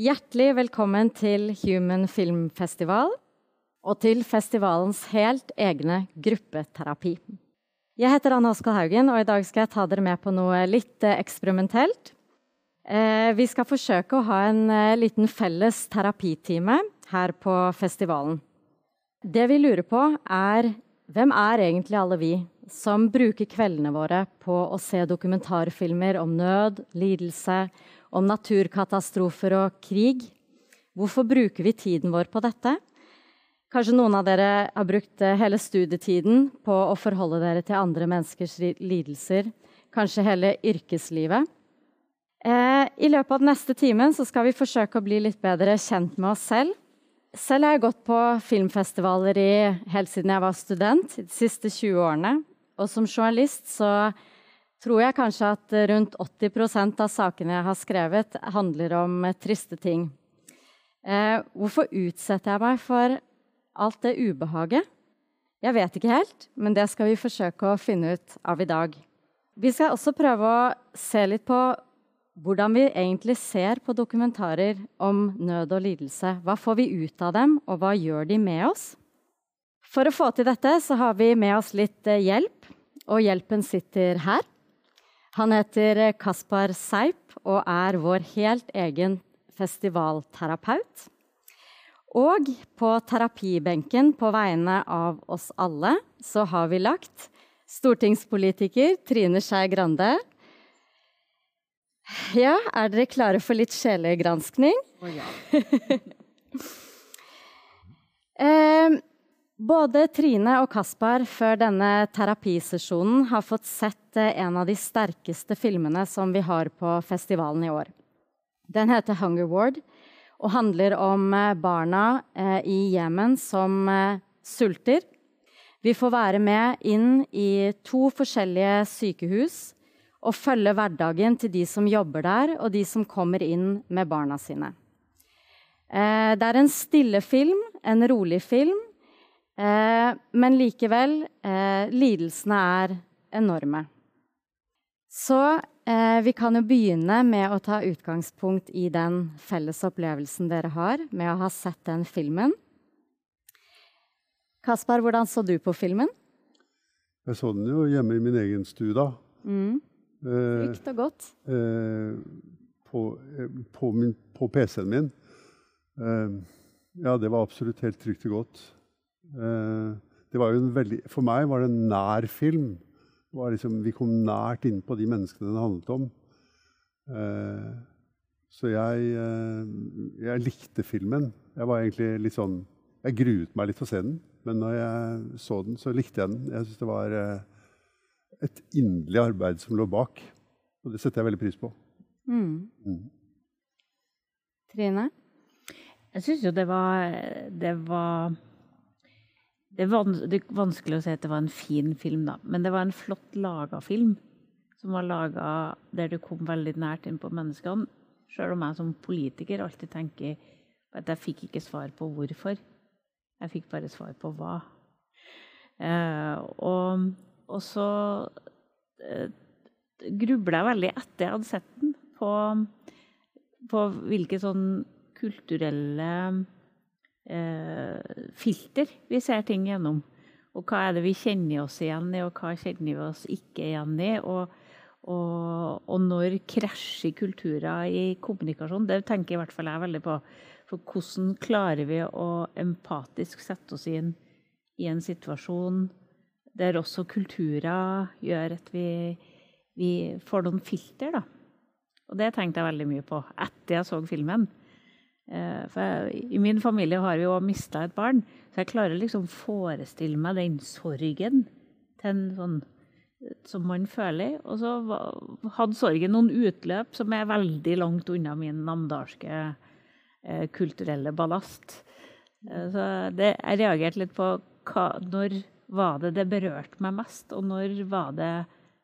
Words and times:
Hjertelig 0.00 0.54
velkommen 0.56 1.10
til 1.12 1.50
Human 1.66 2.06
Film 2.08 2.46
Festival 2.56 3.10
og 3.84 3.98
til 4.00 4.22
festivalens 4.24 5.02
helt 5.10 5.52
egne 5.52 6.06
gruppeterapi. 6.16 7.10
Jeg 8.00 8.14
heter 8.14 8.32
Anne 8.32 8.54
Oskal 8.54 8.72
Haugen, 8.72 9.10
og 9.12 9.20
i 9.20 9.26
dag 9.28 9.44
skal 9.44 9.66
jeg 9.66 9.72
ta 9.74 9.84
dere 9.84 10.06
med 10.06 10.16
på 10.24 10.32
noe 10.32 10.62
litt 10.64 11.04
eh, 11.04 11.20
eksperimentelt. 11.20 12.14
Eh, 12.88 13.36
vi 13.36 13.44
skal 13.44 13.68
forsøke 13.68 14.16
å 14.16 14.24
ha 14.30 14.40
en 14.46 14.64
eh, 14.72 14.96
liten 14.96 15.28
felles 15.28 15.84
terapitime 15.92 16.80
her 17.12 17.36
på 17.36 17.60
festivalen. 17.76 18.40
Det 19.20 19.44
vi 19.52 19.60
lurer 19.60 19.84
på, 19.84 20.08
er 20.24 20.72
hvem 21.12 21.36
er 21.36 21.68
egentlig 21.68 22.00
alle 22.00 22.16
vi 22.16 22.34
som 22.72 23.10
bruker 23.12 23.44
kveldene 23.44 23.92
våre 23.92 24.24
på 24.40 24.56
å 24.72 24.80
se 24.80 25.04
dokumentarfilmer 25.04 26.16
om 26.16 26.32
nød, 26.40 26.86
lidelse, 26.96 27.66
om 28.12 28.28
naturkatastrofer 28.28 29.56
og 29.56 29.82
krig? 29.84 30.26
Hvorfor 30.92 31.24
bruker 31.24 31.64
vi 31.64 31.72
tiden 31.72 32.12
vår 32.12 32.28
på 32.32 32.42
dette? 32.44 32.76
Kanskje 33.72 33.94
noen 33.96 34.18
av 34.18 34.26
dere 34.26 34.68
har 34.68 34.84
brukt 34.84 35.22
eh, 35.24 35.38
hele 35.40 35.56
studietiden 35.56 36.50
på 36.64 36.74
å 36.90 36.96
forholde 36.98 37.40
dere 37.40 37.62
til 37.64 37.78
andre 37.78 38.08
menneskers 38.10 38.58
lidelser. 38.76 39.48
Kanskje 39.92 40.26
hele 40.26 40.50
yrkeslivet. 40.60 41.48
Eh, 42.44 42.84
I 43.00 43.08
løpet 43.08 43.32
av 43.32 43.40
den 43.40 43.48
neste 43.48 43.72
timen 43.78 44.12
skal 44.12 44.50
vi 44.50 44.56
forsøke 44.56 45.00
å 45.00 45.06
bli 45.06 45.22
litt 45.24 45.40
bedre 45.40 45.78
kjent 45.80 46.18
med 46.20 46.34
oss 46.34 46.44
selv. 46.52 46.76
Selv 47.32 47.64
har 47.64 47.78
jeg 47.78 47.84
gått 47.86 48.02
på 48.04 48.18
filmfestivaler 48.44 49.38
i, 49.40 49.52
helt 49.94 50.10
siden 50.12 50.34
jeg 50.34 50.44
var 50.44 50.56
student, 50.58 51.14
de 51.16 51.32
siste 51.32 51.70
20 51.72 52.02
årene. 52.04 52.34
Og 52.76 52.90
som 52.92 53.08
journalist 53.08 53.70
så 53.72 53.88
tror 54.82 55.02
jeg 55.04 55.16
kanskje 55.16 55.52
at 55.54 55.76
rundt 55.92 56.16
80% 56.18 57.04
av 57.04 57.10
sakene 57.12 57.54
jeg 57.58 57.66
har 57.68 57.78
skrevet, 57.78 58.40
handler 58.54 58.96
om 59.04 59.28
triste 59.40 59.78
ting. 59.78 60.08
Eh, 61.02 61.38
hvorfor 61.54 61.88
utsetter 61.90 62.54
jeg 62.54 62.62
meg 62.62 62.82
for 62.82 63.16
alt 63.72 64.02
det 64.02 64.18
ubehaget? 64.18 64.90
Jeg 65.62 65.76
vet 65.76 65.96
ikke 65.98 66.10
helt, 66.10 66.48
men 66.58 66.74
det 66.74 66.88
skal 66.90 67.10
vi 67.10 67.18
forsøke 67.18 67.70
å 67.70 67.78
finne 67.78 68.16
ut 68.16 68.36
av 68.42 68.60
i 68.62 68.66
dag. 68.66 68.94
Vi 69.54 69.70
skal 69.70 69.94
også 69.94 70.14
prøve 70.16 70.48
å 70.48 70.70
se 70.98 71.22
litt 71.28 71.44
på 71.46 71.58
hvordan 72.42 72.74
vi 72.74 72.86
egentlig 72.88 73.36
ser 73.36 73.82
på 73.84 73.94
dokumentarer 73.94 74.80
om 75.02 75.28
nød 75.36 75.74
og 75.76 75.84
lidelse. 75.84 76.38
Hva 76.42 76.56
får 76.58 76.78
vi 76.80 77.04
ut 77.04 77.22
av 77.22 77.34
dem, 77.36 77.58
og 77.68 77.82
hva 77.82 77.92
gjør 77.94 78.26
de 78.30 78.38
med 78.40 78.64
oss? 78.70 78.92
For 79.92 80.08
å 80.08 80.14
få 80.14 80.30
til 80.32 80.48
dette 80.48 80.78
så 80.80 80.96
har 80.96 81.18
vi 81.18 81.34
med 81.36 81.54
oss 81.58 81.74
litt 81.76 82.08
eh, 82.08 82.22
hjelp, 82.24 82.70
og 83.06 83.22
hjelpen 83.22 83.62
sitter 83.66 84.22
her. 84.24 84.42
Han 85.38 85.52
heter 85.54 86.10
Kaspar 86.20 86.74
Seip 86.76 87.38
og 87.40 87.62
er 87.64 87.96
vår 87.96 88.24
helt 88.34 88.68
egen 88.76 89.14
festivalterapeut. 89.56 91.06
Og 92.12 92.50
på 92.76 92.90
terapibenken 93.08 94.10
på 94.20 94.28
vegne 94.34 94.82
av 94.84 95.22
oss 95.32 95.48
alle 95.56 95.94
så 96.20 96.44
har 96.50 96.68
vi 96.68 96.82
lagt 96.82 97.30
stortingspolitiker 97.72 98.98
Trine 99.08 99.40
Skei 99.40 99.70
Grande. 99.72 100.10
Ja, 102.36 102.58
er 102.76 102.92
dere 102.92 103.08
klare 103.08 103.40
for 103.40 103.56
litt 103.56 103.72
sjelegranskning? 103.72 104.76
Å 105.00 105.14
ja. 105.14 105.30
eh, 108.36 109.00
både 109.62 110.06
Trine 110.10 110.56
og 110.62 110.70
Kaspar 110.72 111.22
før 111.28 111.58
denne 111.60 111.90
terapisesjonen 112.14 113.26
har 113.30 113.44
fått 113.46 113.66
sett 113.68 114.18
eh, 114.18 114.34
en 114.42 114.58
av 114.58 114.66
de 114.66 114.74
sterkeste 114.78 115.56
filmene 115.58 116.02
som 116.08 116.32
vi 116.34 116.42
har 116.42 116.70
på 116.74 116.96
festivalen 117.06 117.64
i 117.66 117.70
år. 117.70 117.90
Den 118.66 118.90
heter 118.90 119.14
'Hunger 119.14 119.46
Ward' 119.46 119.82
og 120.42 120.50
handler 120.50 120.96
om 120.98 121.34
eh, 121.34 121.54
barna 121.54 122.22
eh, 122.34 122.60
i 122.66 122.80
Jemen 122.96 123.36
som 123.36 123.86
sulter. 124.42 125.00
Vi 125.82 125.94
får 125.94 126.10
være 126.10 126.38
med 126.38 126.82
inn 126.82 127.24
i 127.30 127.72
to 127.84 128.10
forskjellige 128.10 128.82
sykehus 128.86 129.74
og 130.22 130.34
følge 130.34 130.74
hverdagen 130.74 131.36
til 131.38 131.50
de 131.50 131.66
som 131.66 131.86
jobber 131.86 132.22
der, 132.22 132.56
og 132.58 132.70
de 132.70 132.84
som 132.86 133.04
kommer 133.04 133.42
inn 133.42 133.82
med 133.88 134.06
barna 134.08 134.38
sine. 134.38 134.70
Det 135.90 136.46
er 136.46 136.56
en 136.56 136.70
stille 136.70 137.20
film, 137.20 137.58
en 137.82 138.06
rolig 138.08 138.38
film, 138.40 138.78
men 139.56 140.54
likevel 140.56 141.18
lidelsene 141.92 142.60
er 142.82 142.94
enorme. 143.36 143.82
Så 145.12 145.38
Eh, 145.84 146.22
vi 146.22 146.32
kan 146.32 146.54
jo 146.54 146.62
begynne 146.62 147.16
med 147.26 147.50
å 147.50 147.58
ta 147.58 147.80
utgangspunkt 147.82 148.68
i 148.70 148.86
den 148.92 149.32
felles 149.42 149.80
opplevelsen 149.82 150.46
dere 150.50 150.70
har 150.70 151.00
med 151.10 151.32
å 151.32 151.40
ha 151.40 151.48
sett 151.50 151.80
den 151.88 152.04
filmen. 152.06 152.54
Kaspar, 154.62 155.02
hvordan 155.02 155.26
så 155.26 155.42
du 155.42 155.56
på 155.58 155.74
filmen? 155.74 156.10
Jeg 157.26 157.38
så 157.38 157.50
den 157.54 157.66
jo 157.66 157.88
hjemme 157.90 158.14
i 158.14 158.22
min 158.22 158.38
egen 158.44 158.62
stue, 158.66 158.94
da. 158.94 159.08
Mm. 159.42 159.80
Eh, 160.22 160.62
Trygt 160.68 160.92
og 160.92 161.00
godt. 161.00 161.26
Eh, 161.50 162.14
på, 162.86 163.02
eh, 163.34 163.50
på, 163.74 163.90
på 164.38 164.50
PC-en 164.54 164.90
min. 164.92 165.10
Eh, 165.98 166.38
ja, 167.02 167.16
det 167.18 167.30
var 167.32 167.42
absolutt 167.42 167.82
helt 167.82 167.98
trygt 167.98 168.28
og 168.30 168.38
godt. 168.38 168.62
Eh, 169.32 169.92
det 170.32 170.40
var 170.40 170.52
jo 170.52 170.62
en 170.62 170.72
veldig, 170.74 171.02
for 171.12 171.24
meg 171.24 171.46
var 171.48 171.62
det 171.62 171.70
en 171.70 171.86
nær 171.92 172.26
film 172.30 172.72
liksom, 173.32 173.78
vi 173.84 173.94
kom 173.96 174.10
nært 174.26 174.66
inn 174.68 174.82
på 174.84 174.96
de 174.98 175.06
menneskene 175.08 175.54
det 175.54 175.62
handlet 175.62 175.92
om. 175.94 176.02
Eh, 177.08 177.70
så 178.52 178.68
jeg, 178.68 179.06
eh, 179.16 179.70
jeg, 180.26 180.44
likte 180.44 180.84
filmen. 180.84 181.30
Jeg 181.56 181.68
var 181.68 181.80
egentlig 181.80 182.10
litt 182.26 182.36
sånn 182.36 182.62
Jeg 183.02 183.16
gruet 183.18 183.56
meg 183.58 183.66
litt 183.66 183.80
til 183.80 183.86
å 183.86 183.90
se 183.90 183.98
den, 184.04 184.18
men 184.46 184.60
når 184.62 184.74
jeg 184.76 185.40
så 185.42 185.56
den, 185.66 185.78
så 185.80 185.90
likte 185.90 186.22
jeg 186.22 186.30
den. 186.30 186.44
Jeg 186.52 186.68
syns 186.68 186.78
det 186.78 186.86
var 186.86 187.14
et 188.46 188.60
inderlig 188.78 189.18
arbeid 189.24 189.58
som 189.58 189.74
lå 189.74 189.88
bak. 189.90 190.22
Og 190.84 190.94
det 190.94 191.00
setter 191.02 191.18
jeg 191.18 191.32
veldig 191.32 191.40
pris 191.40 191.58
på. 191.58 191.72
Mm. 192.30 192.70
Mm. 192.86 193.02
Trine? 194.70 195.08
Jeg 196.14 196.24
syns 196.28 196.44
jo 196.46 196.54
det 196.54 196.68
var, 196.68 197.10
det 197.50 197.74
var 197.88 198.36
det 199.76 199.86
er, 199.86 200.42
vanskelig 200.52 200.98
å 200.98 201.04
si 201.04 201.14
at 201.14 201.22
det 201.24 201.30
var 201.32 201.40
en 201.40 201.52
fin 201.52 201.94
film, 201.96 202.26
da. 202.28 202.36
Men 202.44 202.64
det 202.64 202.72
var 202.74 202.84
en 202.84 202.94
flott 202.94 203.36
laga 203.38 203.80
film. 203.84 204.14
Som 204.80 204.96
var 204.96 205.06
laga 205.06 205.46
der 205.96 206.10
du 206.12 206.18
kom 206.20 206.42
veldig 206.48 206.74
nært 206.82 207.06
inn 207.08 207.20
på 207.22 207.30
menneskene. 207.32 207.88
Sjøl 208.32 208.54
om 208.54 208.64
jeg 208.64 208.78
som 208.78 208.92
politiker 209.04 209.62
alltid 209.64 209.92
tenker 209.92 210.36
at 210.96 211.08
jeg 211.08 211.20
fikk 211.20 211.44
ikke 211.46 211.64
svar 211.64 211.92
på 211.96 212.08
hvorfor. 212.16 212.56
Jeg 213.42 213.52
fikk 213.52 213.68
bare 213.72 213.90
svar 213.92 214.12
på 214.20 214.32
hva. 214.36 214.58
Eh, 215.82 216.36
og, 216.62 217.08
og, 217.48 217.60
så 217.64 217.86
eh, 219.02 219.32
grubla 220.20 220.60
jeg 220.60 220.68
veldig 220.68 220.90
etter 220.92 221.26
jeg 221.26 221.34
hadde 221.34 221.48
sett 221.48 221.70
den, 221.80 221.94
på, 222.18 222.30
på 223.72 223.86
hvilke 224.10 224.38
sånn 224.42 224.66
kulturelle 225.18 226.12
filter 227.22 228.90
vi 229.08 229.20
ser 229.22 229.44
ting 229.46 229.68
gjennom. 229.68 230.00
Og 230.58 230.66
hva 230.68 230.88
er 230.88 230.96
det 230.96 231.04
vi 231.06 231.14
kjenner 231.16 231.62
oss 231.64 231.78
igjen 231.80 232.10
i, 232.12 232.20
og 232.24 232.36
hva 232.36 232.52
kjenner 232.58 232.90
vi 232.90 232.96
oss 233.00 233.22
ikke 233.30 233.64
igjen 233.70 233.94
i? 234.02 234.10
Og, 234.20 234.52
og, 235.08 235.86
og 235.88 236.02
når 236.04 236.40
krasjer 236.50 237.14
kulturer 237.16 237.88
i 237.88 238.04
kommunikasjon? 238.20 238.88
Det 238.90 239.00
tenker 239.08 239.36
i 239.36 239.40
hvert 239.40 239.54
fall 239.54 239.70
jeg 239.72 239.84
veldig 239.86 240.02
på. 240.04 240.18
For 240.68 240.84
hvordan 240.88 241.32
klarer 241.40 241.88
vi 241.88 242.02
å 242.04 242.28
empatisk 242.60 243.40
sette 243.44 243.78
oss 243.78 243.88
inn 243.90 244.12
i 244.80 244.88
en 244.90 245.02
situasjon 245.04 245.86
der 246.58 246.76
også 246.76 247.06
kulturer 247.08 248.10
gjør 248.20 248.56
at 248.58 248.66
vi, 248.74 249.14
vi 249.78 249.92
får 250.28 250.44
noen 250.44 250.60
filter, 250.64 251.14
da. 251.16 251.22
Og 252.12 252.18
det 252.20 252.34
tenkte 252.36 252.60
jeg 252.60 252.68
veldig 252.68 252.88
mye 252.90 253.04
på 253.08 253.22
etter 253.40 253.78
jeg 253.78 253.88
så 253.88 254.02
filmen. 254.04 254.44
Eh, 255.32 255.64
for 255.72 255.80
jeg, 255.80 256.26
I 256.36 256.40
min 256.42 256.60
familie 256.60 257.00
har 257.00 257.16
vi 257.16 257.24
jo 257.24 257.38
mista 257.44 257.86
et 257.86 257.96
barn, 257.96 258.22
så 258.52 258.62
jeg 258.62 258.72
klarer 258.74 258.98
liksom 258.98 259.24
forestille 259.30 260.20
meg 260.20 260.36
den 260.40 260.60
sorgen 260.64 261.46
sånn 262.02 262.60
som 263.46 263.66
man 263.66 263.86
føler. 263.86 264.40
Og 264.42 264.58
så 264.60 264.72
hadde 265.56 265.78
sorgen 265.78 266.14
noen 266.16 266.30
utløp 266.30 266.96
som 266.98 267.12
er 267.14 267.30
veldig 267.30 267.76
langt 267.78 268.10
unna 268.10 268.34
min 268.38 268.64
namdalske 268.66 269.32
eh, 269.38 270.46
kulturelle 270.54 271.14
ballast. 271.16 271.78
Eh, 272.48 272.66
så 272.74 272.86
det, 273.14 273.34
jeg 273.38 273.62
reagerte 273.62 274.02
litt 274.02 274.16
på 274.16 274.34
hva, 274.68 274.88
når 275.06 275.40
var 275.72 276.02
det 276.02 276.12
det 276.18 276.28
berørte 276.28 276.82
meg 276.84 276.98
mest, 276.98 277.30
og 277.32 277.46
når 277.48 277.78
var 277.88 278.12
det 278.18 278.34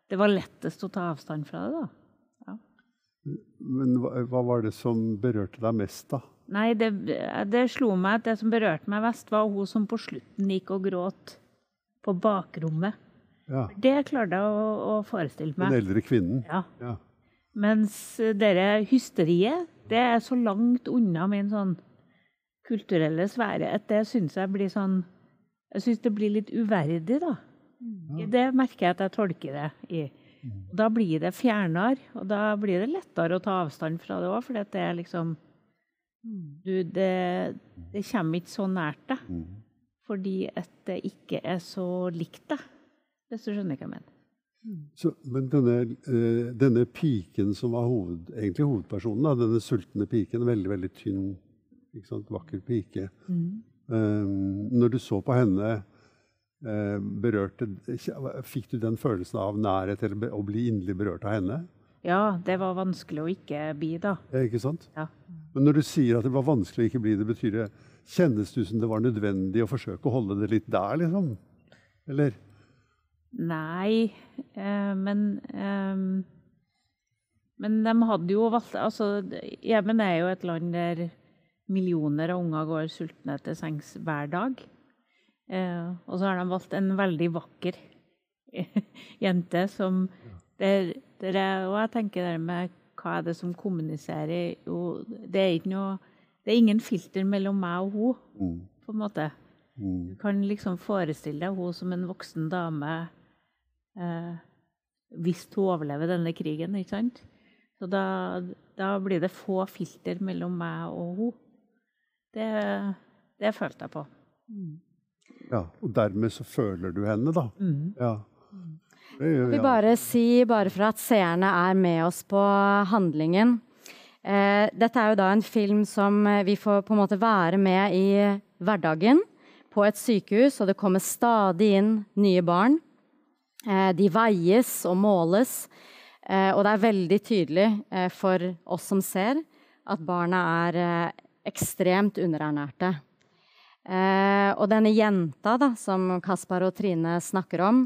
det 0.08 0.16
var 0.16 0.30
lettest 0.32 0.80
å 0.86 0.88
ta 0.88 1.10
avstand 1.10 1.44
fra 1.44 1.66
det. 1.66 1.80
da. 1.82 2.54
Men 3.60 3.98
hva, 4.00 4.22
hva, 4.30 4.40
var 4.46 4.62
det 4.64 4.72
som 4.72 5.18
berørte 5.20 5.60
deg 5.60 5.74
mest, 5.82 6.06
da? 6.14 6.22
Nei, 6.48 6.70
det, 6.78 6.88
det, 7.52 7.66
slo 7.74 7.92
meg 8.00 8.22
at 8.22 8.30
det 8.30 8.38
som 8.40 8.52
berørte 8.52 8.88
meg 8.88 9.04
mest, 9.04 9.28
var 9.32 9.48
hun 9.50 9.68
som 9.68 9.84
på 9.88 9.98
slutten 10.00 10.48
gikk 10.54 10.72
og 10.76 10.86
gråt 10.88 11.34
på 12.04 12.14
bakrommet. 12.16 12.96
Ja. 13.48 13.66
Det 13.76 13.94
klarte 14.08 14.38
jeg 14.38 14.44
å, 14.44 14.62
å, 14.92 14.94
forestille 15.08 15.56
meg. 15.56 15.72
Den 15.72 15.82
eldre 15.82 16.04
kvinnen? 16.04 16.40
Ja. 16.48 16.62
ja. 16.80 16.94
Mens 17.58 17.98
dette 18.18 18.70
hysteriet, 18.90 19.68
Det 19.88 19.96
er 19.96 20.18
så 20.20 20.36
langt 20.36 20.88
unna 20.92 21.24
min 21.26 21.46
sånn 21.48 21.70
kulturelle 22.68 23.24
sfære 23.24 23.70
at 23.72 23.86
det 23.88 24.02
syns 24.04 24.36
jeg 24.36 24.50
blir 24.52 24.68
sånn 24.68 24.98
Jeg 25.72 25.84
syns 25.84 26.02
det 26.04 26.12
blir 26.12 26.34
litt 26.34 26.50
uverdig, 26.52 27.20
da. 27.20 27.38
Det 28.28 28.44
merker 28.56 28.86
jeg 28.86 28.96
at 28.96 29.02
jeg 29.04 29.14
tolker 29.14 29.56
det 29.56 29.70
i. 29.92 30.02
Da 30.72 30.88
blir 30.92 31.20
det 31.20 31.34
fjernere, 31.36 31.98
og 32.16 32.28
da 32.30 32.54
blir 32.56 32.80
det 32.80 32.92
lettere 32.92 33.36
å 33.36 33.42
ta 33.42 33.58
avstand 33.64 34.00
fra 34.00 34.20
det 34.22 34.30
òg, 34.30 34.40
for 34.46 34.56
det 34.56 34.80
er 34.80 34.96
liksom 34.96 35.34
du, 36.64 36.74
det, 36.82 37.56
det 37.92 38.04
kommer 38.10 38.40
ikke 38.40 38.52
så 38.52 38.68
nært 38.70 39.02
deg. 39.10 39.24
Fordi 40.08 40.36
at 40.56 40.70
det 40.88 41.02
ikke 41.04 41.42
er 41.44 41.58
så 41.60 41.86
likt 42.14 42.46
deg, 42.48 42.62
hvis 43.28 43.44
du 43.44 43.52
skjønner 43.52 43.76
hva 43.76 43.84
jeg 43.84 43.92
mener. 43.92 44.14
Så, 44.98 45.12
men 45.30 45.46
denne, 45.52 45.74
eh, 46.10 46.48
denne 46.58 46.84
piken 46.90 47.54
som 47.56 47.76
var 47.76 47.86
hoved, 47.88 48.32
egentlig 48.34 48.66
hovedpersonen, 48.66 49.24
da, 49.24 49.34
denne 49.38 49.60
sultne 49.64 50.08
piken, 50.10 50.44
veldig 50.48 50.72
veldig 50.72 50.90
tynn, 50.98 51.28
ikke 51.96 52.10
sant, 52.10 52.32
vakker 52.32 52.60
pike 52.66 53.08
Eh, 53.88 54.24
Når 54.28 54.90
du 54.92 54.98
så 55.00 55.20
på 55.24 55.32
henne, 55.32 55.82
eh, 56.60 56.98
berørte, 57.00 57.68
fikk 58.44 58.70
du 58.70 58.78
den 58.82 58.98
følelsen 59.00 59.38
av 59.40 59.56
nærhet 59.56 60.02
eller 60.04 60.34
å 60.34 60.42
bli 60.44 60.66
inderlig 60.68 60.96
berørt 60.98 61.24
av 61.24 61.38
henne? 61.38 61.58
Ja, 62.06 62.38
det 62.44 62.58
var 62.60 62.76
vanskelig 62.78 63.22
å 63.22 63.30
ikke 63.32 63.62
bli, 63.78 63.96
da. 64.02 64.14
Ja, 64.32 64.44
ikke 64.46 64.60
sant? 64.62 64.86
Ja. 64.96 65.08
Men 65.54 65.66
når 65.66 65.80
du 65.80 65.86
sier 65.86 66.18
at 66.18 66.26
det 66.26 66.34
var 66.34 66.46
vanskelig 66.46 66.86
å 66.86 66.90
ikke 66.92 67.02
bli 67.02 67.16
det, 67.18 67.26
betyr 67.28 67.54
det 67.56 67.68
Kjennes 68.08 68.54
det 68.54 68.62
ut 68.62 68.68
som 68.70 68.80
det 68.80 68.88
var 68.88 69.02
nødvendig 69.04 69.60
å 69.60 69.68
forsøke 69.68 70.08
å 70.08 70.14
holde 70.14 70.38
det 70.40 70.46
litt 70.48 70.68
der, 70.72 70.94
liksom? 71.02 71.34
Eller? 72.08 72.32
Nei, 73.36 74.14
eh, 74.56 74.94
men 74.96 75.26
eh, 75.52 76.24
Men 77.58 77.76
de 77.84 77.94
hadde 78.08 78.32
jo 78.32 78.46
valgt 78.54 78.78
altså, 78.78 79.20
Jemen 79.60 80.00
er 80.00 80.14
jo 80.22 80.30
et 80.30 80.46
land 80.46 80.72
der 80.72 81.08
millioner 81.68 82.32
av 82.32 82.40
unger 82.40 82.64
går 82.70 82.88
sultne 82.88 83.36
til 83.44 83.56
sengs 83.58 83.90
hver 84.00 84.30
dag. 84.32 84.62
Eh, 85.52 85.88
og 86.08 86.16
så 86.16 86.30
har 86.30 86.40
de 86.40 86.48
valgt 86.48 86.72
en 86.78 86.94
veldig 86.96 87.28
vakker 87.34 87.76
jente 89.26 89.66
som 89.68 90.06
der, 90.58 90.92
der 91.20 91.36
er, 91.38 91.66
Og 91.68 91.76
jeg 91.80 91.90
tenker 91.92 92.32
det 92.32 92.40
med 92.40 92.70
hva 92.98 93.18
er 93.18 93.22
det 93.28 93.36
som 93.36 93.52
kommuniserer 93.54 94.56
jo, 94.66 95.04
Det 95.06 95.36
er 95.40 95.52
ikke 95.58 95.70
noe 95.70 95.98
Det 96.44 96.52
er 96.54 96.58
ingen 96.58 96.80
filter 96.80 97.24
mellom 97.24 97.54
meg 97.60 97.80
og 97.82 97.90
hun, 97.92 98.14
Mm. 98.40 98.60
på 98.86 98.92
en 98.92 98.98
måte. 98.98 99.30
Mm. 99.76 100.08
Du 100.08 100.14
kan 100.16 100.40
liksom 100.42 100.78
forestille 100.78 101.40
deg 101.40 101.54
hun 101.56 101.72
som 101.72 101.92
en 101.92 102.06
voksen 102.08 102.48
dame 102.50 103.08
eh, 103.98 104.34
hvis 105.18 105.46
hun 105.54 105.64
overlever 105.74 106.06
denne 106.06 106.32
krigen, 106.32 106.74
ikke 106.74 106.90
sant? 106.90 107.22
Så 107.78 107.86
da, 107.90 108.40
da 108.78 108.98
blir 108.98 109.20
det 109.20 109.30
få 109.30 109.66
filter 109.68 110.18
mellom 110.20 110.56
meg 110.58 110.88
og 110.90 111.14
hun. 111.16 111.32
Det, 112.34 112.48
det 113.40 113.54
følte 113.54 113.84
jeg 113.86 113.90
på. 113.90 114.02
Ja, 115.50 115.62
og 115.82 115.94
dermed 115.94 116.30
så 116.34 116.44
føler 116.44 116.90
du 116.92 117.04
henne, 117.06 117.32
da. 117.32 117.46
Mm. 117.60 117.94
Ja. 118.00 118.16
Jeg. 119.18 119.62
bare 119.62 119.96
si, 119.98 120.44
bare 120.46 120.70
for 120.70 120.88
at 120.88 121.00
seerne 121.02 121.48
er 121.68 121.74
med 121.74 122.04
oss 122.06 122.20
på 122.22 122.38
handlingen 122.86 123.56
eh, 124.22 124.68
Dette 124.70 125.00
er 125.00 125.10
jo 125.10 125.18
da 125.18 125.32
en 125.34 125.42
film 125.42 125.82
som 125.88 126.20
eh, 126.26 126.44
vi 126.46 126.54
får 126.58 126.84
på 126.86 126.94
en 126.94 127.02
måte 127.02 127.18
være 127.18 127.58
med 127.58 127.96
i 127.98 128.06
hverdagen 128.62 129.22
på 129.74 129.84
et 129.86 129.98
sykehus, 129.98 130.60
og 130.60 130.70
det 130.70 130.78
kommer 130.78 131.02
stadig 131.02 131.72
inn 131.78 131.90
nye 132.18 132.42
barn. 132.42 132.78
Eh, 133.66 133.90
de 133.96 134.08
veies 134.10 134.70
og 134.88 134.96
måles, 134.98 135.68
eh, 136.26 136.50
og 136.54 136.64
det 136.64 136.72
er 136.72 136.84
veldig 136.86 137.18
tydelig 137.24 137.68
eh, 137.90 138.08
for 138.14 138.42
oss 138.66 138.88
som 138.90 139.02
ser, 139.04 139.42
at 139.88 140.02
barna 140.04 140.40
er 140.68 140.80
eh, 140.82 141.26
ekstremt 141.48 142.20
underernærte. 142.20 142.96
Og 143.88 144.66
denne 144.68 144.90
jenta 144.92 145.54
da, 145.56 145.70
som 145.80 146.18
Kaspar 146.20 146.60
og 146.66 146.74
Trine 146.76 147.14
snakker 147.24 147.62
om, 147.64 147.78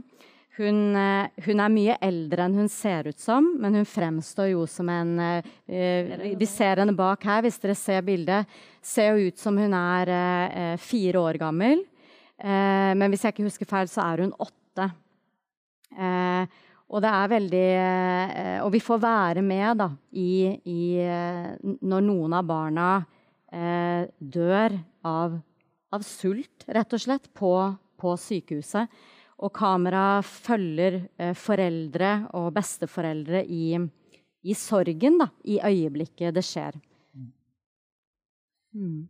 hun, 0.58 0.96
eh, 0.96 1.30
hun 1.46 1.60
er 1.64 1.72
mye 1.72 1.94
eldre 2.04 2.44
enn 2.44 2.58
hun 2.60 2.68
ser 2.68 3.06
ut 3.08 3.20
som, 3.20 3.46
men 3.60 3.78
hun 3.78 3.86
fremstår 3.88 4.50
jo 4.50 4.66
som 4.68 4.88
en 4.92 5.14
eh, 5.22 6.34
Vi 6.36 6.48
ser 6.48 6.82
henne 6.82 6.96
bak 6.96 7.24
her, 7.24 7.40
hvis 7.44 7.56
dere 7.62 7.76
ser 7.78 8.04
bildet. 8.04 8.50
Ser 8.84 9.16
jo 9.16 9.30
ut 9.30 9.40
som 9.40 9.56
hun 9.56 9.72
er 9.76 10.12
eh, 10.12 10.74
fire 10.80 11.22
år 11.22 11.40
gammel. 11.40 11.86
Men 12.42 13.12
hvis 13.12 13.22
jeg 13.22 13.36
ikke 13.36 13.44
husker 13.46 13.68
feil, 13.70 13.86
så 13.86 14.02
er 14.02 14.24
hun 14.24 14.32
åtte. 14.42 14.88
Og 16.90 16.98
det 17.04 17.10
er 17.12 17.28
veldig 17.30 17.66
Og 18.64 18.72
vi 18.74 18.80
får 18.82 18.98
være 18.98 19.44
med 19.46 19.78
da, 19.78 19.86
i, 20.18 20.50
i 20.66 20.80
Når 21.86 22.02
noen 22.02 22.34
av 22.34 22.48
barna 22.48 22.88
dør 24.18 24.74
av, 25.06 25.38
av 25.94 26.08
sult, 26.08 26.66
rett 26.66 26.98
og 26.98 27.04
slett, 27.04 27.30
på, 27.30 27.52
på 28.02 28.16
sykehuset. 28.18 28.90
Og 29.42 29.50
kamera 29.54 30.22
følger 30.22 31.00
eh, 31.18 31.34
foreldre 31.34 32.12
og 32.38 32.52
besteforeldre 32.54 33.42
i, 33.44 33.74
i 34.46 34.54
sorgen, 34.54 35.18
da, 35.18 35.28
i 35.44 35.58
øyeblikket 35.58 36.36
det 36.36 36.44
skjer. 36.46 36.78
Mm. 38.72 39.08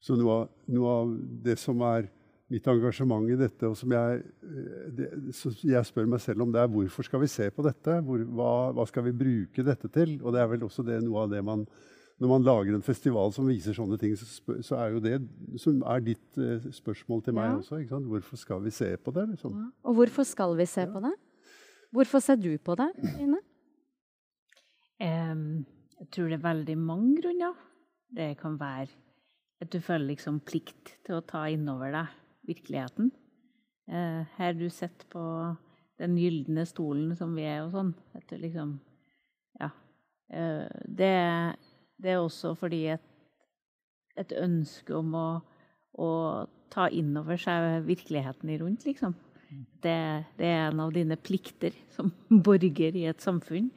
Så 0.00 0.14
noe 0.16 0.42
av, 0.42 0.52
noe 0.70 0.92
av 1.00 1.16
det 1.44 1.58
som 1.60 1.82
er 1.84 2.06
mitt 2.52 2.66
engasjement 2.70 3.26
i 3.26 3.38
dette, 3.38 3.66
og 3.66 3.74
som 3.78 3.90
jeg, 3.90 4.22
eh, 4.46 4.86
det, 4.94 5.10
så 5.34 5.50
jeg 5.66 5.82
spør 5.88 6.06
meg 6.12 6.22
selv 6.22 6.44
om, 6.44 6.54
det 6.54 6.62
er 6.62 6.70
hvorfor 6.70 7.06
skal 7.06 7.24
vi 7.24 7.30
se 7.30 7.48
på 7.50 7.64
dette? 7.66 7.98
Hvor, 8.06 8.22
hva, 8.38 8.52
hva 8.76 8.86
skal 8.86 9.08
vi 9.08 9.16
bruke 9.24 9.66
dette 9.66 9.90
til? 9.92 10.16
Og 10.22 10.34
det 10.34 10.42
er 10.42 10.50
vel 10.54 10.66
også 10.68 10.86
det, 10.86 11.00
noe 11.04 11.26
av 11.26 11.34
det 11.34 11.42
man 11.46 11.66
Når 12.16 12.28
man 12.30 12.44
lager 12.46 12.72
en 12.74 12.82
festival 12.84 13.32
som 13.36 13.48
viser 13.48 13.74
sånne 13.76 13.98
ting, 14.00 14.14
så, 14.16 14.24
spør, 14.24 14.62
så 14.64 14.78
er 14.80 14.94
jo 14.94 15.00
det 15.04 15.16
som 15.60 15.82
er 15.84 16.00
ditt 16.00 16.38
eh, 16.40 16.64
spørsmål 16.72 17.22
til 17.26 17.34
meg 17.36 17.50
Ja. 17.50 17.56
også. 17.58 17.80
Ikke 17.82 17.92
sant? 17.92 18.08
Hvorfor 18.08 18.36
skal 18.40 18.62
vi 18.64 18.70
se 18.72 18.88
på 18.96 19.12
det? 19.12 19.26
Liksom? 19.34 19.58
Ja. 19.60 19.66
Og 19.84 19.94
hvorfor 19.98 20.24
skal 20.24 20.56
vi 20.56 20.66
se 20.66 20.86
på 20.88 21.02
det? 21.04 21.12
Hvorfor 21.92 22.18
ser 22.24 22.36
du 22.40 22.56
på 22.58 22.74
det, 22.80 22.88
Ine? 23.20 23.38
Um, 24.96 25.66
jeg 26.00 26.08
tror 26.12 26.30
det 26.32 26.38
er 26.38 26.46
veldig 26.48 26.78
mange 26.80 27.20
grunner. 27.20 27.54
Det 28.16 28.30
kan 28.40 28.56
være 28.60 28.88
at 29.60 29.70
du 29.72 29.78
føler 29.80 30.10
liksom 30.12 30.40
plikt 30.44 30.96
til 31.04 31.18
å 31.18 31.24
ta 31.24 31.46
innover 31.52 31.92
deg 31.92 32.16
virkeligheten. 32.48 33.10
Uh, 33.88 34.24
her 34.38 34.56
du 34.56 34.66
sitter 34.72 35.06
på 35.12 35.22
den 36.00 36.16
gylne 36.20 36.64
stolen 36.68 37.14
som 37.16 37.36
vi 37.36 37.44
er 37.48 37.62
og 37.64 37.72
sånn. 37.76 37.92
At 38.16 38.24
du 38.30 38.36
liksom 38.40 38.78
Ja. 39.60 39.70
Eh, 40.28 40.66
det, 40.88 41.56
det 42.02 42.12
er 42.12 42.22
også 42.22 42.54
fordi 42.58 42.82
et, 42.96 43.04
et 44.20 44.32
ønske 44.36 44.94
om 44.96 45.14
å, 45.16 45.28
å 45.96 46.10
ta 46.72 46.88
innover 46.92 47.40
seg 47.40 47.86
virkeligheten 47.86 48.52
i 48.52 48.58
rundt, 48.60 48.84
liksom. 48.88 49.14
Det, 49.80 49.98
det 50.36 50.48
er 50.50 50.64
en 50.66 50.82
av 50.82 50.92
dine 50.94 51.16
plikter 51.16 51.74
som 51.94 52.10
borger 52.46 52.98
i 52.98 53.06
et 53.08 53.22
samfunn. 53.22 53.70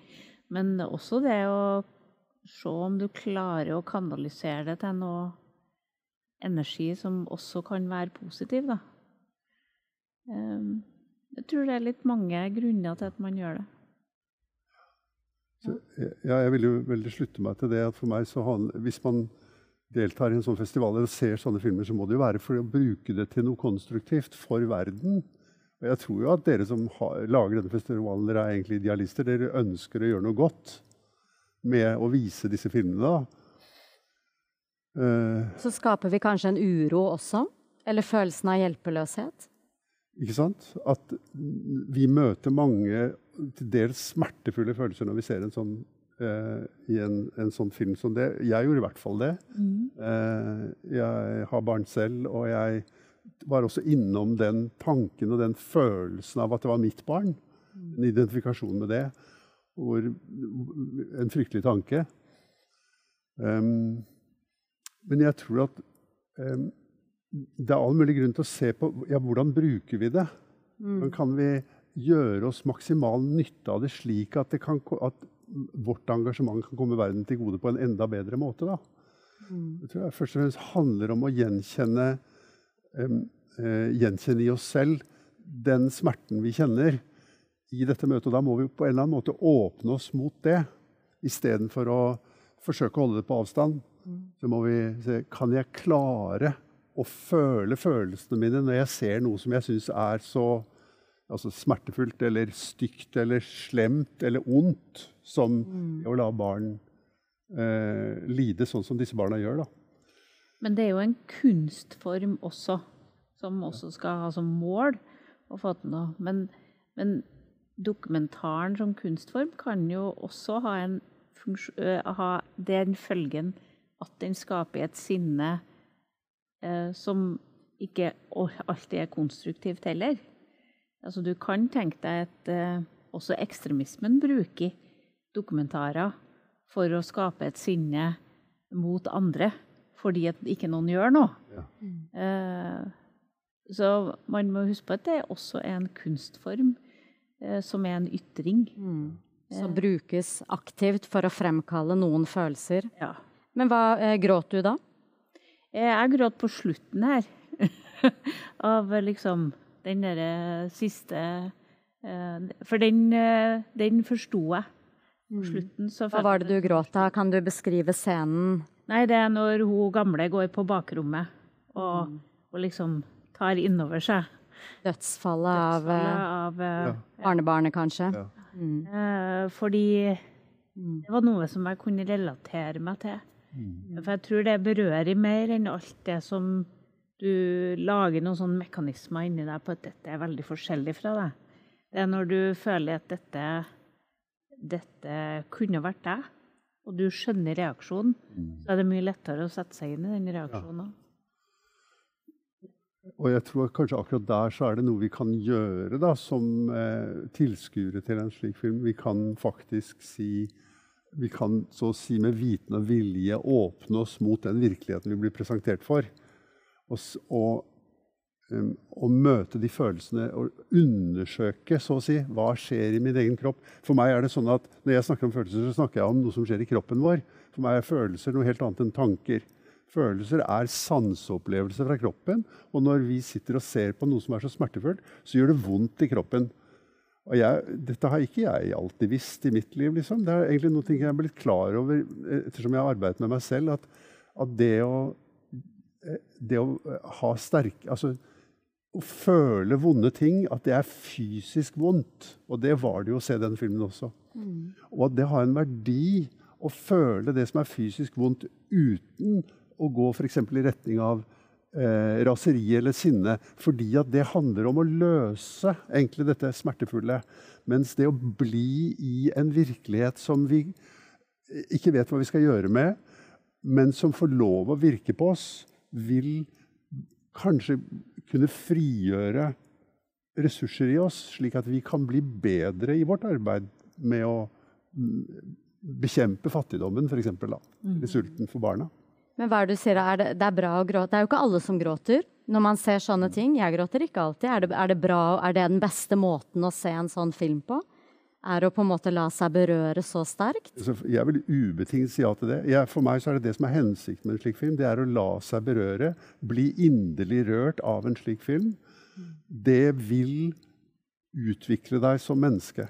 Men 0.50 0.80
også 0.82 1.22
det 1.24 1.44
å 1.48 1.84
se 2.50 2.72
om 2.72 2.98
du 2.98 3.08
klarer 3.14 3.76
å 3.76 3.86
kanalisere 3.86 4.66
det 4.72 4.80
til 4.82 4.98
noe 4.98 5.28
energi 6.46 6.94
som 6.98 7.26
også 7.30 7.62
kan 7.68 7.86
være 7.92 8.16
positiv, 8.16 8.72
da. 8.72 8.80
Ehm, 10.32 10.80
Jeg 11.38 11.46
tror 11.46 11.68
det 11.68 11.76
er 11.76 11.84
litt 11.86 12.02
mange 12.10 12.40
grunner 12.56 12.96
til 12.98 13.12
at 13.12 13.20
man 13.22 13.36
gjør 13.38 13.60
det. 13.60 13.66
Så, 15.60 15.75
ja, 16.24 16.38
jeg 16.46 16.51
vil 16.56 16.66
jo 16.68 16.74
veldig 16.88 17.12
slutte 17.12 17.44
meg 17.44 17.58
til 17.60 17.72
det. 17.74 17.82
at 17.89 17.98
for 17.98 18.08
meg 18.08 18.28
så 18.30 18.44
han, 18.46 18.70
Hvis 18.80 19.01
man 19.04 19.25
deltar 19.94 20.32
i 20.32 20.38
en 20.38 20.46
sånn 20.46 20.58
festival 20.60 20.96
eller 20.96 21.10
ser 21.10 21.36
sånne 21.42 21.60
filmer, 21.60 21.84
så 21.84 21.96
må 21.98 22.06
det 22.08 22.16
jo 22.16 22.22
være 22.22 22.39
for 22.39 22.60
å 22.60 22.63
bruke 22.63 23.16
det 23.18 23.30
til 23.34 23.44
noe 23.48 23.60
konstruktivt 23.60 24.38
for 24.38 24.63
verden. 24.70 25.24
Og 25.82 25.88
jeg 25.88 26.00
tror 26.04 26.22
jo 26.22 26.32
at 26.34 26.46
dere 26.46 26.66
som 26.68 26.86
har, 27.00 27.25
lager 27.28 27.60
denne 27.60 27.72
festivalen, 27.74 28.28
dere 28.28 28.44
er 28.44 28.56
egentlig 28.58 28.82
idealister. 28.82 29.25
Dere 29.28 29.51
ønsker 29.60 30.04
å 30.04 30.12
gjøre 30.13 30.25
noe 30.28 30.38
godt 30.38 30.80
med 31.63 31.98
å 31.98 32.10
vise 32.12 32.48
disse 32.51 32.70
filmene. 32.72 33.01
da. 33.01 33.25
Eh, 35.00 35.60
Så 35.60 35.72
skaper 35.72 36.12
vi 36.12 36.20
kanskje 36.20 36.54
en 36.54 36.60
uro 36.60 37.06
også? 37.16 37.46
Eller 37.88 38.06
følelsen 38.06 38.51
av 38.51 38.60
hjelpeløshet? 38.62 39.48
Ikke 40.20 40.36
sant? 40.36 40.74
At 40.86 41.13
vi 41.34 42.08
møter 42.12 42.51
mange 42.51 43.13
til 43.58 43.72
dels 43.72 44.10
smertefulle 44.13 44.75
følelser 44.77 45.08
når 45.08 45.19
vi 45.19 45.25
ser 45.29 45.46
en 45.46 45.55
sånn, 45.55 45.79
Uh, 46.19 46.65
i 46.91 46.98
en, 47.00 47.29
en 47.39 47.48
sånn 47.48 47.69
film 47.72 47.93
som 47.96 48.12
det. 48.12 48.25
Jeg 48.43 48.65
gjorde 48.67 48.81
i 48.81 48.84
hvert 48.84 48.98
fall 49.00 49.22
det. 49.22 49.29
Eh, 50.03 50.63
jeg 50.91 51.46
har 51.48 51.62
barn 51.63 51.86
selv, 51.88 52.25
og 52.27 52.50
jeg 52.50 52.81
var 53.48 53.63
også 53.63 53.86
innom 53.88 54.34
den 54.36 54.65
tanken 54.84 55.31
og 55.31 55.39
den 55.39 55.55
følelsen 55.55 56.43
av 56.43 56.58
at 56.58 56.65
det 56.65 56.72
var 56.74 56.81
mitt 56.81 57.05
barn. 57.08 57.31
En 57.96 58.10
identifikasjon 58.10 58.81
med 58.81 58.91
det. 58.91 59.05
Hvor, 59.79 60.10
en 61.24 61.31
fryktelig 61.31 61.63
tanke. 61.63 62.03
Um, 63.39 64.03
men 65.08 65.24
jeg 65.24 65.38
tror 65.39 65.69
at 65.69 65.79
um, 66.36 66.67
det 67.31 67.72
er 67.72 67.79
all 67.79 67.96
mulig 67.96 68.17
grunn 68.17 68.36
til 68.36 68.43
å 68.43 68.50
se 68.50 68.74
på 68.75 68.89
ja, 69.08 69.22
hvordan 69.24 69.53
bruker 69.55 70.01
vi 70.01 70.12
det. 70.12 70.27
Mm. 70.79 71.10
kan 71.12 71.34
vi 71.36 71.48
gjøre 71.98 72.50
oss 72.50 72.63
maksimal 72.69 73.24
nytte 73.24 73.74
av 73.74 73.84
det 73.84 73.91
slik 73.93 74.38
at, 74.39 74.51
det 74.53 74.62
kan, 74.63 74.79
at 75.01 75.15
vårt 75.74 76.10
engasjement 76.13 76.63
kan 76.65 76.79
komme 76.79 76.98
verden 77.00 77.25
til 77.27 77.39
gode 77.41 77.60
på 77.62 77.72
en 77.72 77.81
enda 77.81 78.08
bedre 78.10 78.39
måte. 78.39 78.67
Da. 78.69 78.77
Det 79.50 79.89
tror 79.89 80.05
jeg 80.05 80.17
først 80.17 80.38
og 80.38 80.43
fremst 80.43 80.63
handler 80.74 81.13
om 81.15 81.25
å 81.25 81.34
gjenkjenne, 81.34 82.10
um, 83.00 83.22
uh, 83.58 83.89
gjenkjenne 83.98 84.46
i 84.46 84.51
oss 84.53 84.67
selv 84.75 85.01
den 85.39 85.89
smerten 85.93 86.43
vi 86.43 86.53
kjenner 86.53 87.00
i 87.74 87.86
dette 87.88 88.10
møtet. 88.10 88.29
Og 88.29 88.38
da 88.38 88.43
må 88.46 88.58
vi 88.60 88.69
på 88.69 88.86
en 88.86 88.93
eller 88.93 89.08
annen 89.08 89.17
måte 89.17 89.34
åpne 89.34 89.96
oss 89.98 90.12
mot 90.17 90.36
det, 90.46 90.62
istedenfor 91.25 91.89
å 91.91 92.01
forsøke 92.63 93.00
å 93.00 93.08
holde 93.08 93.22
det 93.22 93.27
på 93.27 93.39
avstand. 93.41 93.79
Så 94.39 94.50
må 94.50 94.62
vi 94.65 94.77
se 95.05 95.24
kan 95.31 95.51
jeg 95.53 95.69
klare 95.75 96.53
å 97.00 97.05
føle 97.05 97.77
følelsene 97.79 98.39
mine 98.39 98.62
når 98.63 98.81
jeg 98.81 98.91
ser 98.93 99.24
noe 99.24 99.39
som 99.39 99.53
jeg 99.55 99.65
syns 99.65 99.89
er 99.93 100.24
så 100.24 100.46
altså 101.30 101.52
smertefullt 101.54 102.22
eller 102.26 102.52
stygt 102.56 103.18
eller 103.22 103.44
slemt 103.46 104.24
eller 104.26 104.46
ondt 104.46 105.06
som 105.26 105.62
mm. 105.62 106.08
å 106.10 106.16
la 106.18 106.30
barn 106.34 106.72
eh, 107.54 108.22
lide 108.30 108.66
sånn 108.70 108.86
som 108.86 108.98
disse 108.98 109.18
barna 109.18 109.38
gjør. 109.42 109.64
da. 109.64 109.68
Men 110.60 110.76
det 110.76 110.88
er 110.88 110.96
jo 110.96 111.04
en 111.04 111.18
kunstform 111.30 112.38
også, 112.46 112.80
som 113.40 113.62
også 113.64 113.92
skal 113.96 114.26
ha 114.26 114.32
som 114.36 114.50
mål 114.60 114.98
å 115.50 115.60
få 115.60 115.76
til 115.80 115.94
noe. 115.94 116.12
Men, 116.18 116.48
men 117.00 117.22
dokumentaren 117.80 118.76
som 118.80 118.96
kunstform 118.98 119.54
kan 119.60 119.86
jo 119.92 120.10
også 120.18 120.60
ha, 120.66 120.76
en 120.84 121.00
ha 122.20 122.32
den 122.58 122.96
følgen 123.00 123.54
at 124.04 124.12
den 124.22 124.36
skaper 124.36 124.84
et 124.84 124.98
sinne 125.00 125.60
eh, 126.64 126.92
som 126.96 127.40
ikke 127.80 128.12
alltid 128.36 129.00
er 129.00 129.12
konstruktivt 129.12 129.88
heller. 129.88 130.18
Altså, 131.06 131.24
du 131.24 131.34
kan 131.39 131.68
tenke 131.72 132.00
deg 132.03 132.27
at 132.27 132.51
eh, 132.51 132.82
også 133.15 133.38
ekstremismen 133.39 134.20
bruker 134.22 134.74
dokumentarer 135.36 136.13
for 136.70 136.91
å 136.94 137.03
skape 137.06 137.48
et 137.48 137.60
sinne 137.60 138.13
mot 138.75 139.08
andre 139.10 139.51
fordi 140.00 140.29
at 140.32 140.39
ikke 140.48 140.70
noen 140.72 140.88
gjør 140.91 141.12
noe. 141.12 141.32
Ja. 141.51 141.63
Eh, 142.24 142.84
så 143.75 143.89
man 144.32 144.51
må 144.53 144.65
huske 144.70 144.88
på 144.88 144.96
at 144.98 145.06
det 145.06 145.18
er 145.20 145.34
også 145.34 145.62
en 145.68 145.89
kunstform 145.98 146.74
eh, 147.44 147.60
som 147.65 147.86
er 147.86 147.98
en 148.00 148.08
ytring. 148.08 148.63
Mm. 148.77 149.10
Som 149.53 149.74
brukes 149.74 150.38
aktivt 150.53 151.08
for 151.10 151.25
å 151.25 151.34
fremkalle 151.34 151.98
noen 151.98 152.27
følelser. 152.29 152.86
Ja. 153.01 153.15
Men 153.58 153.72
hva 153.72 153.98
eh, 153.98 154.15
gråt 154.22 154.53
du 154.53 154.62
da? 154.65 154.75
Jeg 155.75 156.13
gråt 156.15 156.38
på 156.39 156.50
slutten 156.50 157.06
her. 157.06 157.27
Av 158.72 158.94
liksom 159.03 159.50
den 159.88 160.04
derre 160.04 160.32
siste 160.76 161.20
eh, 162.04 162.50
For 162.68 162.82
den, 162.82 163.08
eh, 163.14 163.62
den 163.78 164.04
forsto 164.08 164.42
jeg. 164.56 164.68
På 165.30 165.44
mm. 165.44 165.46
slutten 165.46 165.94
så 165.94 166.10
Hva 166.10 166.24
var 166.26 166.42
det 166.42 166.50
du 166.50 166.58
gråt 166.66 166.96
av? 166.98 167.12
Kan 167.14 167.30
du 167.30 167.38
beskrive 167.46 167.94
scenen? 167.94 168.64
Nei, 168.90 169.04
det 169.06 169.18
er 169.20 169.30
når 169.30 169.62
hun 169.70 169.94
gamle 169.94 170.26
går 170.34 170.50
på 170.54 170.66
bakrommet 170.66 171.30
og, 171.78 172.10
mm. 172.10 172.20
og 172.54 172.64
liksom 172.64 173.00
tar 173.38 173.62
innover 173.62 174.02
seg. 174.04 174.26
Dødsfallet, 174.84 175.86
Dødsfallet 175.86 176.10
av, 176.26 176.60
av 176.60 176.64
ja. 176.66 176.96
barnebarnet, 177.24 177.74
kanskje? 177.76 178.10
Ja. 178.16 178.26
Mm. 178.58 178.80
Eh, 178.88 179.46
fordi 179.54 179.86
mm. 180.10 180.98
det 181.06 181.14
var 181.14 181.24
noe 181.24 181.48
som 181.52 181.68
jeg 181.70 181.80
kunne 181.80 182.08
relatere 182.08 182.82
meg 182.84 183.00
til. 183.04 183.22
Mm. 183.54 184.02
For 184.02 184.14
jeg 184.16 184.24
tror 184.26 184.46
det 184.46 184.58
berører 184.66 185.16
mer 185.18 185.54
enn 185.56 185.70
alt 185.70 185.96
det 186.10 186.20
som 186.26 186.66
du 187.20 187.76
lager 187.80 188.24
noen 188.24 188.38
sånne 188.40 188.64
mekanismer 188.64 189.28
inni 189.28 189.46
deg 189.48 189.64
på 189.66 189.76
at 189.76 189.84
dette 189.90 190.12
er 190.12 190.22
veldig 190.22 190.46
forskjellig 190.48 190.96
fra 190.96 191.16
deg. 191.18 191.60
Det 191.90 192.04
er 192.04 192.10
når 192.10 192.30
du 192.30 192.40
føler 192.60 193.00
at 193.00 193.10
dette, 193.12 193.46
dette 194.76 195.18
kunne 195.52 195.82
vært 195.84 196.04
deg, 196.06 196.24
og 196.88 196.96
du 196.98 197.06
skjønner 197.14 197.58
reaksjonen, 197.60 198.16
mm. 198.16 198.50
så 198.64 198.74
er 198.74 198.80
det 198.80 198.88
mye 198.90 199.06
lettere 199.06 199.46
å 199.46 199.52
sette 199.52 199.78
seg 199.78 199.96
inn 199.96 200.08
i 200.08 200.16
den 200.16 200.32
reaksjonen. 200.38 200.90
Ja. 200.90 201.00
Og 203.18 203.30
jeg 203.32 203.44
tror 203.48 203.72
kanskje 203.74 203.98
akkurat 203.98 204.26
der 204.30 204.54
så 204.54 204.68
er 204.68 204.78
det 204.78 204.86
noe 204.86 205.02
vi 205.02 205.10
kan 205.12 205.32
gjøre 205.34 205.98
da, 206.02 206.14
som 206.20 206.70
eh, 206.70 207.28
tilskuere 207.36 208.04
til 208.06 208.22
en 208.22 208.32
slik 208.34 208.58
film. 208.60 208.82
Vi 208.86 208.94
kan 208.98 209.34
faktisk 209.40 210.04
si 210.06 210.48
Vi 211.10 211.26
kan 211.34 211.64
så 211.74 211.88
å 211.90 211.96
si 211.98 212.20
med 212.22 212.36
viten 212.38 212.76
og 212.78 212.84
vilje 212.86 213.34
åpne 213.34 213.98
oss 214.04 214.20
mot 214.22 214.44
den 214.46 214.60
virkeligheten 214.62 215.10
vi 215.10 215.18
blir 215.24 215.32
presentert 215.34 215.82
for 215.82 216.06
og, 216.89 217.65
um, 218.51 218.72
og, 218.98 219.12
møte 219.13 219.62
de 219.62 219.69
følelsene 219.72 220.29
og 220.38 220.50
undersøke 220.74 221.79
så 221.81 222.00
å 222.00 222.03
si, 222.03 222.17
hva 222.25 222.51
skjer 222.58 222.98
i 222.98 223.03
min 223.03 223.17
egen 223.22 223.38
kropp. 223.39 223.62
For 223.86 223.98
meg 223.98 224.15
er 224.15 224.25
det 224.25 224.34
sånn 224.34 224.50
at 224.51 224.65
Når 224.84 224.96
jeg 224.96 225.08
snakker 225.10 225.29
om 225.29 225.36
følelser, 225.36 225.67
så 225.69 225.77
snakker 225.77 226.01
jeg 226.01 226.10
om 226.10 226.24
noe 226.24 226.36
som 226.36 226.48
skjer 226.48 226.65
i 226.65 226.69
kroppen 226.69 227.01
vår. 227.03 227.24
For 227.53 227.65
meg 227.65 227.79
er 227.79 227.88
følelser 227.88 228.36
noe 228.36 228.48
helt 228.48 228.62
annet 228.65 228.86
enn 228.86 228.96
tanker. 228.96 229.46
Følelser 229.89 230.43
er 230.46 230.69
sanseopplevelser 230.69 231.88
fra 231.89 231.98
kroppen. 231.98 232.43
Og 232.74 232.86
når 232.86 233.05
vi 233.08 233.19
sitter 233.25 233.58
og 233.58 233.65
ser 233.65 233.96
på 233.98 234.10
noe 234.10 234.22
som 234.22 234.36
er 234.38 234.46
så 234.46 234.51
smertefullt, 234.53 235.01
så 235.24 235.39
gjør 235.39 235.53
det 235.53 235.62
vondt 235.65 236.05
i 236.05 236.10
kroppen. 236.12 236.50
Og 237.29 237.38
jeg, 237.38 237.77
dette 237.86 238.10
har 238.10 238.24
ikke 238.25 238.46
jeg 238.46 238.74
alltid 238.74 239.12
visst 239.12 239.43
i 239.46 239.53
mitt 239.53 239.75
liv. 239.77 239.93
Liksom. 239.98 240.22
Det 240.25 240.34
er 240.34 240.48
egentlig 240.48 240.72
noe 240.74 240.96
jeg 240.96 241.10
er 241.10 241.17
blitt 241.17 241.38
klar 241.38 241.77
over 241.77 242.01
ettersom 242.39 242.74
jeg 242.74 242.81
har 242.81 242.93
arbeidet 242.96 243.22
med 243.22 243.34
meg 243.36 243.43
selv. 243.46 243.75
At, 243.77 244.05
at 244.46 244.55
det 244.58 244.77
å 244.86 245.12
det 246.01 246.60
å 246.60 246.77
eh, 246.88 247.08
ha 247.20 247.32
sterk 247.39 247.88
Altså 247.91 248.13
å 248.89 249.01
føle 249.06 249.77
vonde 249.77 250.10
ting, 250.15 250.48
at 250.50 250.63
det 250.65 250.74
er 250.74 250.88
fysisk 250.88 251.75
vondt. 251.77 252.32
Og 252.50 252.58
det 252.63 252.74
var 252.82 253.03
det 253.06 253.13
jo 253.13 253.20
å 253.20 253.22
se 253.22 253.36
den 253.38 253.53
filmen 253.60 253.84
også. 253.86 254.10
Mm. 254.34 254.72
Og 254.96 255.03
at 255.06 255.18
det 255.20 255.27
har 255.29 255.46
en 255.46 255.53
verdi 255.53 256.24
å 256.58 256.72
føle 256.74 257.36
det 257.36 257.46
som 257.51 257.62
er 257.62 257.70
fysisk 257.70 258.18
vondt, 258.18 258.48
uten 258.74 259.44
å 259.77 259.91
gå 259.94 260.10
f.eks. 260.10 260.39
i 260.41 260.65
retning 260.65 261.03
av 261.06 261.22
eh, 261.77 262.25
raseri 262.25 262.65
eller 262.79 262.98
sinne. 262.98 263.38
Fordi 263.62 263.91
at 264.01 264.10
det 264.10 264.25
handler 264.34 264.72
om 264.72 264.82
å 264.82 264.88
løse 264.89 265.75
egentlig 265.86 266.25
dette 266.32 266.50
smertefulle. 266.58 267.22
Mens 267.70 267.94
det 267.94 268.10
å 268.10 268.18
bli 268.18 268.96
i 268.98 269.29
en 269.38 269.53
virkelighet 269.53 270.18
som 270.18 270.50
vi 270.50 270.65
ikke 271.70 271.94
vet 271.94 272.10
hva 272.10 272.20
vi 272.24 272.27
skal 272.29 272.41
gjøre 272.41 272.74
med, 272.74 272.98
men 273.62 273.94
som 273.94 274.13
får 274.15 274.34
lov 274.34 274.74
å 274.74 274.82
virke 274.82 275.13
på 275.13 275.29
oss, 275.34 275.68
vil 275.89 276.43
kanskje 277.38 277.79
kunne 278.29 278.50
frigjøre 278.51 279.51
ressurser 280.39 280.93
i 280.93 281.00
oss, 281.01 281.17
slik 281.36 281.58
at 281.60 281.67
vi 281.67 281.81
kan 281.86 282.05
bli 282.08 282.22
bedre 282.22 282.96
i 282.96 283.05
vårt 283.08 283.25
arbeid 283.27 283.67
med 284.00 284.24
å 284.27 284.36
mm, 284.96 285.55
bekjempe 285.79 286.51
fattigdommen, 286.51 287.10
f.eks. 287.10 287.31
Mm. 287.34 287.98
Eller 287.98 288.12
sulten 288.12 288.50
for 288.50 288.63
barna. 288.63 288.89
Men 289.39 289.51
hva 289.51 289.62
er 289.62 289.69
det 289.69 289.77
du 289.77 289.81
sier? 289.81 290.00
Er 290.00 290.19
det, 290.19 290.29
det, 290.39 290.48
er 290.48 290.55
bra 290.55 290.74
å 290.79 290.88
gråte? 290.88 291.12
Det 291.12 291.19
er 291.19 291.24
jo 291.24 291.29
ikke 291.29 291.43
alle 291.46 291.62
som 291.63 291.79
gråter 291.79 292.25
når 292.50 292.63
man 292.65 292.79
ser 292.79 293.00
sånne 293.03 293.29
ting. 293.31 293.55
Jeg 293.60 293.75
gråter 293.77 294.03
ikke 294.03 294.24
alltid. 294.25 294.50
Er 294.51 294.65
det, 294.65 294.72
er 294.75 294.91
det 294.91 295.00
bra, 295.00 295.22
er 295.46 295.55
det 295.55 295.67
den 295.69 295.81
beste 295.84 296.17
måten 296.19 296.65
å 296.65 296.74
se 296.75 296.91
en 296.91 297.12
sånn 297.12 297.31
film 297.36 297.62
på? 297.63 297.79
Er 298.39 298.63
å 298.63 298.72
på 298.72 298.84
en 298.84 298.89
måte 298.91 299.12
la 299.12 299.25
seg 299.34 299.51
berøre 299.55 300.03
så 300.05 300.24
sterkt? 300.27 300.72
Jeg 300.79 301.25
vil 301.27 301.41
ubetinget 301.48 302.13
si 302.13 302.24
ja 302.24 302.31
til 302.39 302.53
det. 302.53 302.62
Jeg, 302.72 302.88
for 302.91 303.05
meg 303.05 303.22
så 303.22 303.31
er 303.31 303.39
det 303.39 303.50
det 303.50 303.55
som 303.58 303.67
er 303.67 303.75
hensikten 303.75 304.29
med 304.29 304.38
en 304.38 304.43
slik 304.43 304.60
film. 304.60 304.77
Det 304.79 304.88
er 304.88 305.01
å 305.01 305.08
la 305.08 305.27
seg 305.43 305.65
berøre, 305.67 306.13
bli 306.39 306.69
inderlig 306.88 307.43
rørt 307.50 307.84
av 307.84 308.08
en 308.08 308.17
slik 308.19 308.43
film. 308.46 308.72
Det 309.48 309.91
vil 310.00 310.53
utvikle 311.36 312.00
deg 312.01 312.22
som 312.24 312.39
menneske. 312.39 312.88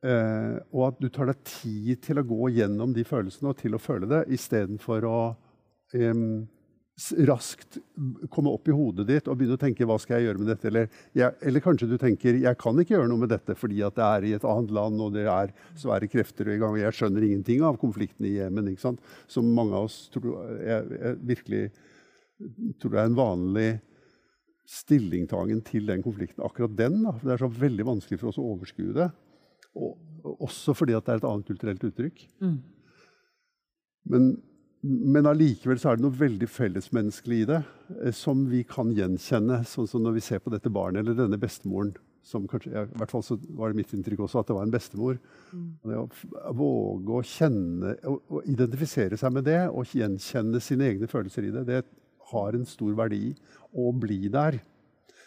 Eh, 0.00 0.56
og 0.72 0.86
at 0.86 1.02
du 1.02 1.10
tar 1.12 1.28
deg 1.28 1.42
tid 1.44 2.00
til 2.06 2.20
å 2.20 2.24
gå 2.24 2.48
gjennom 2.56 2.94
de 2.96 3.04
følelsene 3.04 3.52
og 3.52 3.58
til 3.60 3.76
å 3.76 3.82
føle 3.82 4.08
det, 4.08 4.22
istedenfor 4.32 5.04
å 5.04 5.18
eh, 5.92 6.24
raskt 7.28 7.78
komme 8.30 8.52
opp 8.52 8.68
i 8.68 8.74
hodet 8.74 9.06
ditt 9.08 9.28
og 9.28 9.38
begynne 9.38 9.56
å 9.56 9.60
tenke 9.60 9.86
'hva 9.86 9.98
skal 10.00 10.18
jeg 10.18 10.28
gjøre 10.28 10.38
med 10.38 10.50
dette?' 10.52 10.68
Eller, 10.68 10.88
jeg, 11.14 11.34
eller, 11.42 11.60
kanskje 11.60 11.88
du 11.88 11.96
tenker 11.98 12.34
'jeg 12.34 12.58
kan 12.58 12.76
ikke 12.76 12.94
gjøre 12.96 13.08
noe 13.08 13.22
med 13.24 13.30
dette 13.30 13.54
fordi 13.56 13.80
det 13.80 14.04
er 14.04 14.24
i 14.24 14.32
et 14.36 14.44
annet 14.44 14.70
land 14.70 15.00
og 15.00 15.12
det 15.12 15.26
er 15.26 15.52
svære 15.74 16.10
krefter 16.10 16.48
i 16.48 16.58
gang', 16.58 16.74
og 16.74 16.78
'jeg 16.78 16.92
skjønner 16.92 17.22
ingenting 17.22 17.62
av 17.62 17.78
konflikten 17.78 18.26
i 18.26 18.36
Jemen'. 18.38 18.98
Som 19.26 19.54
mange 19.54 19.72
av 19.72 19.84
oss 19.84 20.08
tror, 20.12 20.60
jeg, 20.60 21.00
jeg 21.00 21.16
virkelig 21.24 21.70
tror 22.80 22.90
det 22.90 23.00
er 23.00 23.08
en 23.10 23.16
vanlig 23.16 23.80
stillingtagen 24.70 25.62
til 25.66 25.86
den 25.86 26.02
konflikten. 26.02 26.44
Akkurat 26.44 26.76
den. 26.76 27.02
Da. 27.02 27.12
Det 27.22 27.32
er 27.32 27.42
så 27.42 27.50
veldig 27.50 27.86
vanskelig 27.86 28.20
for 28.20 28.30
oss 28.30 28.38
å 28.38 28.46
overskue 28.54 28.94
det. 28.94 29.10
Og, 29.74 29.96
også 30.40 30.74
fordi 30.76 30.92
det 30.92 31.08
er 31.08 31.20
et 31.20 31.26
annet 31.26 31.48
kulturelt 31.48 31.84
uttrykk. 31.84 32.22
Mm. 32.44 32.58
Men 34.10 34.30
men 34.80 35.28
allikevel 35.28 35.80
så 35.80 35.90
er 35.90 35.98
det 35.98 36.06
noe 36.06 36.16
veldig 36.16 36.46
fellesmenneskelig 36.48 37.40
i 37.42 37.48
det, 37.50 37.58
eh, 38.00 38.14
som 38.16 38.46
vi 38.48 38.62
kan 38.68 38.94
gjenkjenne. 38.96 39.60
Sånn 39.68 39.88
som 39.90 40.04
når 40.04 40.16
vi 40.16 40.22
ser 40.24 40.40
på 40.40 40.52
dette 40.52 40.72
barnet 40.72 41.02
eller 41.04 41.18
denne 41.18 41.40
bestemoren. 41.40 41.96
som 42.22 42.44
kanskje, 42.46 42.68
I 42.68 42.98
hvert 43.00 43.10
fall 43.10 43.22
så 43.24 43.38
var 43.56 43.70
det 43.70 43.78
mitt 43.78 43.92
inntrykk 43.96 44.20
også 44.20 44.42
at 44.42 44.50
det 44.50 44.54
var 44.54 44.66
en 44.66 44.70
bestemor. 44.74 45.16
Mm. 45.56 45.68
Det 45.88 45.96
å 45.96 46.52
våge 46.52 47.14
å 47.16 47.22
kjenne, 47.24 47.94
å, 48.04 48.18
å 48.28 48.42
identifisere 48.44 49.16
seg 49.16 49.32
med 49.32 49.46
det 49.48 49.62
og 49.70 49.88
gjenkjenne 49.88 50.60
sine 50.60 50.84
egne 50.84 51.08
følelser 51.08 51.48
i 51.48 51.52
det, 51.54 51.64
det 51.64 51.80
har 52.30 52.54
en 52.54 52.68
stor 52.68 52.92
verdi 52.94 53.32
å 53.72 53.88
bli 53.96 54.28
der. 54.28 54.60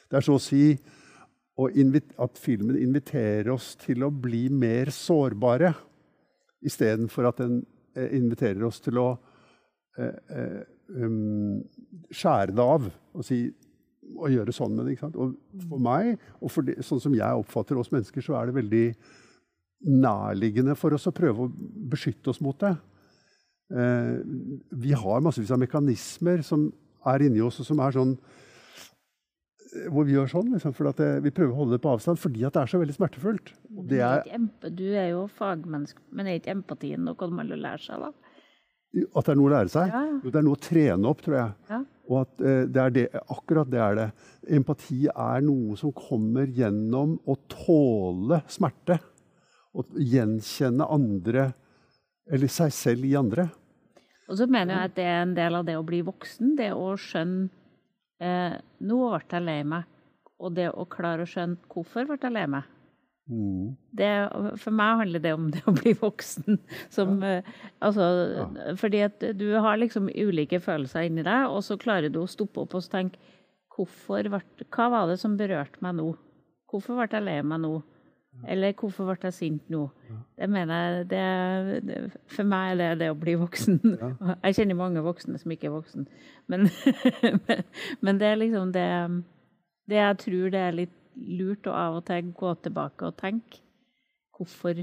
Det 0.05 0.19
er 0.19 0.21
så 0.21 0.37
å 0.37 0.43
si 0.45 0.77
at 1.57 2.39
filmen 2.39 2.77
inviterer 2.77 3.49
oss 3.51 3.73
til 3.81 4.05
å 4.05 4.13
bli 4.13 4.45
mer 4.53 4.93
sårbare. 4.93 5.73
Istedenfor 6.61 7.31
at 7.31 7.41
den 7.41 7.63
eh, 7.97 8.13
inviterer 8.13 8.69
oss 8.69 8.79
til 8.85 9.01
å 9.01 9.09
skjære 12.13 12.55
det 12.55 12.63
av 12.63 12.87
og 12.89 13.25
si 13.25 13.43
og 14.13 14.31
gjøre 14.33 14.53
sånn 14.55 14.75
med 14.75 14.85
det. 14.85 14.95
ikke 14.95 15.07
sant? 15.07 15.19
Og 15.19 15.67
for 15.69 15.81
meg, 15.81 16.15
og 16.39 16.51
for 16.53 16.67
det, 16.67 16.79
sånn 16.85 17.01
som 17.01 17.15
jeg 17.17 17.43
oppfatter 17.43 17.79
oss 17.79 17.91
mennesker, 17.93 18.23
så 18.25 18.37
er 18.39 18.49
det 18.49 18.57
veldig 18.57 18.85
nærliggende 20.03 20.75
for 20.79 20.95
oss 20.95 21.09
å 21.09 21.15
prøve 21.15 21.47
å 21.47 21.51
beskytte 21.91 22.31
oss 22.31 22.41
mot 22.43 22.57
det. 22.61 22.75
Eh, 23.73 24.15
vi 24.83 24.95
har 24.95 25.23
massevis 25.23 25.51
av 25.55 25.61
mekanismer 25.63 26.43
som 26.45 26.69
er 27.09 27.25
inni 27.25 27.43
oss, 27.43 27.59
og 27.63 27.67
som 27.67 27.81
er 27.83 27.95
sånn 27.95 28.13
eh, 28.13 29.87
hvor 29.91 30.07
vi 30.07 30.15
gjør 30.15 30.31
sånn, 30.35 30.51
liksom, 30.55 30.75
for 30.77 30.91
det, 30.99 31.09
Vi 31.25 31.33
prøver 31.35 31.55
å 31.55 31.61
holde 31.63 31.77
det 31.77 31.83
på 31.83 31.95
avstand 31.95 32.21
fordi 32.21 32.45
det 32.45 32.59
er 32.59 32.69
så 32.69 32.79
veldig 32.79 32.97
smertefullt. 32.99 33.55
Er, 33.97 34.27
du 34.69 34.87
er 34.91 35.09
jo 35.15 35.25
fagmenneske, 35.39 36.03
men 36.11 36.29
er 36.29 36.39
ikke 36.39 36.55
empatien 36.55 37.03
noe 37.07 37.31
man 37.31 37.49
må 37.51 37.59
lære 37.59 37.83
seg, 37.87 38.03
da? 38.03 38.32
At 38.93 39.25
det 39.25 39.33
er 39.33 39.39
noe 39.39 39.49
å 39.49 39.53
lære 39.55 39.73
seg? 39.73 39.93
Jo, 40.21 40.29
det 40.29 40.39
er 40.39 40.45
noe 40.45 40.57
å 40.57 40.61
trene 40.61 41.09
opp, 41.09 41.23
tror 41.25 41.37
jeg. 41.39 41.53
Ja. 41.71 41.79
Og 42.11 42.19
at 42.19 42.43
eh, 42.43 42.61
det 42.69 42.81
er 42.83 42.93
det, 42.93 43.05
akkurat 43.31 43.71
det 43.71 43.81
er 43.81 43.97
det. 43.97 44.05
Empati 44.57 44.99
er 45.09 45.43
noe 45.45 45.77
som 45.79 45.93
kommer 45.95 46.49
gjennom 46.51 47.15
å 47.25 47.37
tåle 47.51 48.43
smerte. 48.51 48.99
Å 49.73 49.85
gjenkjenne 49.97 50.85
andre, 50.93 51.47
eller 52.29 52.51
seg 52.51 52.73
selv 52.75 53.07
i 53.09 53.15
andre. 53.17 53.47
Og 54.29 54.37
så 54.39 54.45
mener 54.47 54.75
jeg 54.75 54.91
at 54.91 54.97
det 54.99 55.07
er 55.09 55.23
en 55.23 55.33
del 55.37 55.57
av 55.57 55.65
det 55.67 55.77
å 55.79 55.87
bli 55.87 56.03
voksen, 56.05 56.53
det 56.59 56.69
å 56.77 56.93
skjønne 56.99 57.49
eh, 58.23 58.59
Nå 58.83 58.99
ble 59.01 59.23
jeg 59.31 59.47
lei 59.47 59.59
meg. 59.73 59.89
Og 60.43 60.53
det 60.57 60.69
å 60.69 60.85
klare 60.91 61.25
å 61.25 61.29
skjønne 61.29 61.71
hvorfor 61.71 62.07
ble 62.09 62.19
jeg 62.21 62.35
lei 62.35 62.45
meg. 62.51 62.69
Det, 63.25 64.09
for 64.59 64.75
meg 64.75 64.97
handler 64.99 65.21
det 65.23 65.31
om 65.33 65.45
det 65.53 65.61
å 65.69 65.73
bli 65.75 65.93
voksen. 65.95 66.59
Som, 66.91 67.21
eh, 67.23 67.45
altså, 67.79 68.49
Fordi 68.79 69.03
at 69.05 69.23
du 69.39 69.47
har 69.63 69.79
liksom 69.79 70.09
ulike 70.11 70.59
følelser 70.59 71.07
inni 71.07 71.23
deg, 71.23 71.47
og 71.47 71.63
så 71.63 71.79
klarer 71.79 72.11
du 72.11 72.19
å 72.23 72.27
stoppe 72.29 72.65
opp 72.65 72.75
og 72.75 72.89
tenke 72.91 73.21
hvorfor 73.73 74.27
ble, 74.29 74.43
Hva 74.69 74.89
var 74.91 75.07
det 75.09 75.17
som 75.21 75.37
berørte 75.39 75.81
meg 75.81 75.97
nå? 76.01 76.11
Hvorfor 76.69 76.99
ble 76.99 77.09
jeg 77.11 77.25
lei 77.25 77.39
meg 77.47 77.63
nå? 77.63 77.73
Eller 78.49 78.73
hvorfor 78.73 79.07
ble 79.07 79.29
jeg 79.29 79.35
sint 79.35 79.67
nå? 79.69 79.85
Det 80.35 80.47
mener 80.49 80.73
jeg, 80.73 81.03
det, 81.11 81.25
det, 81.87 81.97
For 82.33 82.47
meg 82.49 82.73
er 82.73 82.79
det 82.79 82.87
det 83.03 83.09
å 83.13 83.17
bli 83.19 83.35
voksen. 83.37 83.77
Jeg 84.43 84.57
kjenner 84.57 84.79
mange 84.79 85.03
voksne 85.05 85.37
som 85.37 85.53
ikke 85.53 85.69
er 85.69 85.75
voksen. 85.75 86.07
Men, 86.51 86.65
men 88.01 88.17
det 88.19 88.27
er 88.27 88.39
liksom 88.41 88.73
det, 88.75 88.87
det 89.87 89.95
jeg 89.95 90.17
tror 90.25 90.49
det 90.51 90.59
er 90.59 90.75
litt 90.75 90.97
lurt 91.17 91.67
å 91.69 91.73
av 91.77 91.99
og 92.01 92.05
til 92.09 92.31
gå 92.37 92.53
tilbake 92.65 93.07
og 93.09 93.17
tenke 93.19 93.59
hvorfor, 94.37 94.79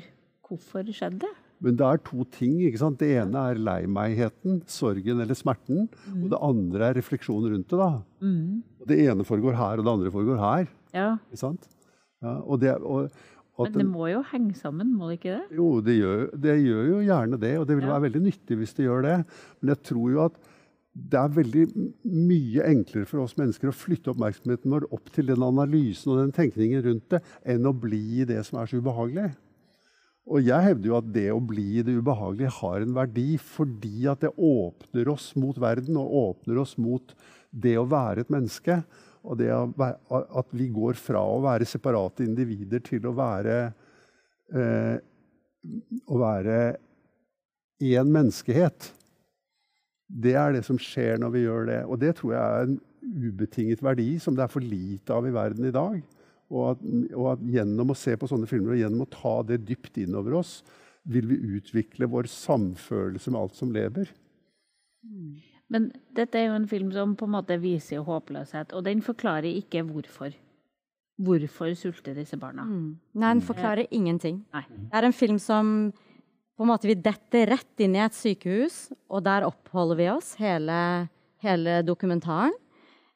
hvorfor 0.47 0.91
skjedde 0.95 1.25
det? 1.27 1.33
Men 1.61 1.77
det 1.77 1.85
er 1.85 1.99
to 2.07 2.25
ting. 2.33 2.55
ikke 2.65 2.81
sant? 2.81 2.97
Det 3.03 3.11
ene 3.21 3.41
er 3.51 3.59
lei 3.61 3.81
meg-heten, 3.85 4.63
sorgen 4.71 5.21
eller 5.21 5.37
smerten. 5.37 5.91
Og 6.09 6.31
det 6.33 6.39
andre 6.41 6.87
er 6.89 6.95
refleksjon 6.97 7.51
rundt 7.53 7.69
det. 7.69 7.77
da. 7.77 7.91
Mm. 8.25 8.63
Det 8.89 8.97
ene 9.05 9.27
foregår 9.29 9.59
her, 9.59 9.83
og 9.83 9.85
det 9.85 9.93
andre 9.93 10.13
foregår 10.15 10.41
her. 10.41 10.71
Ja, 10.97 11.11
ikke 11.29 11.43
sant? 11.43 11.69
Ja, 12.25 12.39
og 12.41 12.61
det, 12.63 12.73
og, 12.81 13.11
Men 13.61 13.73
det 13.77 13.85
må 13.91 14.09
jo 14.09 14.23
henge 14.31 14.55
sammen, 14.57 14.95
må 14.97 15.11
det 15.11 15.19
ikke 15.19 15.35
det? 15.37 15.57
Jo, 15.59 15.69
det 15.85 15.99
gjør, 15.99 16.23
det 16.41 16.55
gjør 16.65 16.87
jo 16.95 17.03
gjerne 17.05 17.41
det, 17.45 17.53
og 17.61 17.67
det 17.69 17.77
vil 17.77 17.85
Ja. 17.85 17.93
være 17.93 18.07
veldig 18.09 18.23
nyttig 18.25 18.57
hvis 18.57 18.73
det 18.79 18.87
gjør 18.87 19.03
det. 19.05 19.17
Men 19.61 19.75
jeg 19.75 19.83
tror 19.91 20.11
jo 20.15 20.25
at 20.25 20.33
det 20.91 21.19
er 21.21 21.35
veldig 21.37 21.67
mye 22.03 22.65
enklere 22.67 23.07
for 23.07 23.23
oss 23.23 23.37
mennesker 23.39 23.71
å 23.71 23.77
flytte 23.77 24.11
oppmerksomheten 24.11 24.73
vår 24.75 24.89
opp 24.95 25.13
til 25.15 25.29
den 25.31 25.45
analysen 25.47 26.11
og 26.13 26.19
den 26.19 26.35
tenkningen 26.35 26.83
rundt 26.87 27.07
det, 27.15 27.21
enn 27.47 27.69
å 27.69 27.75
bli 27.77 28.01
i 28.23 28.27
det 28.29 28.41
som 28.49 28.59
er 28.59 28.71
så 28.71 28.81
ubehagelig. 28.83 29.31
Og 30.31 30.45
jeg 30.47 30.67
hevder 30.67 30.91
jo 30.91 30.97
at 30.99 31.13
det 31.15 31.29
å 31.33 31.43
bli 31.43 31.67
i 31.81 31.85
det 31.87 31.95
ubehagelige 31.99 32.53
har 32.61 32.85
en 32.85 32.95
verdi 32.95 33.29
fordi 33.43 34.05
at 34.11 34.23
det 34.23 34.33
åpner 34.35 35.11
oss 35.11 35.31
mot 35.39 35.57
verden 35.59 35.99
og 35.99 36.17
åpner 36.21 36.61
oss 36.63 36.77
mot 36.79 37.15
det 37.51 37.77
å 37.81 37.89
være 37.91 38.27
et 38.27 38.35
menneske. 38.35 38.81
Og 39.27 39.41
det 39.41 39.51
at 39.53 40.55
vi 40.57 40.69
går 40.73 40.99
fra 41.01 41.23
å 41.23 41.41
være 41.45 41.69
separate 41.69 42.25
individer 42.27 42.83
til 42.85 43.09
å 43.09 43.17
være 43.17 43.57
eh, 44.55 44.97
å 46.07 46.21
være 46.21 46.61
én 47.81 48.13
menneskehet. 48.13 48.93
Det 50.11 50.35
er 50.35 50.57
det 50.57 50.65
som 50.67 50.79
skjer 50.81 51.21
når 51.23 51.35
vi 51.35 51.45
gjør 51.45 51.69
det. 51.71 51.81
Og 51.87 52.01
det 52.03 52.15
tror 52.19 52.35
jeg 52.35 52.43
er 52.43 52.67
en 52.67 52.79
ubetinget 53.01 53.83
verdi 53.85 54.09
som 54.23 54.35
det 54.37 54.45
er 54.45 54.53
for 54.53 54.65
lite 54.65 55.15
av 55.15 55.29
i 55.29 55.35
verden 55.35 55.69
i 55.69 55.75
dag. 55.75 56.01
Og 56.51 56.65
at, 56.73 56.83
og 57.15 57.27
at 57.37 57.45
gjennom 57.55 57.93
å 57.93 57.99
se 57.99 58.17
på 58.19 58.29
sånne 58.31 58.49
filmer 58.51 58.75
og 58.75 58.83
gjennom 58.83 59.05
å 59.05 59.13
ta 59.13 59.37
det 59.47 59.61
dypt 59.69 60.01
innover 60.03 60.41
oss, 60.41 60.61
vil 61.11 61.31
vi 61.31 61.39
utvikle 61.57 62.11
vår 62.11 62.29
samfølelse 62.31 63.31
med 63.31 63.41
alt 63.41 63.57
som 63.57 63.71
lever. 63.73 64.11
Men 65.71 65.89
dette 66.17 66.39
er 66.39 66.49
jo 66.51 66.59
en 66.59 66.69
film 66.69 66.91
som 66.93 67.15
på 67.17 67.29
en 67.29 67.37
måte 67.39 67.57
viser 67.63 68.03
håpløshet, 68.05 68.75
og 68.75 68.85
den 68.89 69.03
forklarer 69.07 69.49
ikke 69.63 69.85
hvorfor. 69.87 70.35
Hvorfor 71.21 71.75
sulter 71.77 72.17
disse 72.17 72.37
barna? 72.41 72.65
Mm. 72.65 72.97
Nei, 73.15 73.33
den 73.35 73.43
forklarer 73.45 73.91
ingenting. 73.93 74.43
Nei. 74.57 74.65
Det 74.91 74.99
er 74.99 75.07
en 75.07 75.17
film 75.17 75.39
som 75.39 75.93
på 76.61 76.67
en 76.67 76.75
måte 76.75 76.91
vi 76.91 76.99
detter 77.01 77.47
rett 77.49 77.81
inn 77.81 77.95
i 77.97 78.03
et 78.05 78.13
sykehus, 78.13 78.91
og 79.09 79.23
der 79.25 79.47
oppholder 79.47 79.97
vi 79.97 80.09
oss 80.13 80.35
hele, 80.37 80.77
hele 81.41 81.79
dokumentaren. 81.89 82.53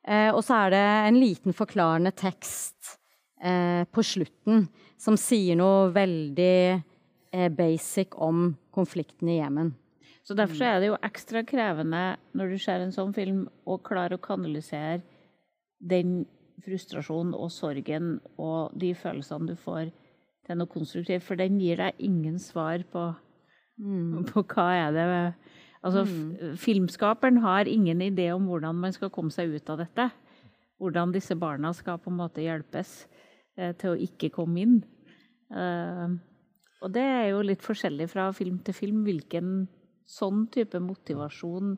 Eh, 0.00 0.30
og 0.30 0.40
så 0.46 0.62
er 0.62 0.70
det 0.72 0.84
en 1.10 1.18
liten 1.20 1.52
forklarende 1.52 2.08
tekst 2.16 2.94
eh, 3.44 3.84
på 3.84 4.00
slutten 4.00 4.62
som 4.96 5.18
sier 5.20 5.58
noe 5.60 5.90
veldig 5.92 6.56
eh, 6.72 7.50
basic 7.52 8.16
om 8.16 8.46
konflikten 8.72 9.28
i 9.28 9.36
Jemen. 9.42 9.74
Så 10.24 10.32
Derfor 10.32 10.56
så 10.56 10.70
er 10.70 10.80
det 10.80 10.88
jo 10.88 10.96
ekstra 11.04 11.42
krevende 11.44 12.04
når 12.32 12.54
du 12.54 12.62
ser 12.64 12.80
en 12.80 12.96
sånn 12.96 13.12
film, 13.12 13.42
å 13.68 13.76
klare 13.76 14.16
å 14.16 14.24
kanalisere 14.24 15.02
den 15.84 16.22
frustrasjonen 16.64 17.36
og 17.36 17.52
sorgen 17.52 18.22
og 18.40 18.72
de 18.72 18.94
følelsene 18.96 19.52
du 19.52 19.60
får, 19.60 19.92
til 20.48 20.60
noe 20.60 20.72
konstruktivt. 20.72 21.28
For 21.28 21.36
den 21.36 21.60
gir 21.60 21.84
deg 21.84 22.00
ingen 22.08 22.40
svar 22.40 22.88
på, 22.88 23.10
på 24.30 24.46
hva 24.54 24.70
er 24.86 24.96
det 24.96 25.08
Altså, 25.84 26.06
mm. 26.08 26.56
Filmskaperen 26.56 27.42
har 27.44 27.68
ingen 27.68 28.00
idé 28.00 28.30
om 28.32 28.46
hvordan 28.48 28.78
man 28.80 28.94
skal 28.94 29.10
komme 29.12 29.28
seg 29.34 29.52
ut 29.52 29.68
av 29.68 29.82
dette. 29.82 30.08
Hvordan 30.80 31.12
disse 31.12 31.36
barna 31.36 31.74
skal 31.76 31.98
på 32.00 32.08
en 32.08 32.22
måte 32.22 32.40
hjelpes 32.40 33.02
eh, 33.58 33.74
til 33.76 33.92
å 33.92 33.98
ikke 34.06 34.32
komme 34.32 34.62
inn. 34.62 34.78
Eh, 35.52 36.14
og 36.84 36.92
det 36.94 37.04
er 37.04 37.26
jo 37.34 37.44
litt 37.44 37.64
forskjellig 37.64 38.08
fra 38.12 38.30
film 38.32 38.62
til 38.64 38.76
film 38.76 39.04
hvilken 39.04 39.66
sånn 40.08 40.46
type 40.52 40.80
motivasjon 40.80 41.76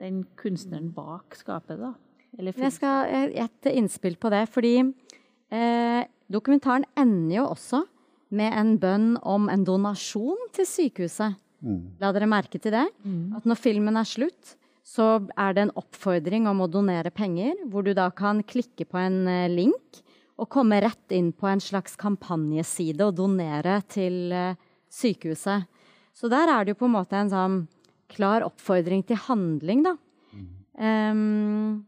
den 0.00 0.22
kunstneren 0.38 0.88
bak 0.94 1.36
skaper, 1.36 1.80
da. 1.80 1.92
Eller 2.38 2.56
Jeg 2.56 2.74
skal 2.76 3.08
gi 3.08 3.40
et 3.44 3.70
innspill 3.72 4.18
på 4.20 4.30
det, 4.32 4.44
fordi 4.52 4.74
eh, 4.84 6.02
dokumentaren 6.32 6.84
ender 6.96 7.40
jo 7.42 7.46
også 7.52 7.84
med 8.30 8.52
en 8.52 8.76
bønn 8.80 9.10
om 9.22 9.48
en 9.48 9.64
donasjon 9.64 10.50
til 10.56 10.66
sykehuset. 10.68 11.38
La 11.98 12.12
dere 12.14 12.28
merke 12.30 12.60
til 12.62 12.72
det? 12.74 12.86
At 13.36 13.46
når 13.48 13.58
filmen 13.58 13.96
er 13.96 14.06
slutt, 14.06 14.54
så 14.84 15.28
er 15.36 15.54
det 15.54 15.66
en 15.66 15.74
oppfordring 15.76 16.46
om 16.48 16.62
å 16.64 16.68
donere 16.70 17.10
penger, 17.10 17.54
hvor 17.68 17.84
du 17.84 17.92
da 17.94 18.08
kan 18.10 18.42
klikke 18.42 18.86
på 18.88 18.98
en 18.98 19.26
eh, 19.28 19.48
link 19.52 20.00
og 20.38 20.48
komme 20.48 20.78
rett 20.80 21.12
inn 21.12 21.32
på 21.32 21.48
en 21.50 21.60
slags 21.60 21.96
kampanjeside 21.98 23.04
og 23.04 23.16
donere 23.18 23.82
til 23.90 24.32
eh, 24.32 24.56
sykehuset. 24.88 25.66
Så 26.14 26.30
der 26.32 26.48
er 26.48 26.64
det 26.64 26.72
jo 26.72 26.80
på 26.80 26.88
en 26.88 26.96
måte 26.96 27.18
en 27.18 27.32
sånn 27.32 27.58
klar 28.08 28.46
oppfordring 28.46 29.02
til 29.04 29.20
handling, 29.28 29.84
da. 29.84 29.98
Ehm, 30.78 31.84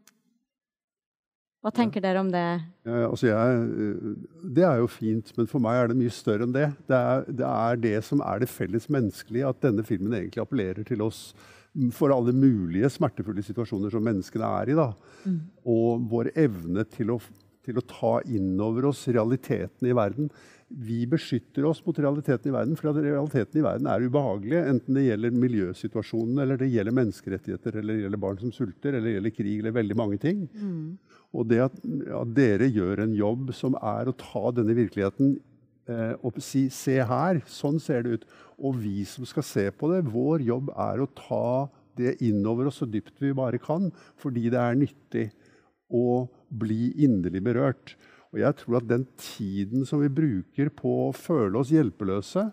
hva 1.61 1.69
tenker 1.69 2.01
dere 2.01 2.21
om 2.23 2.29
det? 2.33 2.41
Ja, 2.87 3.03
altså 3.05 3.27
jeg, 3.29 3.57
eh, 3.85 4.45
det 4.57 4.63
er 4.65 4.79
jo 4.81 4.87
fint, 4.89 5.29
men 5.37 5.49
for 5.49 5.61
meg 5.61 5.77
er 5.77 5.91
det 5.91 5.97
mye 5.99 6.13
større 6.13 6.47
enn 6.47 6.55
det. 6.55 6.71
Det 6.89 6.97
er, 6.97 7.27
det 7.29 7.49
er 7.49 7.81
det 7.83 7.97
som 8.07 8.23
er 8.25 8.41
det 8.41 8.49
felles 8.49 8.89
menneskelige, 8.89 9.49
at 9.51 9.61
denne 9.61 9.85
filmen 9.85 10.15
egentlig 10.17 10.41
appellerer 10.41 10.87
til 10.87 11.05
oss 11.05 11.27
for 11.95 12.11
alle 12.11 12.33
mulige 12.35 12.89
smertefulle 12.91 13.45
situasjoner 13.45 13.93
som 13.93 14.03
menneskene 14.03 14.49
er 14.61 14.73
i. 14.73 14.79
Da. 14.79 14.89
Og 15.69 16.09
vår 16.11 16.31
evne 16.33 16.83
til 16.97 17.13
å, 17.13 17.19
til 17.63 17.77
å 17.77 17.85
ta 17.87 18.17
inn 18.25 18.55
over 18.59 18.89
oss 18.89 19.05
realiteten 19.07 19.87
i 19.87 19.95
verden. 19.95 20.33
Vi 20.71 21.03
beskytter 21.09 21.65
oss 21.67 21.81
mot 21.85 21.97
realiteten 21.99 22.47
i 22.47 22.53
verden, 22.55 22.77
for 22.79 22.95
realiteten 22.95 23.59
i 23.59 23.63
verden 23.65 23.89
er 23.91 24.05
ubehagelig. 24.07 24.59
Enten 24.71 24.95
det 24.95 25.03
gjelder 25.03 25.39
miljøsituasjonen, 25.43 26.39
eller 26.43 26.59
det 26.61 26.69
gjelder 26.71 26.95
menneskerettigheter, 26.95 27.79
eller 27.81 27.97
det 27.97 28.05
gjelder 28.05 28.21
barn 28.23 28.39
som 28.39 28.53
sulter, 28.55 28.93
eller 28.93 29.09
det 29.09 29.15
gjelder 29.17 29.35
krig, 29.35 29.57
eller 29.59 29.75
veldig 29.75 29.97
mange 29.99 30.19
ting. 30.21 30.45
Og 31.35 31.47
det 31.47 31.59
at, 31.65 31.75
at 32.21 32.35
dere 32.35 32.71
gjør 32.71 33.03
en 33.03 33.15
jobb 33.15 33.51
som 33.55 33.75
er 33.75 34.07
å 34.07 34.15
ta 34.15 34.51
denne 34.55 34.75
virkeligheten 34.77 35.35
eh, 35.91 36.13
og 36.23 36.39
si 36.43 36.65
se 36.71 36.97
her, 37.03 37.41
sånn 37.47 37.79
ser 37.79 38.03
det 38.03 38.15
ut. 38.15 38.25
Og 38.61 38.79
vi 38.79 39.03
som 39.07 39.27
skal 39.27 39.43
se 39.47 39.67
på 39.71 39.91
det, 39.91 40.03
vår 40.11 40.43
jobb 40.47 40.71
er 40.75 41.01
å 41.01 41.11
ta 41.17 41.69
det 41.99 42.17
innover 42.23 42.69
oss 42.69 42.79
så 42.81 42.87
dypt 42.87 43.19
vi 43.19 43.33
bare 43.35 43.59
kan, 43.61 43.89
fordi 44.19 44.47
det 44.51 44.59
er 44.59 44.79
nyttig 44.79 45.27
å 45.91 46.27
bli 46.47 46.93
inderlig 47.03 47.43
berørt. 47.43 47.95
Og 48.31 48.39
jeg 48.39 48.57
tror 48.61 48.79
at 48.79 48.87
den 48.87 49.05
tiden 49.19 49.85
som 49.87 50.01
vi 50.03 50.11
bruker 50.11 50.71
på 50.75 50.91
å 51.07 51.15
føle 51.15 51.59
oss 51.59 51.73
hjelpeløse, 51.73 52.47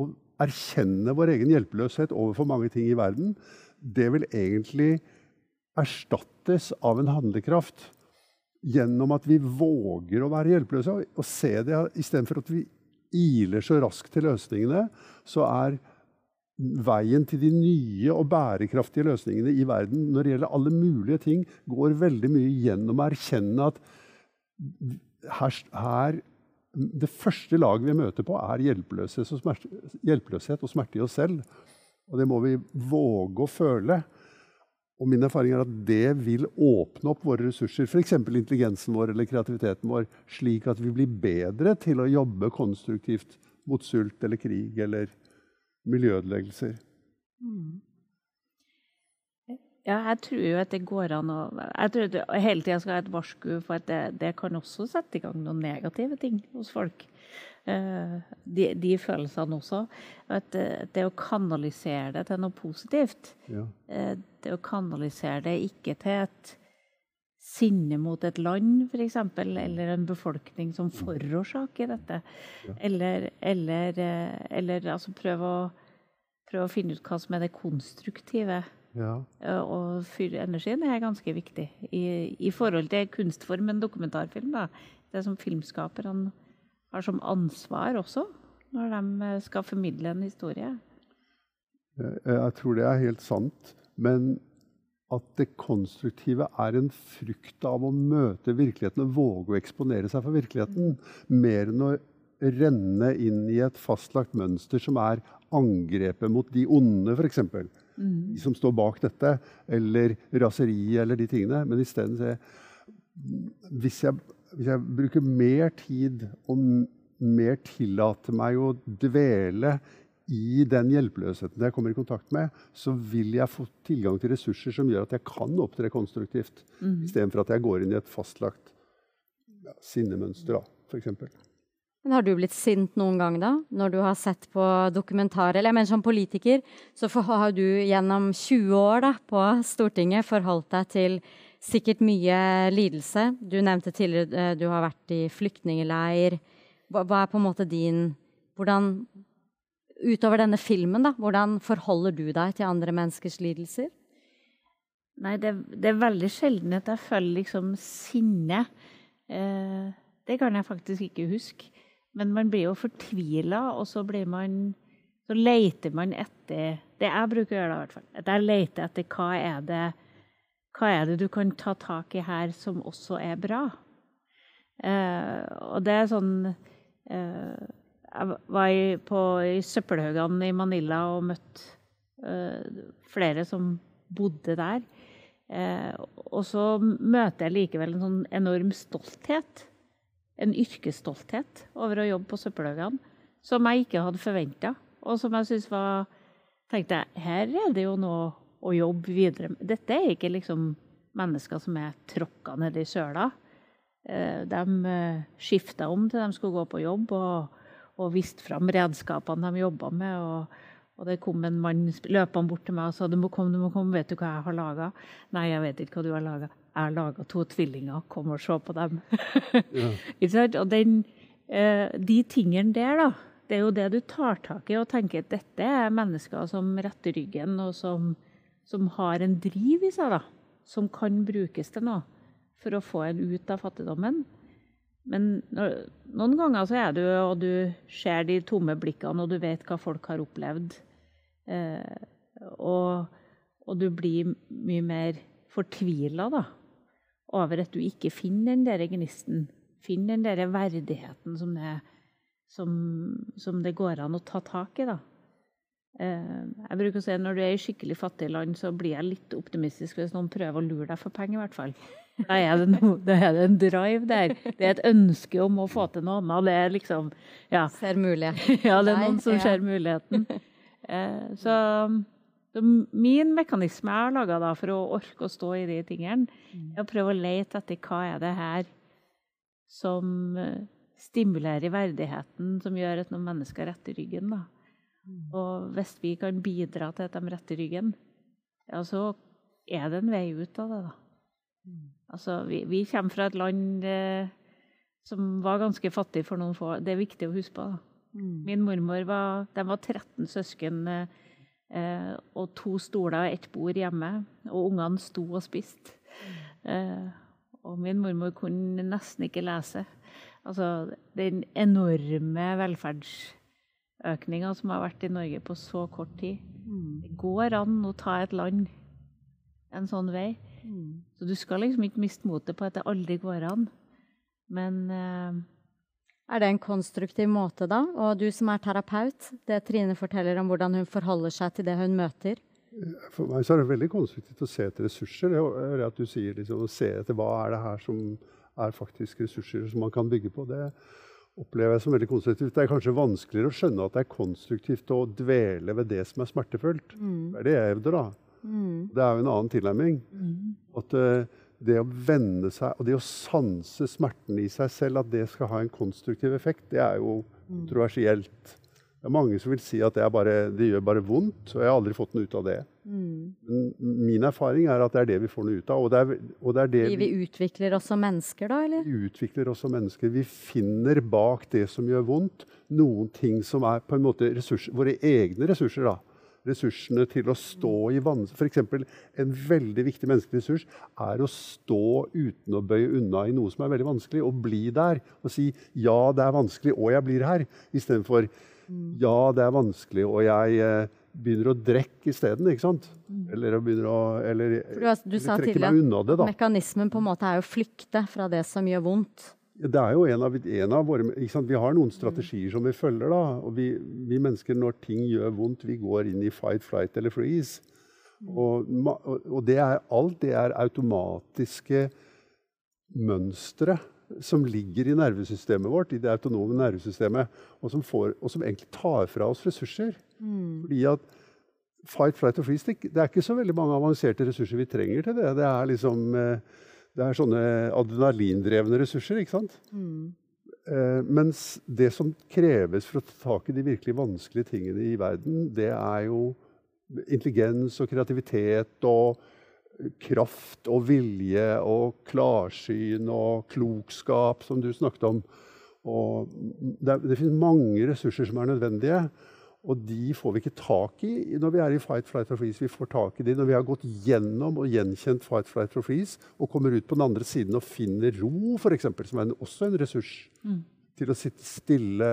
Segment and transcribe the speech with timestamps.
[0.00, 3.34] og erkjenne vår egen hjelpeløshet overfor mange ting i verden,
[3.80, 4.92] det vil egentlig
[5.80, 7.90] erstattes av en handlekraft
[8.60, 10.96] gjennom at vi våger å være hjelpeløse.
[11.16, 12.64] Og se det istedenfor at vi
[13.16, 14.86] iler så raskt til løsningene,
[15.28, 15.78] så er
[16.60, 21.46] veien til de nye og bærekraftige løsningene i verden når det gjelder alle mulige ting,
[21.68, 23.80] går veldig mye gjennom å erkjenne at
[25.28, 26.20] her, her
[26.70, 29.68] det første laget vi møter på, er hjelpeløshet og, smerte,
[30.06, 31.40] hjelpeløshet og smerte i oss selv.
[32.10, 32.56] Og det må vi
[32.90, 34.00] våge å føle.
[35.00, 38.12] Og min erfaring er at det vil åpne opp våre ressurser, f.eks.
[38.20, 43.38] intelligensen vår eller kreativiteten vår, slik at vi blir bedre til å jobbe konstruktivt
[43.70, 45.08] mot sult eller krig eller
[45.88, 46.74] miljøødeleggelser.
[47.40, 47.80] Mm.
[49.88, 52.80] Ja, jeg tror jo at det går an å Jeg tror at du hele tida
[52.82, 56.18] skal ha et varsku for at det, det, kan også sette i gang noen negative
[56.20, 57.06] ting hos folk.
[57.68, 59.84] Uh, de, de, følelsene også.
[60.32, 60.66] At det,
[60.96, 63.66] det, å kanalisere det til noe positivt ja.
[63.92, 66.56] uh, Det å kanalisere det ikke til et
[67.50, 72.20] sinne mot et land, f.eks., eller en befolkning som forårsaker dette.
[72.68, 72.74] Ja.
[72.88, 73.96] Eller, eller,
[74.50, 75.62] eller altså prøve å,
[76.50, 78.60] prøve å finne ut hva som er det konstruktive
[78.98, 79.14] ja.
[79.62, 82.04] Og energien er ganske viktig i,
[82.38, 84.52] i, forhold til kunstformen dokumentarfilm.
[84.52, 84.66] Da.
[85.12, 86.32] Det som filmskaperne
[86.92, 88.26] har som ansvar også,
[88.74, 90.78] når de skal formidle en historie.
[91.98, 93.74] Jeg tror det er helt sant.
[93.96, 94.38] Men
[95.10, 100.22] at det konstruktive er en frykt av å møte virkeligheten og våge å eksponere seg
[100.22, 100.94] for virkeligheten,
[101.28, 101.90] mer enn å
[102.40, 105.20] renne inn i et fastlagt mønster som er
[105.52, 107.42] angrepet mot de onde, f.eks
[108.00, 108.36] mm.
[108.40, 109.36] som står bak dette,
[109.68, 111.62] eller raseriet eller de tingene.
[111.68, 112.34] Men isteden se
[113.82, 114.16] hvis jeg,
[114.56, 116.60] hvis jeg bruker mer tid og
[117.20, 119.76] mer tillater meg å dvele
[120.30, 124.74] i den hjelpeløsheten jeg kommer i kontakt med, så vil jeg få tilgang til ressurser
[124.74, 126.62] som gjør at jeg kan opptre konstruktivt.
[126.78, 127.00] Mm.
[127.08, 128.72] Istedenfor at jeg går inn i et fastlagt
[129.66, 131.10] ja, sinnemønster, f.eks.
[132.00, 133.50] Men har du blitt sint noen gang, da?
[133.68, 135.52] Når du har sett på dokumentar?
[135.52, 136.62] Eller jeg mener som politiker,
[136.96, 141.18] så har du gjennom 20 år da, på Stortinget forholdt deg til
[141.60, 142.38] sikkert mye
[142.72, 143.26] lidelse.
[143.36, 146.38] Du nevnte tidligere eh, du har vært i flyktningleir.
[146.88, 148.08] Hva, hva er på en måte din
[148.60, 148.94] Hvordan
[150.00, 153.90] Utover denne filmen, da, hvordan forholder du deg til andre menneskers lidelser?
[155.20, 158.62] Nei, det, det er veldig sjelden at jeg føler liksom sinne.
[159.28, 159.92] Eh,
[160.24, 161.68] det kan jeg faktisk ikke huske.
[162.18, 164.74] Men man blir jo fortvila, og så blir man
[165.28, 168.06] Så leter man etter Det jeg bruker å gjøre, da, i hvert fall.
[168.18, 169.84] At jeg leter etter hva er det
[170.78, 173.64] hva er det du kan ta tak i her som også er bra?
[174.80, 175.42] Eh,
[175.74, 177.66] og det er sånn eh,
[178.14, 181.66] Jeg var i, på, i søppelhaugene i Manila og møtte
[182.24, 183.74] eh, flere som
[184.08, 184.80] bodde der.
[185.50, 185.92] Eh,
[186.30, 189.66] og så møter jeg likevel en sånn enorm stolthet
[190.40, 193.00] en yrkesstolthet over å jobbe på søppelhaugene
[193.44, 196.08] som jeg ikke hadde forventa, og som jeg syns var
[196.70, 199.62] tenkte jeg, Her er det jo noe å jobbe videre med.
[199.64, 200.74] Dette er ikke liksom
[201.16, 203.30] mennesker som er tråkka ned i søla.
[204.04, 207.64] Eh, de eh, skifta om til de skulle gå på jobb, og,
[207.96, 210.18] og viste fram redskapene de jobba med.
[210.20, 210.66] og
[211.00, 213.62] og det kom en mann løpende bort til meg og sa du må komme, du
[213.62, 214.90] må komme, vet du hva jeg har laga?
[215.32, 216.50] Nei, jeg vet ikke hva du har laga.
[216.70, 219.00] Jeg laga to tvillinger, kom og se på dem.
[219.74, 219.90] ja.
[220.62, 221.00] og den,
[221.48, 223.08] eh, de tingene der, da,
[223.50, 226.76] det er jo det du tar tak i og tenker at dette er mennesker som
[226.78, 228.12] retter ryggen, og som,
[228.62, 230.22] som har en driv i seg, da,
[230.62, 232.04] som kan brukes til noe
[232.60, 234.22] for å få en ut av fattigdommen.
[235.10, 239.64] Men noen ganger så er du og du ser de tomme blikkene, og du vet
[239.66, 240.76] hva folk har opplevd.
[241.50, 242.06] Eh,
[242.60, 243.08] og,
[243.66, 246.28] og, du blir mye mer fortvila
[247.36, 249.48] over at du ikke finner den der gnisten.
[249.84, 251.78] Finner den der verdigheten som det,
[252.50, 252.72] som,
[253.38, 254.88] som det, går an å ta tak i.
[254.88, 254.98] da.
[256.00, 258.96] Eh, jeg bruker å si at Når du er i skikkelig fattige land, så blir
[258.96, 261.38] jeg litt optimistisk hvis noen prøver å lure deg for penger.
[261.38, 261.74] i hvert fall.
[262.20, 264.34] Da er, det no, da er det en drive der.
[264.44, 266.46] Det er et ønske om å få til noe annet.
[266.48, 267.10] Det er liksom
[267.52, 267.66] ja.
[267.78, 268.60] Ser muligheten.
[268.66, 270.26] Ja, det er noen som ser muligheten.
[270.90, 271.54] Eh, så,
[272.50, 276.72] så, min mekanisme jeg har laga for å orke å stå i de tingene, mm.
[276.74, 278.70] er å prøve å lete etter hva er det her
[279.70, 280.64] som eh,
[281.00, 284.34] stimulerer verdigheten, som gjør at noen mennesker retter ryggen.
[284.34, 284.42] da.
[285.06, 285.20] Mm.
[285.30, 287.94] Og hvis vi kan bidra til at de retter ryggen,
[288.70, 289.12] ja, så
[289.70, 290.92] er det en vei ut av det, da.
[291.70, 291.86] Mm.
[292.10, 294.34] Altså, vi, vi kommer fra et land eh,
[295.06, 297.70] som var ganske fattig for noen få Det er viktig å huske på.
[297.70, 297.78] da.
[298.18, 301.18] Min mormor var, var 13 søsken eh,
[301.70, 304.24] og to stoler og ett bord hjemme.
[304.50, 305.94] Og ungene sto og spiste.
[306.64, 307.08] Eh,
[307.64, 309.84] og min mormor kunne nesten ikke lese.
[310.44, 316.40] Altså den enorme velferdsøkninga som har vært i Norge på så kort tid.
[316.64, 317.00] Mm.
[317.04, 318.66] Det går an å ta et land
[319.76, 320.34] en sånn vei.
[320.64, 321.02] Mm.
[321.18, 323.68] Så du skal liksom ikke miste motet på at det aldri går an.
[324.50, 325.40] Men eh,
[326.30, 327.80] Er det en konstruktiv måte, da?
[327.98, 331.74] Og du som er terapeut, det Trine forteller om hvordan hun forholder seg til det
[331.80, 332.38] hun møter?
[333.10, 335.34] For meg så er det veldig konstruktivt å se etter ressurser.
[335.34, 337.98] Det at du sier liksom, å se etter hva er det her som
[338.60, 340.46] er faktisk ressurser som man kan bygge på.
[340.46, 340.70] Det
[341.40, 342.54] opplever jeg som veldig konstruktivt.
[342.54, 346.22] Det er kanskje vanskeligere å skjønne at det er konstruktivt å dvele ved det som
[346.22, 346.94] er smertefullt.
[346.94, 347.22] Mm.
[347.32, 348.06] Det er det jeg hevder, da.
[348.40, 348.76] Mm.
[348.94, 350.00] Det er jo en annen tilnærming.
[350.14, 350.50] Mm.
[350.80, 355.12] At uh, det å venne seg og det å sanse smerten i seg selv, at
[355.12, 357.60] det skal ha en konstruktiv effekt, det er jo troversielt.
[357.68, 358.56] kontroversielt.
[359.00, 361.70] Det er mange som vil si at det, bare, det, gjør bare vondt, og jeg
[361.70, 362.58] har aldri fått noe ut av det.
[362.84, 363.70] Mm.
[363.80, 365.86] Min erfaring er at det er det vi får noe ut av.
[365.86, 368.58] Og det er, og det er det vi, vi, utvikler oss som mennesker, da?
[368.66, 368.84] eller?
[368.84, 370.12] Vi utvikler oss som mennesker.
[370.12, 372.44] Vi finner bak det som gjør vondt,
[372.76, 375.88] noen ting som er på en måte ressurser, våre egne ressurser.
[375.88, 375.96] da
[376.48, 378.26] ressursene til å stå i vann...
[378.30, 378.60] F.eks.
[378.60, 380.66] en veldig viktig menneskelig ressurs
[381.00, 384.62] er å stå uten å bøye unna i noe som er veldig vanskelig, og bli
[384.74, 385.02] der.
[385.24, 388.28] Og si 'ja, det er vanskelig, og jeg blir her', istedenfor
[388.68, 388.96] mm.
[389.00, 392.46] 'ja, det er vanskelig, og jeg eh, begynner å drikke isteden'.
[392.46, 393.26] Mm.
[393.34, 397.42] Eller å begynne å eller, du, du sa tidligere at mekanismen på en måte er
[397.42, 399.34] å flykte fra det som gjør vondt.
[399.60, 403.10] Det er jo en av, en av våre Vi har noen strategier som vi følger.
[403.12, 403.74] da, og vi,
[404.08, 407.60] vi, mennesker, når ting gjør vondt, vi går inn i fight, flight eller freeze.
[408.24, 408.68] Og,
[409.28, 411.88] og det er, alt det er automatiske
[412.96, 413.78] mønstre
[414.24, 418.68] som ligger i nervesystemet vårt, i det autonome nervesystemet, og som, får, og som egentlig
[418.74, 419.92] tar fra oss ressurser.
[420.18, 420.64] Mm.
[420.64, 421.04] Fordi at
[421.88, 425.20] fight, flight og freeze, det, er ikke så veldig mange avanserte ressurser vi trenger til
[425.20, 425.36] det.
[425.38, 426.10] Det er liksom...
[426.16, 426.66] Eh,
[426.98, 427.42] det er sånne
[427.76, 429.20] adrenalindrevne ressurser.
[429.22, 429.56] ikke sant?
[429.72, 430.10] Mm.
[430.70, 434.96] Eh, mens det som kreves for å ta tak i de virkelig vanskelige tingene i
[435.00, 436.32] verden, det er jo
[437.06, 439.20] intelligens og kreativitet og
[440.02, 445.22] kraft og vilje og klarsyn og klokskap, som du snakket om.
[445.88, 446.28] Og
[446.82, 449.04] det, det finnes mange ressurser som er nødvendige.
[449.68, 452.62] Og de får vi ikke tak i når vi er i fight, flight or freeze.
[452.62, 455.84] Vi får tak i de når vi har gått gjennom og gjenkjent fight, flight or
[455.84, 459.34] freeze og kommer ut på den andre siden og finner ro, f.eks., som er en,
[459.36, 460.14] også en ressurs.
[460.48, 460.62] Mm.
[460.96, 462.10] Til å sitte stille,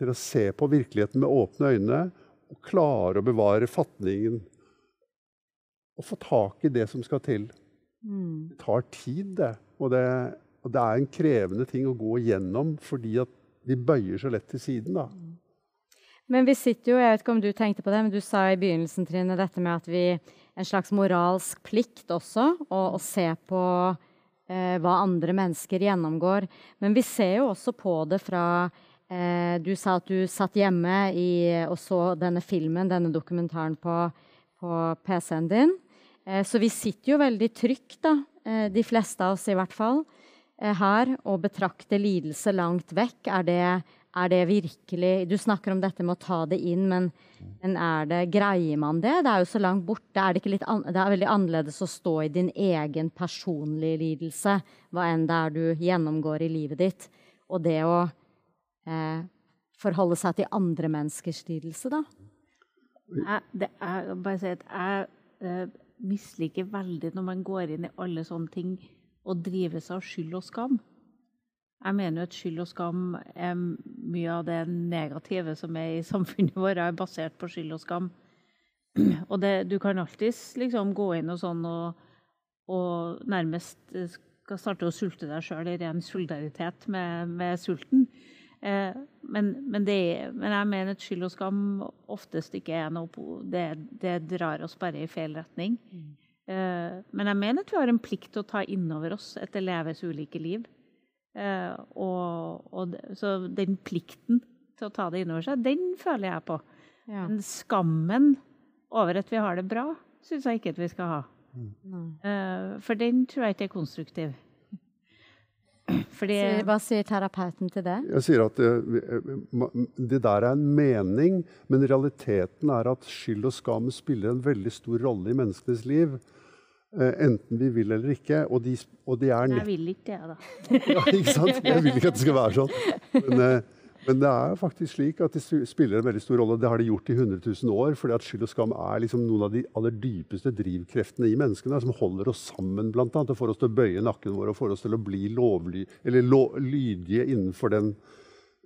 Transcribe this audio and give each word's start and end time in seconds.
til 0.00 0.12
å 0.12 0.16
se 0.16 0.46
på 0.56 0.68
virkeligheten 0.72 1.20
med 1.20 1.28
åpne 1.42 1.74
øyne 1.76 2.00
og 2.50 2.62
klare 2.64 3.20
å 3.20 3.26
bevare 3.26 3.68
fatningen. 3.70 4.40
Og 6.00 6.06
få 6.08 6.16
tak 6.24 6.64
i 6.64 6.72
det 6.72 6.86
som 6.88 7.04
skal 7.04 7.20
til. 7.24 7.50
Mm. 8.00 8.48
Det 8.54 8.62
tar 8.64 8.86
tid, 8.96 9.36
det. 9.42 9.52
Og, 9.76 9.92
det. 9.92 10.06
og 10.64 10.72
det 10.72 10.86
er 10.86 11.02
en 11.02 11.12
krevende 11.20 11.68
ting 11.68 11.84
å 11.84 11.96
gå 11.96 12.16
gjennom 12.24 12.78
fordi 12.80 13.18
at 13.20 13.36
vi 13.68 13.76
bøyer 13.76 14.16
så 14.22 14.32
lett 14.32 14.48
til 14.48 14.62
siden. 14.62 14.96
da. 14.96 15.10
Men 16.30 16.46
vi 16.46 16.54
sitter 16.54 16.92
jo, 16.92 17.00
jeg 17.00 17.10
vet 17.10 17.24
ikke 17.24 17.32
om 17.34 17.40
du 17.42 17.48
tenkte 17.50 17.82
på 17.82 17.90
det, 17.90 18.04
men 18.04 18.12
du 18.12 18.20
sa 18.22 18.44
i 18.52 18.58
begynnelsen 18.58 19.06
Trine, 19.08 19.34
dette 19.38 19.62
med 19.62 19.80
at 19.80 19.90
vi 19.90 20.04
En 20.60 20.66
slags 20.66 20.90
moralsk 20.92 21.62
plikt 21.64 22.10
også, 22.12 22.44
å, 22.68 22.98
se 23.00 23.24
på 23.48 23.60
eh, 24.50 24.76
hva 24.82 24.96
andre 25.06 25.32
mennesker 25.32 25.80
gjennomgår. 25.86 26.44
Men 26.82 26.92
vi 26.92 27.04
ser 27.06 27.38
jo 27.38 27.46
også 27.52 27.72
på 27.72 27.94
det 28.10 28.18
fra 28.20 28.42
eh, 29.08 29.56
Du 29.62 29.70
sa 29.78 29.94
at 29.96 30.10
du 30.10 30.26
satt 30.28 30.58
hjemme 30.58 31.14
i, 31.16 31.30
og 31.64 31.78
så 31.80 32.12
denne 32.18 32.42
filmen, 32.44 32.90
denne 32.90 33.14
dokumentaren, 33.14 33.78
på, 33.78 34.10
på 34.60 34.82
PC-en 35.06 35.48
din. 35.48 35.72
Eh, 36.26 36.44
så 36.44 36.60
vi 36.60 36.68
sitter 36.68 37.14
jo 37.14 37.22
veldig 37.22 37.50
trygt, 37.56 38.02
da, 38.04 38.18
eh, 38.44 38.68
de 38.74 38.84
fleste 38.84 39.24
av 39.24 39.38
oss 39.38 39.48
i 39.48 39.56
hvert 39.56 39.72
fall, 39.72 40.04
her, 40.60 41.14
og 41.24 41.40
betrakte 41.46 41.96
lidelse 41.96 42.52
langt 42.52 42.92
vekk. 42.96 43.30
Er 43.32 43.46
det 43.48 43.62
er 44.10 44.28
det 44.28 44.46
virkelig 44.48 45.28
Du 45.30 45.36
snakker 45.38 45.72
om 45.72 45.80
dette 45.80 46.02
med 46.02 46.16
å 46.16 46.22
ta 46.22 46.38
det 46.50 46.58
inn, 46.58 46.88
men, 46.90 47.10
men 47.62 47.76
er 47.78 48.08
det, 48.10 48.20
greier 48.34 48.78
man 48.80 48.98
det? 49.02 49.20
Det 49.22 49.30
er 49.30 49.44
jo 49.44 49.50
så 49.52 49.60
langt 49.62 49.86
borte. 49.86 50.18
Er 50.18 50.34
det, 50.34 50.62
an, 50.66 50.82
det 50.82 50.98
er 50.98 51.12
veldig 51.14 51.28
annerledes 51.30 51.78
å 51.82 51.88
stå 51.90 52.14
i 52.24 52.32
din 52.34 52.50
egen 52.50 53.10
personlige 53.14 54.00
lidelse, 54.02 54.58
hva 54.90 55.06
enn 55.12 55.28
det 55.30 55.36
er 55.36 55.54
du 55.54 55.84
gjennomgår 55.86 56.42
i 56.42 56.50
livet 56.50 56.82
ditt, 56.82 57.06
og 57.50 57.62
det 57.62 57.78
å 57.86 58.00
eh, 58.90 59.22
forholde 59.78 60.18
seg 60.18 60.40
til 60.40 60.50
andre 60.58 60.90
menneskers 60.90 61.44
lidelse, 61.46 61.92
da? 61.92 62.02
Jeg, 63.14 63.42
det 63.62 63.70
er, 63.78 64.10
bare 64.14 64.38
si 64.42 64.50
at 64.56 64.66
jeg 64.66 65.06
eh, 65.46 65.66
misliker 66.02 66.66
veldig 66.70 67.14
når 67.14 67.26
man 67.26 67.46
går 67.46 67.76
inn 67.76 67.86
i 67.86 67.94
alle 68.02 68.26
sånne 68.26 68.50
ting 68.54 68.74
og 69.24 69.44
seg 69.46 69.96
av 69.96 70.04
skyld 70.04 70.34
og 70.38 70.44
skam. 70.44 70.80
Jeg 71.80 71.96
mener 71.96 72.20
jo 72.20 72.28
at 72.28 72.36
skyld 72.36 72.60
og 72.60 72.68
skam 72.68 73.04
er 73.34 73.54
mye 73.56 74.32
av 74.32 74.44
det 74.44 74.60
negative 74.68 75.54
som 75.56 75.76
er 75.76 75.98
i 75.98 76.02
samfunnet 76.12 76.56
vårt, 76.56 76.78
er 76.78 76.96
basert 76.96 77.38
på 77.40 77.48
skyld 77.48 77.72
og 77.76 77.80
skam. 77.80 78.10
Og 79.30 79.38
det, 79.40 79.70
du 79.70 79.78
kan 79.78 79.98
alltids 80.02 80.56
liksom 80.58 80.94
gå 80.98 81.12
inn 81.20 81.30
og 81.30 81.38
sånn 81.38 81.62
og, 81.64 82.00
og 82.74 83.20
nærmest 83.30 83.78
skal 84.10 84.58
starte 84.58 84.88
å 84.88 84.94
sulte 84.94 85.28
deg 85.30 85.44
sjøl 85.46 85.70
i 85.70 85.76
ren 85.78 86.02
solidaritet 86.02 86.88
med, 86.90 87.30
med 87.38 87.60
sulten. 87.62 88.08
Eh, 88.60 88.96
men, 89.22 89.52
men, 89.70 89.84
det, 89.86 90.32
men, 90.34 90.52
jeg 90.52 90.68
mener 90.68 90.96
at 90.96 91.04
skyld 91.04 91.28
og 91.28 91.32
skam 91.32 91.60
oftest 92.12 92.56
ikke 92.58 92.74
er 92.76 92.90
noe 92.92 93.38
Det, 93.48 93.64
det 94.02 94.18
drar 94.28 94.60
oss 94.66 94.76
bare 94.76 95.00
i 95.00 95.08
feil 95.08 95.38
retning. 95.38 95.78
Mm. 95.92 96.10
Eh, 96.50 96.98
men 97.14 97.30
jeg 97.30 97.38
mener 97.38 97.62
at 97.62 97.70
vi 97.70 97.78
har 97.78 97.92
en 97.92 98.02
plikt 98.02 98.32
til 98.34 98.42
å 98.42 98.48
ta 98.48 98.64
inn 98.66 98.88
over 98.94 99.14
oss 99.14 99.34
et 99.38 99.56
eleves 99.60 100.00
leves 100.02 100.16
ulike 100.16 100.42
liv. 100.42 100.66
Uh, 101.30 101.78
og, 101.94 102.64
og, 102.74 102.96
så 103.14 103.36
den 103.54 103.76
plikten 103.86 104.40
til 104.74 104.88
å 104.88 104.90
ta 104.90 105.04
det 105.14 105.20
innover 105.22 105.44
seg, 105.46 105.60
den 105.62 105.92
føler 106.00 106.32
jeg 106.32 106.42
på. 106.48 106.56
Ja. 107.06 107.28
Men 107.28 107.38
skammen 107.46 108.32
over 108.90 109.20
at 109.20 109.30
vi 109.30 109.38
har 109.38 109.60
det 109.60 109.68
bra, 109.70 109.92
syns 110.26 110.48
jeg 110.48 110.58
ikke 110.58 110.72
at 110.74 110.80
vi 110.80 110.88
skal 110.90 111.12
ha. 111.12 111.20
Mm. 111.54 112.08
Uh, 112.24 112.72
for 112.82 112.98
den 112.98 113.22
tror 113.30 113.46
jeg 113.46 113.56
ikke 113.56 113.68
er 113.68 113.76
konstruktiv. 113.76 114.34
Fordi, 116.18 116.40
Hva 116.66 116.80
sier 116.82 117.06
terapeuten 117.06 117.70
til 117.70 117.86
det? 117.86 118.00
Jeg 118.16 118.26
sier 118.26 118.44
at 118.48 118.58
det, 118.58 118.74
det, 120.02 120.20
der 120.26 120.48
er 120.48 120.50
en 120.50 120.66
mening, 120.66 121.40
men 121.70 121.86
realiteten 121.86 122.74
er 122.74 122.90
at 122.90 123.06
skyld 123.06 123.46
og 123.46 123.54
skam 123.54 123.90
spiller 123.94 124.34
en 124.34 124.42
veldig 124.42 124.74
stor 124.74 125.06
rolle 125.06 125.30
i 125.30 125.38
menneskenes 125.44 125.86
liv. 125.86 126.18
Uh, 126.90 127.12
enten 127.22 127.58
vi 127.60 127.68
vil 127.70 127.92
eller 127.94 128.16
ikke. 128.16 128.44
Og 128.50 128.64
de, 128.64 128.76
og 129.06 129.20
de 129.20 129.28
er 129.30 129.52
Jeg 129.60 129.66
vil 129.68 129.92
ikke 129.92 130.16
det, 130.16 130.32
da. 130.32 130.80
ja, 130.96 131.04
ikke 131.12 131.34
sant? 131.36 131.60
Jeg 131.62 131.84
vil 131.84 132.00
ikke 132.00 132.10
at 132.10 132.16
det 132.18 132.24
skal 132.24 132.34
være 132.40 132.56
sånn. 132.56 132.72
Men, 133.14 133.44
uh, 133.44 133.80
Men 134.06 134.20
det 134.22 134.28
er 134.30 134.54
faktisk 134.56 134.96
slik 134.96 135.18
at 135.20 135.34
det 135.36 135.42
spiller 135.68 136.00
en 136.00 136.06
veldig 136.06 136.22
stor 136.24 136.40
rolle. 136.40 136.56
Det 136.60 136.68
har 136.72 136.80
de 136.80 136.86
gjort 136.88 137.10
i 137.12 137.16
100 137.18 137.42
000 137.44 137.74
år. 137.74 137.96
fordi 138.00 138.14
at 138.16 138.24
skyld 138.24 138.46
og 138.46 138.50
skam 138.50 138.72
er 138.72 139.02
liksom 139.04 139.26
noen 139.26 139.44
av 139.46 139.52
de 139.52 139.64
aller 139.76 139.92
dypeste 140.02 140.52
drivkreftene 140.56 141.28
i 141.28 141.36
menneskene. 141.38 141.80
Som 141.84 141.92
holder 141.98 142.30
oss 142.32 142.46
sammen, 142.48 142.88
blant 142.94 143.14
annet, 143.14 143.34
og 143.34 143.38
får 143.38 143.52
oss 143.52 143.60
til 143.60 143.68
å 143.68 143.76
bøye 143.76 144.04
nakken 144.04 144.38
vår 144.38 144.54
og 144.54 144.56
får 144.56 144.74
oss 144.74 144.86
til 144.86 144.96
å 144.96 145.02
bli 145.04 145.28
lovly, 145.36 145.84
eller 146.08 146.24
lo, 146.24 146.46
lydige 146.56 147.28
innenfor 147.28 147.76
den 147.76 147.92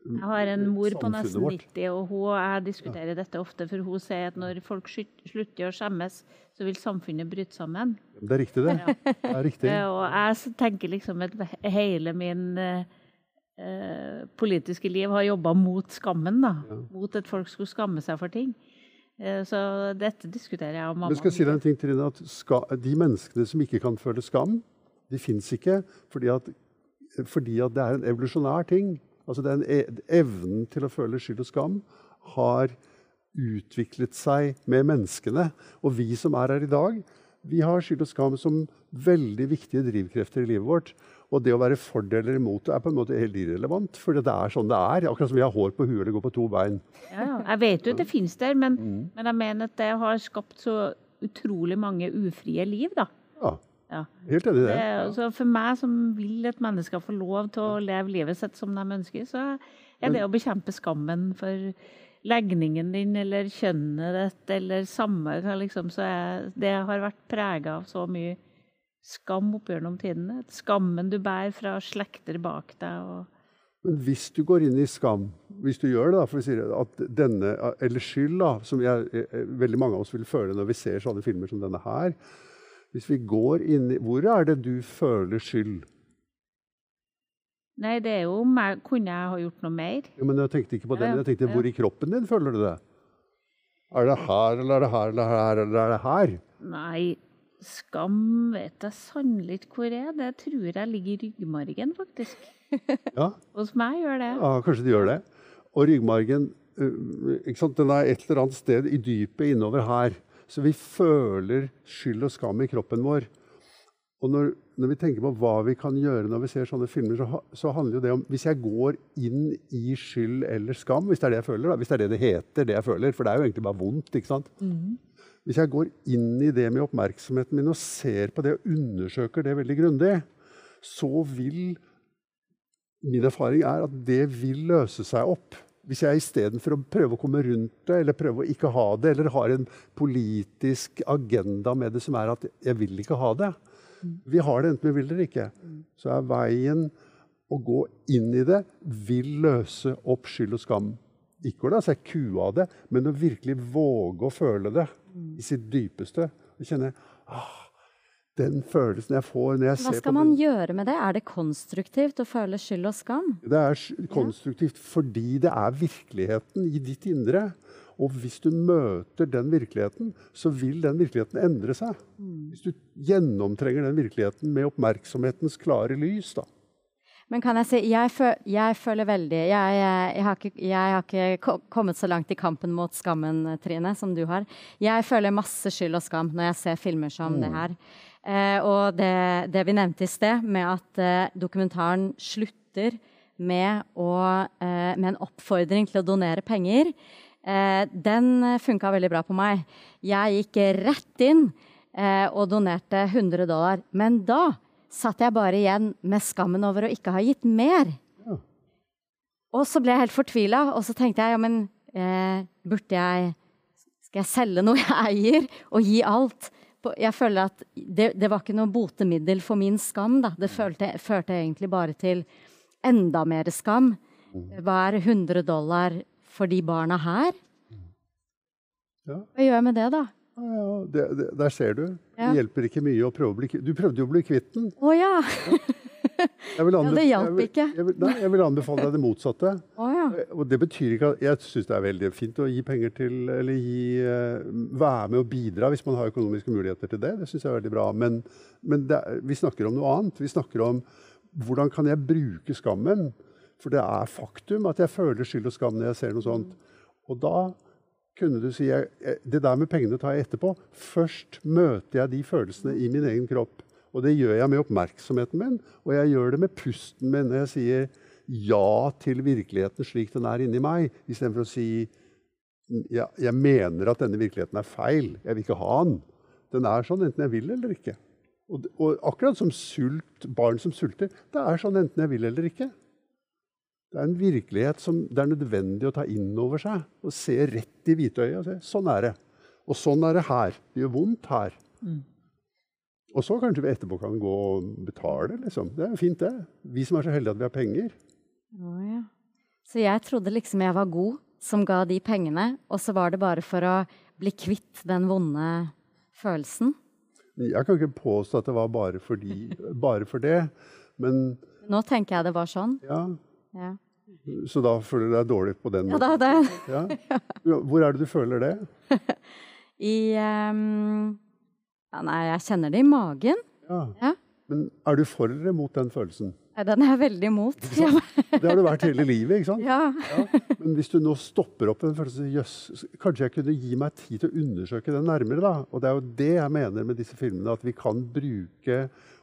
Jeg 0.04 0.20
har 0.28 0.50
en 0.52 0.66
mor 0.68 0.92
på 1.00 1.08
nesten 1.08 1.40
90, 1.48 1.84
og 1.88 2.08
hun, 2.10 2.24
jeg 2.36 2.64
diskuterer 2.66 3.16
dette 3.16 3.40
ofte, 3.40 3.64
for 3.70 3.80
hun 3.86 4.02
sier 4.04 4.26
at 4.28 4.36
når 4.36 4.58
folk 4.64 4.90
slutter 4.92 5.70
å 5.70 5.72
skjemmes, 5.72 6.18
så 6.54 6.66
vil 6.66 6.76
samfunnet 6.76 7.30
bryte 7.30 7.56
sammen. 7.56 7.94
Det 8.20 8.36
er 8.36 8.42
riktig, 8.42 8.64
det. 8.66 8.74
Det 9.06 9.30
er 9.30 9.42
riktig. 9.46 9.70
Eh, 9.72 9.86
Og 9.88 10.04
jeg 10.04 10.52
tenker 10.60 10.92
liksom 10.92 11.24
at 11.24 11.32
hele 11.64 12.12
min 12.12 12.44
eh, 12.60 12.84
eh, 13.58 14.20
politiske 14.36 14.92
liv 14.92 15.08
har 15.10 15.24
jobba 15.30 15.54
mot 15.56 15.88
skammen, 15.96 16.42
da. 16.44 16.52
Mot 16.92 17.16
at 17.16 17.26
folk 17.30 17.48
skulle 17.48 17.70
skamme 17.72 18.04
seg 18.04 18.20
for 18.20 18.28
ting. 18.28 18.52
Eh, 19.18 19.40
så 19.48 19.94
dette 19.96 20.28
diskuterer 20.28 20.76
jeg 20.82 20.90
og 20.90 20.96
mamma. 21.00 21.14
Men 21.14 21.20
skal 21.22 21.30
jeg 21.32 21.38
si 21.38 21.48
deg 21.48 21.54
en 21.56 21.64
ting, 21.64 21.80
Trine, 21.80 22.10
at 22.12 22.20
ska, 22.28 22.60
De 22.76 22.94
menneskene 22.98 23.48
som 23.48 23.64
ikke 23.64 23.80
kan 23.80 23.96
føle 24.00 24.22
skam, 24.22 24.60
de 25.10 25.18
fins 25.20 25.48
ikke 25.56 25.80
fordi 26.12 26.28
at, 26.32 26.52
fordi 27.30 27.60
at 27.62 27.74
det 27.76 27.82
er 27.88 27.98
en 28.02 28.08
evolusjonær 28.12 28.68
ting. 28.68 28.96
Altså 29.28 29.42
den 29.44 29.62
e 29.64 29.82
Evnen 30.20 30.66
til 30.72 30.84
å 30.84 30.92
føle 30.92 31.20
skyld 31.22 31.40
og 31.44 31.48
skam 31.48 31.76
har 32.34 32.72
utviklet 33.34 34.14
seg 34.14 34.54
med 34.70 34.86
menneskene. 34.90 35.48
Og 35.82 35.96
vi 35.98 36.10
som 36.18 36.36
er 36.38 36.52
her 36.54 36.66
i 36.66 36.70
dag, 36.70 37.00
vi 37.44 37.60
har 37.64 37.82
skyld 37.84 38.04
og 38.04 38.08
skam 38.08 38.36
som 38.40 38.62
veldig 39.04 39.48
viktige 39.50 39.82
drivkrefter 39.88 40.44
i 40.44 40.50
livet 40.52 40.64
vårt. 40.68 40.92
Og 41.34 41.42
det 41.42 41.52
å 41.52 41.58
være 41.58 41.76
for 41.80 42.04
eller 42.06 42.38
imot 42.38 42.68
det 42.68 42.74
er 42.76 42.82
på 42.84 42.92
en 42.92 42.96
måte 43.00 43.18
helt 43.18 43.34
irrelevant. 43.36 43.98
For 43.98 44.14
det 44.16 44.22
er 44.30 44.52
sånn 44.54 44.70
det 44.70 44.78
er. 44.78 45.08
Akkurat 45.10 45.32
som 45.32 45.36
vi 45.40 45.42
har 45.44 45.52
hår 45.52 45.74
på 45.74 45.86
huet 45.88 46.04
eller 46.04 46.14
går 46.14 46.24
på 46.28 46.34
to 46.36 46.46
bein. 46.52 46.78
Ja, 47.10 47.24
ja. 47.26 47.38
Jeg 47.50 47.60
vet 47.64 47.88
jo 47.88 47.96
at 47.96 48.02
det 48.04 48.08
finnes 48.12 48.36
der, 48.40 48.54
men, 48.54 48.76
Mm. 48.78 49.10
men 49.16 49.26
jeg 49.26 49.34
mener 49.40 49.64
at 49.64 49.76
det 49.76 49.90
har 49.98 50.16
skapt 50.22 50.60
så 50.62 50.94
utrolig 51.24 51.76
mange 51.78 52.10
ufrie 52.12 52.64
liv, 52.68 52.90
da. 52.96 53.06
Ja, 53.42 53.56
Ja. 53.94 54.04
helt 54.30 54.46
enig 54.50 54.64
i 54.64 54.68
Det, 54.68 54.86
så 55.14 55.28
for 55.34 55.50
meg 55.56 55.76
som 55.78 55.98
vil 56.18 56.48
at 56.50 56.62
mennesker 56.64 57.02
får 57.02 57.18
lov 57.18 57.50
til 57.54 57.62
å 57.62 57.82
leve 57.82 58.10
livet 58.10 58.40
sitt 58.40 58.58
som 58.58 58.74
de 58.74 58.84
ønsker, 58.98 59.28
så 59.28 59.44
er 60.02 60.14
det 60.14 60.24
å 60.24 60.32
bekjempe 60.32 60.74
skammen 60.74 61.30
for 61.38 61.70
legningen 62.24 62.90
din 62.94 63.14
eller 63.20 63.50
kjønnet 63.52 64.16
ditt 64.16 64.54
eller 64.56 64.88
samme 64.88 65.36
liksom, 65.60 65.92
så 65.92 66.02
er, 66.06 66.50
Det 66.56 66.72
har 66.88 67.04
vært 67.04 67.20
prega 67.30 67.78
av 67.78 67.86
så 67.88 68.06
mye 68.08 68.36
skam 69.04 69.52
opp 69.58 69.68
gjennom 69.68 69.98
tidene. 70.00 70.42
Skammen 70.48 71.10
du 71.12 71.18
bærer 71.20 71.52
fra 71.52 71.76
slekter 71.84 72.38
bak 72.40 72.72
deg. 72.80 73.04
og 73.04 73.26
Men 73.84 73.98
hvis 74.06 74.30
du 74.32 74.40
går 74.48 74.64
inn 74.64 74.78
i 74.80 74.88
skam, 74.88 75.28
hvis 75.60 75.78
du 75.82 75.90
gjør 75.90 76.14
det, 76.14 76.22
da, 76.22 76.24
for 76.30 76.40
vi 76.40 76.46
sier 76.46 76.72
at 76.72 77.04
denne, 77.20 77.52
eller 77.84 78.00
skyld, 78.00 78.38
da, 78.40 78.54
som 78.64 78.80
jeg, 78.80 79.04
eh, 79.12 79.44
veldig 79.44 79.80
mange 79.82 79.98
av 79.98 80.06
oss 80.06 80.14
vil 80.14 80.24
føle 80.24 80.56
når 80.56 80.70
vi 80.72 80.78
ser 80.80 81.04
sånne 81.04 81.24
filmer 81.24 81.52
som 81.52 81.60
denne 81.60 81.82
her 81.84 82.16
Hvis 82.94 83.08
vi 83.10 83.18
går 83.26 83.64
inn 83.66 83.88
i 83.90 83.98
Hvor 83.98 84.22
er 84.30 84.46
det 84.46 84.60
du 84.62 84.76
føler 84.86 85.42
skyld? 85.42 85.82
Nei, 87.82 87.96
det 87.98 88.12
er 88.20 88.22
jo 88.28 88.36
om 88.44 88.58
jeg 88.60 88.78
kunne 88.86 89.10
jeg 89.10 89.30
ha 89.32 89.38
gjort 89.42 89.64
noe 89.66 89.74
mer. 89.74 90.04
Ja, 90.14 90.26
men 90.28 90.38
jeg 90.38 90.50
tenkte 90.52 90.76
ikke 90.78 90.90
på 90.92 90.98
det, 91.00 91.08
den. 91.08 91.16
Jeg 91.18 91.26
tenkte 91.32 91.48
hvor 91.50 91.66
i 91.66 91.72
kroppen 91.74 92.14
din 92.14 92.28
føler 92.30 92.54
du 92.54 92.60
det? 92.62 92.74
Er 93.94 94.06
det 94.10 94.18
her, 94.28 94.60
eller 94.62 94.76
er 94.76 94.84
det 94.84 94.90
her, 94.92 95.10
eller 95.10 95.32
her, 95.32 95.60
eller 95.64 95.80
er 95.82 95.90
det 95.94 95.98
her? 96.04 96.34
Nei, 96.70 97.00
skam 97.64 98.20
vet 98.54 98.86
jeg 98.86 98.94
sannelig 99.00 99.58
ikke 99.58 99.80
hvor 99.80 99.96
er. 99.98 100.12
Det 100.18 100.30
tror 100.44 100.68
jeg 100.70 100.90
ligger 100.92 101.14
i 101.16 101.18
ryggmargen, 101.26 101.96
faktisk. 101.98 102.50
Ja, 103.18 103.28
Hos 103.54 103.74
meg 103.78 104.00
gjør 104.02 104.16
det. 104.22 104.30
ja 104.40 104.52
kanskje 104.66 104.82
det 104.86 104.94
gjør 104.94 105.10
det. 105.10 105.18
Og 105.74 105.84
ryggmargen 105.90 106.46
ikke 107.46 107.58
sant? 107.60 107.76
Den 107.78 107.90
er 107.94 108.08
et 108.10 108.22
eller 108.26 108.40
annet 108.44 108.56
sted 108.56 108.86
i 108.90 108.98
dypet 108.98 109.52
innover 109.52 109.84
her. 109.86 110.16
Så 110.50 110.64
vi 110.64 110.74
føler 110.76 111.70
skyld 111.88 112.26
og 112.26 112.32
skam 112.32 112.60
i 112.62 112.68
kroppen 112.70 113.02
vår. 113.04 113.26
Og 114.24 114.30
når, 114.32 114.52
når 114.80 114.90
vi 114.92 114.98
tenker 115.00 115.24
på 115.24 115.32
hva 115.36 115.54
vi 115.66 115.74
kan 115.76 115.96
gjøre 116.00 116.30
når 116.30 116.44
vi 116.44 116.50
ser 116.52 116.68
sånne 116.68 116.88
filmer, 116.88 117.18
så, 117.20 117.40
så 117.52 117.72
handler 117.76 117.98
jo 117.98 118.04
det 118.04 118.12
om 118.14 118.22
Hvis 118.32 118.46
jeg 118.46 118.60
går 118.62 118.96
inn 119.20 119.50
i 119.74 119.96
skyld 120.00 120.46
eller 120.48 120.78
skam, 120.78 121.10
hvis 121.10 121.20
det 121.20 121.28
er 121.28 121.34
det 121.34 121.40
jeg 121.42 121.48
føler, 121.50 121.68
da, 121.68 121.76
hvis 121.80 121.90
det 121.90 121.96
er 121.96 122.04
det 122.04 122.12
det 122.14 122.20
heter, 122.22 122.68
det 122.68 122.76
jeg 122.78 122.86
føler, 122.86 123.16
for 123.16 123.26
det 123.26 123.32
er 123.32 123.40
jo 123.40 123.48
egentlig 123.48 123.66
bare 123.66 123.80
vondt, 123.82 124.14
ikke 124.14 124.30
sant? 124.30 124.48
Hvis 125.44 125.58
jeg 125.60 125.68
går 125.74 125.90
inn 126.16 126.38
i 126.40 126.52
det 126.56 126.70
med 126.72 126.86
oppmerksomheten 126.86 127.58
min 127.58 127.68
og 127.68 127.76
ser 127.76 128.32
på 128.32 128.44
det 128.46 128.54
og 128.56 128.70
undersøker 128.76 129.44
det 129.44 129.58
veldig 129.58 129.76
grundig, 129.82 130.14
så 130.80 131.10
vil 131.34 131.76
Min 133.04 133.24
erfaring 133.28 133.60
er 133.68 133.82
at 133.84 133.96
det 134.06 134.22
vil 134.32 134.62
løse 134.64 135.04
seg 135.04 135.28
opp. 135.28 135.58
Hvis 135.88 136.02
jeg 136.04 136.20
istedenfor 136.20 136.76
å 136.76 136.82
prøve 136.96 137.16
å 137.16 137.20
komme 137.20 137.42
rundt 137.44 137.74
det, 137.88 138.00
eller 138.00 138.16
prøve 138.16 138.42
å 138.42 138.48
ikke 138.48 138.70
ha 138.72 138.86
det, 138.96 139.14
eller 139.14 139.30
har 139.34 139.54
en 139.54 139.66
politisk 139.98 141.02
agenda 141.10 141.74
med 141.76 141.92
det 141.94 142.02
som 142.04 142.16
er 142.20 142.32
at 142.32 142.46
jeg 142.64 142.78
vil 142.80 143.02
ikke 143.02 143.18
ha 143.20 143.34
det 143.36 143.52
Vi 144.28 144.40
har 144.44 144.62
det 144.62 144.74
enten 144.74 144.90
vi 144.90 144.98
vil 144.98 145.08
det 145.08 145.14
eller 145.14 145.28
ikke. 145.28 145.48
Så 145.96 146.10
er 146.12 146.28
veien 146.28 146.86
å 147.52 147.58
gå 147.60 147.84
inn 148.12 148.32
i 148.36 148.44
det 148.44 148.62
vil 148.84 149.30
løse 149.44 149.94
opp 150.04 150.28
skyld 150.28 150.56
og 150.56 150.62
skam. 150.62 150.90
Ikke 151.44 151.68
å 151.68 151.74
la 151.74 151.80
seg 151.84 152.02
kue 152.04 152.40
av 152.40 152.54
det, 152.56 152.66
men 152.92 153.08
å 153.08 153.16
virkelig 153.16 153.56
våge 153.72 154.28
å 154.28 154.32
føle 154.32 154.72
det 154.72 154.86
i 155.38 155.44
sitt 155.44 155.66
dypeste. 155.72 156.28
Og 156.58 156.68
kjenne 156.68 156.92
ah, 157.28 157.63
den 158.40 158.62
følelsen 158.66 159.14
jeg 159.18 159.26
får 159.28 159.58
når 159.58 159.68
jeg 159.68 159.80
Hva 159.84 159.94
skal 160.00 160.16
man 160.16 160.32
gjøre 160.38 160.74
med 160.76 160.88
det? 160.90 160.96
Er 160.98 161.16
det 161.16 161.24
konstruktivt 161.28 162.22
å 162.22 162.26
føle 162.26 162.58
skyld 162.58 162.90
og 162.90 162.96
skam? 162.96 163.28
Det 163.44 163.60
er 163.60 164.08
konstruktivt 164.12 164.80
fordi 164.80 165.38
det 165.44 165.52
er 165.52 165.78
virkeligheten 165.84 166.66
i 166.66 166.82
ditt 166.82 167.06
indre. 167.10 167.52
Og 167.94 168.10
hvis 168.18 168.40
du 168.42 168.50
møter 168.50 169.28
den 169.30 169.52
virkeligheten, 169.52 170.10
så 170.34 170.50
vil 170.50 170.80
den 170.82 170.98
virkeligheten 170.98 171.38
endre 171.38 171.76
seg. 171.78 171.94
Hvis 172.50 172.64
du 172.66 172.72
gjennomtrenger 173.06 173.86
den 173.86 174.00
virkeligheten 174.00 174.50
med 174.54 174.72
oppmerksomhetens 174.72 175.54
klare 175.60 175.94
lys, 175.98 176.32
da. 176.34 176.46
Men 177.32 177.40
kan 177.40 177.56
jeg 177.56 177.68
si, 177.70 177.78
jeg, 177.88 178.10
føl, 178.12 178.34
jeg 178.52 178.76
føler 178.76 179.06
veldig 179.08 179.38
jeg, 179.48 179.76
jeg, 179.78 180.08
jeg, 180.12 180.24
har 180.26 180.36
ikke, 180.36 180.50
jeg 180.60 180.92
har 180.94 181.06
ikke 181.06 181.54
kommet 181.72 181.96
så 181.96 182.10
langt 182.10 182.30
i 182.30 182.36
kampen 182.36 182.74
mot 182.76 182.92
skammen, 182.92 183.46
Trine, 183.64 183.94
som 183.96 184.12
du 184.14 184.26
har. 184.28 184.44
Jeg 184.82 185.06
føler 185.08 185.32
masse 185.32 185.72
skyld 185.72 185.96
og 185.96 186.04
skam 186.04 186.34
når 186.34 186.50
jeg 186.50 186.58
ser 186.60 186.82
filmer 186.82 187.14
som 187.14 187.38
det 187.40 187.48
her. 187.54 187.78
Eh, 188.24 188.58
og 188.64 188.96
det, 188.96 189.52
det 189.52 189.66
vi 189.68 189.74
nevnte 189.76 190.06
i 190.06 190.08
sted, 190.08 190.44
med 190.44 190.64
at 190.64 191.02
eh, 191.02 191.34
dokumentaren 191.36 192.12
slutter 192.16 192.96
med, 193.36 193.84
å, 193.98 194.14
eh, 194.64 194.94
med 194.96 195.10
en 195.10 195.20
oppfordring 195.26 195.88
til 195.90 196.00
å 196.00 196.06
donere 196.06 196.44
penger, 196.44 196.92
eh, 197.44 197.84
den 197.92 198.56
funka 198.64 198.94
veldig 198.94 199.12
bra 199.12 199.22
på 199.26 199.36
meg. 199.36 199.66
Jeg 200.00 200.38
gikk 200.38 200.60
rett 200.80 201.26
inn 201.26 201.46
eh, 201.92 202.26
og 202.30 202.48
donerte 202.52 203.04
100 203.10 203.44
dollar. 203.50 203.84
Men 203.92 204.22
da 204.24 204.54
satt 204.94 205.20
jeg 205.20 205.34
bare 205.34 205.60
igjen 205.60 205.92
med 206.00 206.24
skammen 206.24 206.64
over 206.64 206.86
å 206.86 206.92
ikke 206.94 207.12
ha 207.14 207.22
gitt 207.24 207.44
mer. 207.44 207.92
Ja. 208.24 208.38
Og 209.54 209.68
så 209.68 209.82
ble 209.82 209.94
jeg 209.94 210.06
helt 210.06 210.16
fortvila, 210.16 210.66
og 210.74 210.84
så 210.86 210.96
tenkte 210.96 211.26
jeg 211.26 211.36
ja, 211.36 211.40
men 211.40 211.64
eh, 211.92 212.44
burde 212.64 212.96
jeg 212.96 213.32
Skal 214.08 214.22
jeg 214.22 214.30
selge 214.30 214.62
noe 214.62 214.78
jeg 214.78 214.94
eier, 215.10 215.46
og 215.74 215.82
gi 215.82 215.98
alt? 216.06 216.52
Jeg 217.00 217.14
føler 217.16 217.50
at 217.50 217.62
det, 217.74 218.12
det 218.18 218.30
var 218.30 218.42
ikke 218.42 218.56
noe 218.56 218.70
botemiddel 218.72 219.40
for 219.44 219.60
min 219.60 219.78
skam. 219.80 220.20
Da. 220.24 220.34
Det 220.38 220.50
følte, 220.52 220.92
førte 221.02 221.36
egentlig 221.36 221.70
bare 221.72 221.96
til 221.98 222.24
enda 222.84 223.24
mer 223.28 223.48
skam. 223.54 223.94
Hva 224.34 224.80
er 224.88 224.98
100 225.00 225.44
dollar 225.46 225.96
for 226.34 226.50
de 226.50 226.60
barna 226.66 226.98
her? 227.00 227.32
Ja. 229.04 229.20
Hva 229.20 229.46
gjør 229.46 229.58
jeg 229.58 229.66
med 229.68 229.76
det, 229.78 229.88
da? 229.94 230.04
Ja, 230.34 230.50
ja, 230.50 230.68
det, 230.90 231.02
det, 231.18 231.26
der 231.38 231.52
ser 231.54 231.76
du. 231.78 231.84
Det 232.18 232.30
hjelper 232.40 232.66
ikke 232.66 232.82
mye 232.82 233.06
å 233.06 233.12
prøve 233.14 233.30
å 233.30 233.36
bli 233.38 233.48
kvitt 233.52 233.62
Du 233.62 233.70
prøvde 233.78 234.02
jo 234.02 234.08
å 234.08 234.10
bli 234.10 234.22
kvitt 234.26 234.48
den. 234.56 234.70
Å 234.82 234.94
ja! 234.96 235.12
Jeg 236.58 236.66
vil 236.66 236.76
Ja, 236.76 236.82
det 236.94 237.04
hjalp 237.08 237.40
ikke. 237.44 237.64
Jeg 237.76 237.86
vil, 237.88 237.94
nei, 238.02 238.12
jeg 238.20 238.30
vil 238.34 238.42
anbefale 238.44 238.84
deg 238.86 238.92
det 238.96 239.00
motsatte. 239.02 239.54
Oh, 239.80 239.90
ja. 239.90 240.04
Og 240.36 240.44
det 240.48 240.58
betyr 240.62 240.94
ikke 240.94 241.08
at 241.14 241.22
Jeg 241.24 241.40
syns 241.42 241.66
det 241.70 241.74
er 241.76 241.84
veldig 241.88 242.10
fint 242.14 242.38
å 242.38 242.46
gi 242.50 242.60
penger 242.66 242.92
til 242.94 243.16
Eller 243.34 243.56
gi, 243.58 243.80
eh, 244.04 244.44
være 244.78 245.08
med 245.10 245.18
og 245.24 245.28
bidra 245.32 245.70
hvis 245.72 245.84
man 245.86 245.96
har 245.98 246.12
økonomiske 246.12 246.52
muligheter 246.54 246.90
til 246.92 247.00
det. 247.02 247.14
Det 247.22 247.28
syns 247.30 247.42
jeg 247.46 247.50
er 247.52 247.58
veldig 247.58 247.72
bra. 247.74 247.88
Men, 247.96 248.20
men 248.62 248.86
det, 248.90 249.00
vi 249.26 249.34
snakker 249.40 249.66
om 249.70 249.74
noe 249.80 249.96
annet. 249.98 250.20
Vi 250.22 250.30
snakker 250.30 250.62
om 250.68 250.82
hvordan 251.44 251.72
kan 251.74 251.88
jeg 251.90 251.98
bruke 252.06 252.54
skammen? 252.54 253.08
For 253.58 253.72
det 253.74 253.80
er 253.82 254.06
faktum 254.10 254.68
at 254.70 254.78
jeg 254.82 254.92
føler 254.92 255.26
skyld 255.26 255.48
og 255.50 255.54
skam 255.56 255.74
når 255.80 255.88
jeg 255.90 255.98
ser 256.04 256.14
noe 256.14 256.22
sånt. 256.26 256.52
Og 257.10 257.18
da 257.22 257.36
kunne 258.14 258.38
du 258.38 258.52
si 258.54 258.68
jeg- 258.68 259.18
Det 259.26 259.40
der 259.42 259.56
med 259.58 259.66
pengene 259.68 259.98
tar 259.98 260.14
jeg 260.14 260.28
etterpå. 260.28 260.52
Først 260.70 261.40
møter 261.42 261.98
jeg 262.04 262.10
de 262.12 262.22
følelsene 262.22 262.76
i 262.78 262.86
min 262.88 263.02
egen 263.10 263.26
kropp. 263.26 263.63
Og 263.94 264.02
det 264.02 264.16
gjør 264.16 264.34
jeg 264.40 264.50
med 264.50 264.62
oppmerksomheten 264.64 265.40
min, 265.40 265.58
og 265.86 265.94
jeg 265.94 266.14
gjør 266.14 266.34
det 266.34 266.40
med 266.42 266.54
pusten 266.58 267.12
min 267.12 267.28
når 267.30 267.44
jeg 267.44 267.52
sier 267.52 267.84
ja 268.26 268.90
til 269.02 269.20
virkeligheten 269.22 269.86
slik 269.86 270.14
den 270.14 270.26
er 270.26 270.42
inni 270.42 270.62
meg, 270.62 270.88
istedenfor 271.06 271.44
å 271.44 271.48
si 271.48 271.68
ja, 272.90 273.06
jeg 273.20 273.34
mener 273.36 273.90
at 273.92 274.00
denne 274.00 274.18
virkeligheten 274.18 274.58
er 274.58 274.66
feil. 274.66 275.12
Jeg 275.22 275.36
vil 275.36 275.44
ikke 275.44 275.58
ha 275.60 275.76
den. 275.84 275.98
Den 276.54 276.68
er 276.70 276.86
sånn 276.86 277.04
enten 277.04 277.26
jeg 277.26 277.32
vil 277.34 277.52
eller 277.54 277.74
ikke. 277.74 277.94
Og, 278.52 278.66
og 278.80 279.04
akkurat 279.08 279.38
som 279.38 279.50
sult, 279.54 280.26
barn 280.36 280.58
som 280.60 280.72
sulter, 280.74 281.12
det 281.32 281.44
er 281.44 281.60
sånn 281.60 281.76
enten 281.80 282.04
jeg 282.04 282.12
vil 282.12 282.26
eller 282.28 282.48
ikke. 282.48 282.70
Det 283.92 284.00
er 284.00 284.08
en 284.08 284.16
virkelighet 284.18 284.80
som 284.82 285.04
det 285.06 285.22
er 285.22 285.30
nødvendig 285.30 285.86
å 285.86 285.94
ta 285.94 286.06
inn 286.10 286.32
over 286.40 286.58
seg. 286.62 286.82
Og 287.04 287.14
se 287.14 287.36
rett 287.46 287.92
i 287.92 287.96
hvitøyet 287.98 288.40
og 288.40 288.48
si 288.48 288.56
sånn 288.72 288.90
er 288.90 289.10
det. 289.10 289.12
Og 289.70 289.78
sånn 289.78 290.02
er 290.08 290.18
det 290.18 290.26
her. 290.26 290.56
Det 290.72 290.82
gjør 290.82 290.96
vondt 290.96 291.30
her. 291.30 291.54
Mm. 291.84 292.00
Og 293.14 293.22
så 293.22 293.36
kanskje 293.38 293.62
vi 293.62 293.70
etterpå 293.70 293.98
kan 294.02 294.16
gå 294.18 294.34
og 294.56 294.70
betale. 294.86 295.38
liksom. 295.44 295.70
Det 295.76 295.86
er 295.86 295.92
jo 295.92 296.00
fint, 296.00 296.18
det. 296.18 296.32
Vi 296.62 296.84
som 296.86 296.98
er 296.98 297.06
så 297.06 297.14
heldige 297.14 297.36
at 297.36 297.38
vi 297.38 297.46
har 297.46 297.54
penger. 297.54 297.92
Oh, 298.58 298.80
ja. 298.82 299.02
Så 299.64 299.78
jeg 299.82 300.02
trodde 300.02 300.32
liksom 300.34 300.62
jeg 300.62 300.74
var 300.74 300.90
god 300.90 301.20
som 301.44 301.64
ga 301.68 301.84
de 301.84 302.00
pengene, 302.00 302.56
og 302.72 302.80
så 302.80 302.94
var 302.96 303.12
det 303.12 303.20
bare 303.20 303.44
for 303.44 303.64
å 303.68 303.76
bli 304.20 304.32
kvitt 304.32 304.82
den 304.88 305.06
vonde 305.10 305.70
følelsen? 306.16 306.72
Jeg 307.36 307.66
kan 307.66 307.76
ikke 307.76 308.00
påstå 308.00 308.40
at 308.40 308.48
det 308.48 308.54
var 308.56 308.70
bare, 308.72 309.00
fordi, 309.02 309.50
bare 309.86 310.08
for 310.08 310.22
det, 310.22 310.48
men 310.98 311.36
Nå 311.64 311.80
tenker 311.88 312.18
jeg 312.18 312.26
det 312.26 312.34
var 312.36 312.48
sånn. 312.50 312.76
Ja. 312.84 313.00
ja. 313.56 313.70
Så 314.50 314.60
da 314.64 314.74
føler 314.84 315.08
du 315.08 315.14
deg 315.16 315.28
dårlig 315.30 315.54
på 315.64 315.72
den 315.72 315.88
måten? 315.88 316.04
Ja, 316.04 316.12
er 316.12 316.20
det. 316.20 316.98
Ja. 317.08 317.20
Hvor 317.64 317.80
er 317.80 317.94
det 317.94 318.04
du 318.04 318.10
føler 318.10 318.42
det? 318.42 318.54
I 319.94 319.96
um 320.20 321.16
ja, 321.94 322.00
nei, 322.02 322.22
jeg 322.32 322.46
kjenner 322.48 322.72
det 322.74 322.80
i 322.82 322.86
magen. 322.86 323.42
Ja. 323.68 323.82
ja. 324.00 324.14
Men 324.50 324.66
er 324.84 324.98
du 324.98 325.04
for 325.08 325.30
eller 325.30 325.54
mot 325.56 325.72
den 325.76 325.92
følelsen? 325.94 326.32
Nei, 326.54 326.64
Den 326.68 326.82
er 326.84 326.92
jeg 326.92 327.00
veldig 327.00 327.28
imot. 327.30 327.68
det 328.30 328.42
har 328.44 328.58
du 328.58 328.64
vært 328.66 328.84
hele 328.86 329.06
livet, 329.06 329.40
ikke 329.40 329.48
sant? 329.52 329.64
Ja. 329.66 329.92
ja. 329.94 330.42
Men 330.58 330.76
hvis 330.78 330.90
du 330.92 330.98
nå 331.02 331.14
stopper 331.18 331.70
opp 331.72 331.82
den 331.86 331.96
følelsen 331.96 332.28
Jøss, 332.34 332.84
kanskje 333.02 333.26
jeg 333.26 333.34
kunne 333.38 333.56
gi 333.56 333.78
meg 333.78 333.96
tid 333.98 334.22
til 334.22 334.30
å 334.30 334.42
undersøke 334.42 334.94
den 334.94 335.06
nærmere, 335.08 335.42
da? 335.42 335.54
Og 335.70 335.82
det 335.82 335.90
er 335.90 335.96
jo 335.98 336.04
det 336.20 336.30
jeg 336.36 336.54
mener 336.58 336.86
med 336.90 336.98
disse 336.98 337.18
filmene, 337.18 337.54
at 337.54 337.66
vi 337.66 337.74
kan 337.78 338.02
bruke 338.14 338.78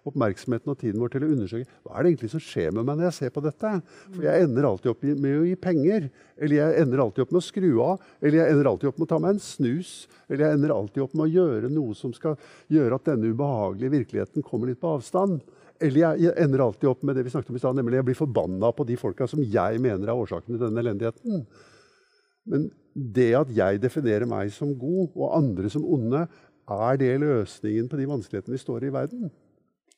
oppmerksomheten 0.08 0.72
og 0.74 0.80
tiden 0.82 1.02
vår 1.02 1.14
til 1.14 1.26
å 1.26 1.30
undersøke 1.36 1.80
hva 1.86 1.93
er 1.95 2.04
det 2.04 2.12
egentlig 2.12 2.32
som 2.34 2.43
skjer 2.43 2.74
med 2.74 2.88
meg 2.88 2.97
når 2.97 3.08
jeg 3.08 3.18
ser 3.18 3.34
på 3.36 3.43
dette. 3.45 3.72
For 4.08 4.26
jeg 4.26 4.47
ender 4.47 4.68
alltid 4.68 4.91
opp 4.93 5.06
med 5.12 5.38
å 5.38 5.45
gi 5.45 5.56
penger. 5.62 6.10
Eller 6.41 6.58
jeg 6.58 6.84
ender 6.84 7.04
alltid 7.06 7.26
opp 7.26 7.34
med 7.36 7.41
å 7.41 7.45
skru 7.45 7.70
av. 7.86 8.06
Eller 8.22 8.39
jeg 8.41 8.56
ender 8.56 8.70
alltid 8.72 8.91
opp 8.91 8.99
med 9.02 9.08
å 9.08 9.12
ta 9.14 9.22
meg 9.22 9.36
en 9.36 9.43
snus. 9.45 9.93
Eller 10.28 10.45
jeg 10.45 10.58
ender 10.58 10.76
alltid 10.76 11.06
opp 11.06 11.16
med 11.18 11.28
å 11.28 11.32
gjøre 11.32 11.74
noe 11.74 11.97
som 11.97 12.14
skal 12.18 12.38
gjøre 12.72 12.97
at 12.97 13.10
denne 13.12 13.34
ubehagelige 13.34 13.95
virkeligheten 13.97 14.47
kommer 14.47 14.72
litt 14.72 14.82
på 14.82 14.95
avstand. 14.97 15.41
Eller 15.82 16.04
jeg 16.04 16.36
ender 16.38 16.66
alltid 16.66 16.89
opp 16.91 17.06
med 17.06 17.18
det 17.18 17.26
vi 17.26 17.34
snakket 17.34 17.54
om 17.54 17.58
i 17.58 17.62
sted, 17.62 17.78
nemlig 17.78 17.97
jeg 17.97 18.08
blir 18.12 18.20
forbanna 18.20 18.70
på 18.78 18.86
de 18.86 18.97
folka 19.02 19.26
som 19.30 19.41
jeg 19.41 19.82
mener 19.82 20.12
er 20.12 20.18
årsaken 20.18 20.54
til 20.54 20.62
denne 20.62 20.84
elendigheten. 20.84 21.45
Men 22.49 22.70
det 22.93 23.32
at 23.39 23.54
jeg 23.54 23.82
definerer 23.82 24.30
meg 24.30 24.52
som 24.54 24.74
god 24.78 25.16
og 25.16 25.38
andre 25.38 25.72
som 25.74 25.86
onde, 25.86 26.26
er 26.72 26.99
det 27.02 27.16
løsningen 27.24 27.89
på 27.89 27.97
de 27.99 28.10
vanskelighetene 28.10 28.56
vi 28.56 28.62
står 28.62 28.86
i 28.86 28.91
i 28.91 28.93
verden? 28.93 29.32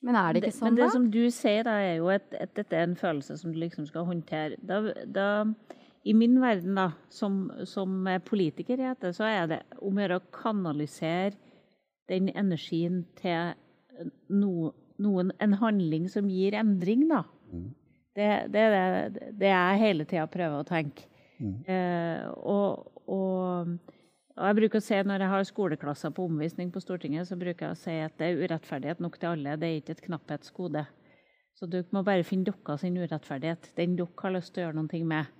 Men 0.03 0.17
er 0.19 0.33
det 0.33 0.43
ikke 0.43 0.51
sånn, 0.57 0.67
da? 0.67 0.71
Men 0.73 0.81
det 0.81 0.89
som 0.95 1.05
du 1.13 1.21
sier, 1.31 1.63
da, 1.67 1.77
er 1.79 1.95
jo 2.01 2.09
at, 2.11 2.27
at, 2.35 2.51
dette 2.57 2.75
er 2.75 2.89
en 2.89 2.99
følelse 2.99 3.37
som 3.39 3.53
du 3.53 3.59
liksom 3.61 3.87
skal 3.87 4.07
håndtere. 4.09 4.59
Da, 4.67 4.81
da, 5.15 5.27
I 6.03 6.15
min 6.17 6.35
verden, 6.43 6.75
da, 6.75 6.89
som, 7.13 7.45
som 7.69 8.09
politiker 8.27 8.75
i 8.75 8.89
dette, 8.89 9.13
så 9.15 9.29
er 9.29 9.47
det 9.53 9.61
om 9.79 9.95
å 9.95 10.03
gjøre 10.03 10.19
å 10.19 10.25
kanalisere 10.35 11.37
den 12.11 12.27
energien 12.35 13.05
til 13.15 13.55
no, 14.27 14.73
noen, 14.99 15.31
en 15.39 15.55
handling 15.61 16.09
som 16.11 16.27
gir 16.31 16.57
endring, 16.59 17.07
da. 17.11 17.23
Mm. 17.53 17.71
Det, 18.13 18.29
det, 18.53 18.67
er 18.67 19.09
det, 19.15 19.31
det 19.39 19.49
jeg 19.49 19.81
hele 19.81 20.05
tida 20.09 20.27
prøver 20.29 20.59
å 20.59 20.67
tenke. 20.67 21.07
Mm. 21.39 21.55
Eh, 21.65 22.27
og, 22.43 22.91
og 23.07 23.71
og 24.33 24.47
jeg 24.47 24.57
bruker 24.57 24.81
å 24.81 24.83
si 24.83 24.97
Når 25.05 25.23
jeg 25.23 25.31
har 25.33 25.45
skoleklasser 25.45 26.13
på 26.15 26.25
omvisning 26.25 26.71
på 26.73 26.81
Stortinget, 26.81 27.27
så 27.29 27.37
bruker 27.37 27.67
jeg 27.67 27.75
å 27.75 27.79
si 27.83 27.95
at 28.01 28.17
det 28.17 28.31
er 28.31 28.41
urettferdighet 28.41 29.03
nok 29.03 29.19
til 29.21 29.29
alle. 29.35 29.57
Det 29.61 29.69
er 29.69 29.79
ikke 29.81 29.97
et 29.97 30.05
knapphetsgode. 30.07 30.85
Så 31.53 31.69
du 31.69 31.79
må 31.93 32.01
bare 32.05 32.25
finne 32.25 32.49
dere 32.49 32.77
sin 32.81 32.97
urettferdighet. 32.97 33.69
Den 33.77 33.95
dere 33.99 34.23
har 34.23 34.33
lyst 34.33 34.55
til 34.55 34.63
å 34.63 34.67
gjøre 34.67 34.79
noe 34.79 35.01
med. 35.11 35.39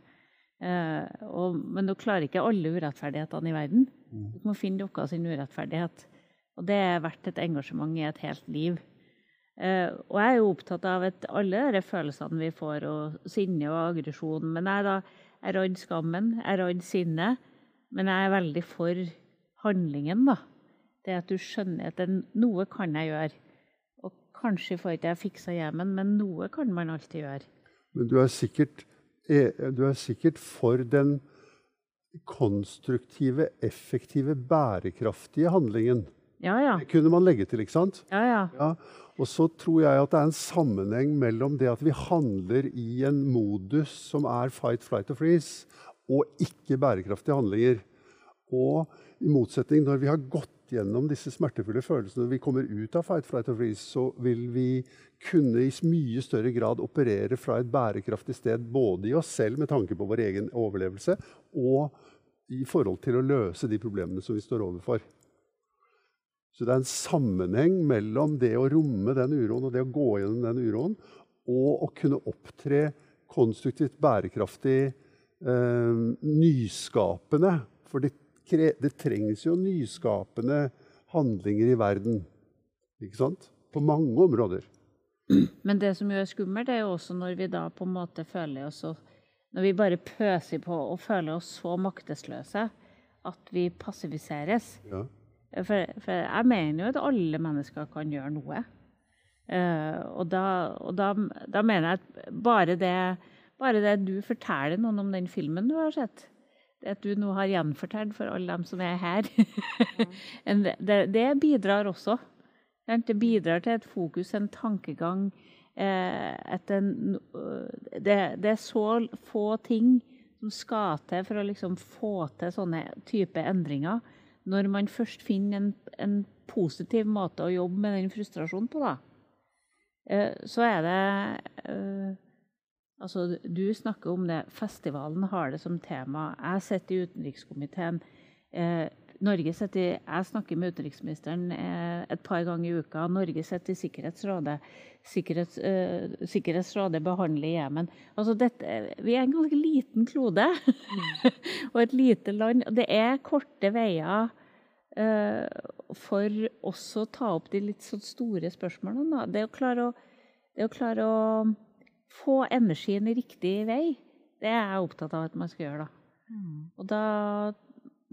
Eh, 0.63 1.23
og, 1.25 1.57
men 1.57 1.89
dere 1.89 1.99
klarer 2.03 2.27
ikke 2.27 2.43
alle 2.45 2.73
urettferdighetene 2.75 3.49
i 3.49 3.55
verden. 3.55 3.87
Mm. 4.11 4.27
Dere 4.35 4.49
må 4.51 4.55
finne 4.57 4.85
dere 4.85 5.07
sin 5.09 5.25
urettferdighet. 5.25 6.05
Og 6.61 6.67
det 6.69 6.77
er 6.77 7.01
verdt 7.01 7.31
et 7.31 7.41
engasjement 7.41 7.97
i 7.97 8.05
et 8.05 8.21
helt 8.21 8.45
liv. 8.45 8.77
Eh, 9.57 9.89
og 9.89 10.19
jeg 10.21 10.35
er 10.35 10.37
jo 10.37 10.51
opptatt 10.51 10.85
av 10.89 11.07
at 11.09 11.25
alle 11.33 11.63
de 11.73 11.81
følelsene 11.85 12.39
vi 12.41 12.51
får, 12.53 12.85
og 12.89 13.29
sinne 13.29 13.67
og 13.69 13.79
aggresjon 13.91 14.47
Men 14.55 14.69
jeg 14.69 14.85
da, 14.87 14.95
er 15.43 15.57
redd 15.59 15.81
skammen, 15.81 16.29
jeg 16.39 16.47
er 16.53 16.61
redd 16.61 16.85
sinnet. 16.85 17.49
Men 17.93 18.09
jeg 18.09 18.25
er 18.25 18.33
veldig 18.33 18.63
for 18.65 19.03
handlingen, 19.63 20.25
da. 20.27 20.37
Det 21.03 21.17
at 21.19 21.29
du 21.29 21.35
skjønner 21.41 21.91
at 21.91 22.01
noe 22.39 22.65
kan 22.71 22.95
jeg 22.97 23.11
gjøre. 23.11 23.41
Og 24.03 24.15
kanskje 24.39 24.79
får 24.81 24.97
ikke 24.97 25.11
jeg 25.11 25.21
fiksa 25.25 25.55
hjemmen, 25.55 25.93
men 25.97 26.15
noe 26.17 26.49
kan 26.53 26.71
man 26.73 26.93
alltid 26.93 27.21
gjøre. 27.21 27.51
Men 27.93 28.09
du 28.09 28.17
er 28.21 28.31
sikkert, 28.33 28.85
eh, 29.29 29.51
du 29.75 29.85
er 29.85 29.93
sikkert 29.99 30.41
for 30.41 30.81
den 30.83 31.19
konstruktive, 32.29 33.49
effektive, 33.61 34.35
bærekraftige 34.35 35.49
handlingen. 35.49 36.05
Ja, 36.43 36.57
ja. 36.59 36.75
Det 36.79 36.89
kunne 36.91 37.09
man 37.09 37.23
legge 37.23 37.45
til, 37.45 37.63
ikke 37.63 37.71
sant? 37.71 38.03
Ja, 38.11 38.23
ja. 38.27 38.43
ja. 38.59 38.73
Og 39.21 39.29
så 39.29 39.47
tror 39.47 39.83
jeg 39.83 40.01
at 40.01 40.11
det 40.11 40.19
er 40.19 40.27
en 40.27 40.35
sammenheng 40.35 41.13
mellom 41.21 41.57
det 41.59 41.69
at 41.71 41.83
vi 41.85 41.93
handler 41.93 42.67
i 42.73 43.03
en 43.07 43.21
modus 43.31 43.93
som 44.09 44.25
er 44.25 44.51
fight, 44.53 44.83
flight 44.83 45.13
og 45.13 45.21
freeze, 45.21 45.67
og 46.11 46.43
ikke 46.43 46.79
bærekraftige 46.81 47.37
handlinger. 47.37 47.79
Og 48.53 48.89
i 49.23 49.31
motsetning, 49.31 49.85
når 49.85 50.01
vi 50.01 50.11
har 50.11 50.19
gått 50.31 50.51
gjennom 50.73 51.07
disse 51.09 51.31
smertefulle 51.33 51.83
følelsene, 51.85 52.25
når 52.25 52.31
vi 52.33 52.41
kommer 52.43 52.67
ut 52.67 52.95
av 52.97 53.05
fight, 53.07 53.27
flight 53.27 53.49
og 53.51 53.59
freeze, 53.59 53.83
så 53.83 54.07
vil 54.23 54.47
vi 54.53 54.67
kunne 55.23 55.63
i 55.63 55.71
mye 55.87 56.23
større 56.23 56.51
grad 56.55 56.81
operere 56.83 57.37
fra 57.39 57.59
et 57.61 57.69
bærekraftig 57.71 58.35
sted, 58.37 58.63
både 58.73 59.11
i 59.11 59.17
oss 59.17 59.31
selv 59.37 59.61
med 59.61 59.71
tanke 59.71 59.95
på 59.97 60.07
vår 60.09 60.25
egen 60.25 60.49
overlevelse, 60.51 61.15
og 61.55 61.93
i 62.53 62.63
forhold 62.67 62.99
til 63.03 63.17
å 63.19 63.25
løse 63.25 63.69
de 63.71 63.79
problemene 63.81 64.23
som 64.23 64.35
vi 64.37 64.43
står 64.43 64.65
overfor. 64.65 65.03
Så 66.53 66.67
det 66.67 66.73
er 66.73 66.83
en 66.83 66.89
sammenheng 66.89 67.79
mellom 67.89 68.35
det 68.41 68.53
å 68.59 68.67
romme 68.69 69.15
den 69.17 69.33
uroen 69.33 69.69
og 69.69 69.73
det 69.73 69.81
å 69.81 69.89
gå 69.89 70.09
gjennom 70.21 70.43
den 70.45 70.67
uroen, 70.67 70.97
og 71.49 71.87
å 71.87 71.89
kunne 71.97 72.21
opptre 72.29 72.91
konstruktivt, 73.33 73.95
bærekraftig, 74.01 74.93
nyskapende. 75.43 77.57
For 77.89 78.03
det, 78.03 78.13
det, 78.81 78.93
trengs 78.97 79.45
jo 79.45 79.55
nyskapende 79.59 80.67
handlinger 81.13 81.73
i 81.73 81.79
verden. 81.79 82.21
Ikke 83.03 83.19
sant? 83.19 83.49
På 83.73 83.83
mange 83.83 84.15
områder. 84.23 84.65
Men 85.67 85.79
det 85.79 85.95
som 85.97 86.11
jo 86.11 86.19
er 86.19 86.29
skummelt, 86.29 86.69
er 86.69 86.83
jo 86.83 86.93
også 86.93 87.15
når 87.17 87.35
vi 87.39 87.49
da 87.51 87.67
på 87.73 87.87
en 87.87 87.95
måte 87.95 88.25
føler 88.27 88.67
oss 88.67 88.83
så 88.83 88.95
Når 89.53 89.61
vi 89.61 89.73
bare 89.77 89.97
pøser 90.01 90.59
på 90.59 90.73
og 90.73 90.99
føler 90.99 91.35
oss 91.35 91.59
så 91.61 91.75
maktesløse 91.77 92.69
at 93.23 93.51
vi 93.53 93.67
passiviseres. 93.69 94.79
Ja. 94.89 95.03
For, 95.61 95.85
for, 96.01 96.11
jeg 96.11 96.47
mener 96.49 96.83
jo 96.83 96.89
at 96.89 96.97
alle 96.97 97.37
mennesker 97.37 97.85
kan 97.93 98.09
gjøre 98.09 98.31
noe. 98.33 98.63
Uh, 99.43 99.99
og 100.17 100.31
da, 100.31 100.43
og 100.81 100.97
da, 100.97 101.11
da 101.53 101.61
mener 101.61 101.91
jeg 101.91 102.01
at 102.01 102.33
bare 102.33 102.75
det 102.79 102.95
bare 103.63 103.81
det 103.83 103.97
du 104.07 104.17
forteller 104.25 104.81
noen 104.81 105.01
om 105.05 105.11
den 105.15 105.29
filmen 105.31 105.69
du 105.69 105.77
har 105.79 105.93
sett, 105.95 106.27
det 106.83 106.97
at 106.97 107.05
du 107.05 107.15
nå 107.15 107.31
har 107.37 107.49
gjenfortalt 107.51 108.13
for 108.17 108.29
alle 108.29 108.51
dem 108.51 108.65
som 108.67 108.81
er 108.83 108.99
her, 109.01 109.27
det, 110.65 110.99
det, 111.15 111.27
bidrar 111.41 111.87
også. 111.89 112.17
Det 113.07 113.15
bidrar 113.15 113.63
til 113.63 113.77
et 113.77 113.87
fokus, 113.87 114.33
en 114.35 114.49
tankegang. 114.51 115.29
Eh, 115.79 116.57
en, 116.75 116.89
det, 117.95 118.17
det, 118.43 118.49
er 118.51 118.59
så 118.59 119.07
få 119.31 119.45
ting 119.63 120.01
som 120.41 120.51
skal 120.51 120.99
til 121.07 121.23
for 121.25 121.39
å 121.39 121.47
liksom 121.47 121.77
få 121.79 122.27
til 122.39 122.51
sånne 122.53 122.83
type 123.07 123.39
endringer. 123.39 124.03
Når 124.43 124.67
man 124.67 124.91
først 124.91 125.23
finner 125.23 125.61
en, 125.61 125.71
en 126.03 126.19
positiv 126.51 127.07
måte 127.07 127.45
å 127.45 127.53
jobbe 127.53 127.79
med 127.79 127.95
den 127.95 128.11
frustrasjonen 128.11 128.67
på, 128.67 128.83
da, 128.83 128.97
eh, 130.11 130.35
så 130.43 130.67
er 130.67 130.83
det 130.83 130.99
eh, 131.71 132.11
Altså, 133.03 133.37
du 133.43 133.65
snakker 133.75 134.13
om 134.13 134.27
det. 134.29 134.43
Festivalen 134.55 135.27
har 135.31 135.51
det 135.51 135.59
som 135.61 135.79
tema. 135.79 136.31
Jeg 136.39 136.67
sitter 136.69 136.95
i 136.95 137.07
utenrikskomiteen. 137.07 138.01
Eh, 138.53 138.87
Norge 139.23 139.53
sitter, 139.55 139.99
jeg 140.03 140.27
snakker 140.27 140.57
med 140.59 140.73
utenriksministeren 140.73 141.51
eh, 141.55 142.03
et 142.11 142.23
par 142.25 142.43
ganger 142.47 142.69
i 142.69 142.79
uka. 142.83 143.05
Norge 143.07 143.43
sitter 143.45 143.71
i 143.71 143.79
Sikkerhetsrådet. 143.79 144.57
Sikkerhets, 145.07 145.57
eh, 145.63 146.15
Sikkerhetsrådet 146.27 147.03
behandler 147.03 147.53
Jemen. 147.53 147.89
Altså 148.17 148.35
vi 148.35 149.15
er 149.15 149.23
en 149.23 149.35
ganske 149.35 149.59
liten 149.59 150.07
klode 150.09 150.47
og 151.73 151.81
et 151.81 151.93
lite 151.95 152.35
land. 152.35 152.67
Det 152.71 152.87
er 152.91 153.21
korte 153.23 153.71
veier 153.75 154.31
eh, 154.97 155.47
for 155.95 156.43
oss 156.71 156.85
å 156.99 157.05
ta 157.05 157.33
opp 157.37 157.51
de 157.53 157.63
litt 157.69 157.85
sånn 157.85 158.03
store 158.03 158.51
spørsmålene. 158.51 159.27
Det 159.31 159.45
å 159.47 159.53
klare 159.53 159.89
å, 159.89 159.93
det 160.55 160.67
å, 160.67 160.73
klare 160.73 161.07
å 161.07 161.21
få 162.13 162.43
energien 162.53 163.07
i 163.09 163.15
riktig 163.17 163.53
vei, 163.67 163.95
det 164.43 164.49
er 164.51 164.59
jeg 164.73 164.85
opptatt 164.85 165.13
av 165.17 165.29
at 165.29 165.37
man 165.39 165.49
skal 165.51 165.65
gjøre. 165.67 165.85
da. 165.85 166.33
Mm. 166.33 166.59
Og 166.77 166.87
da 166.89 167.03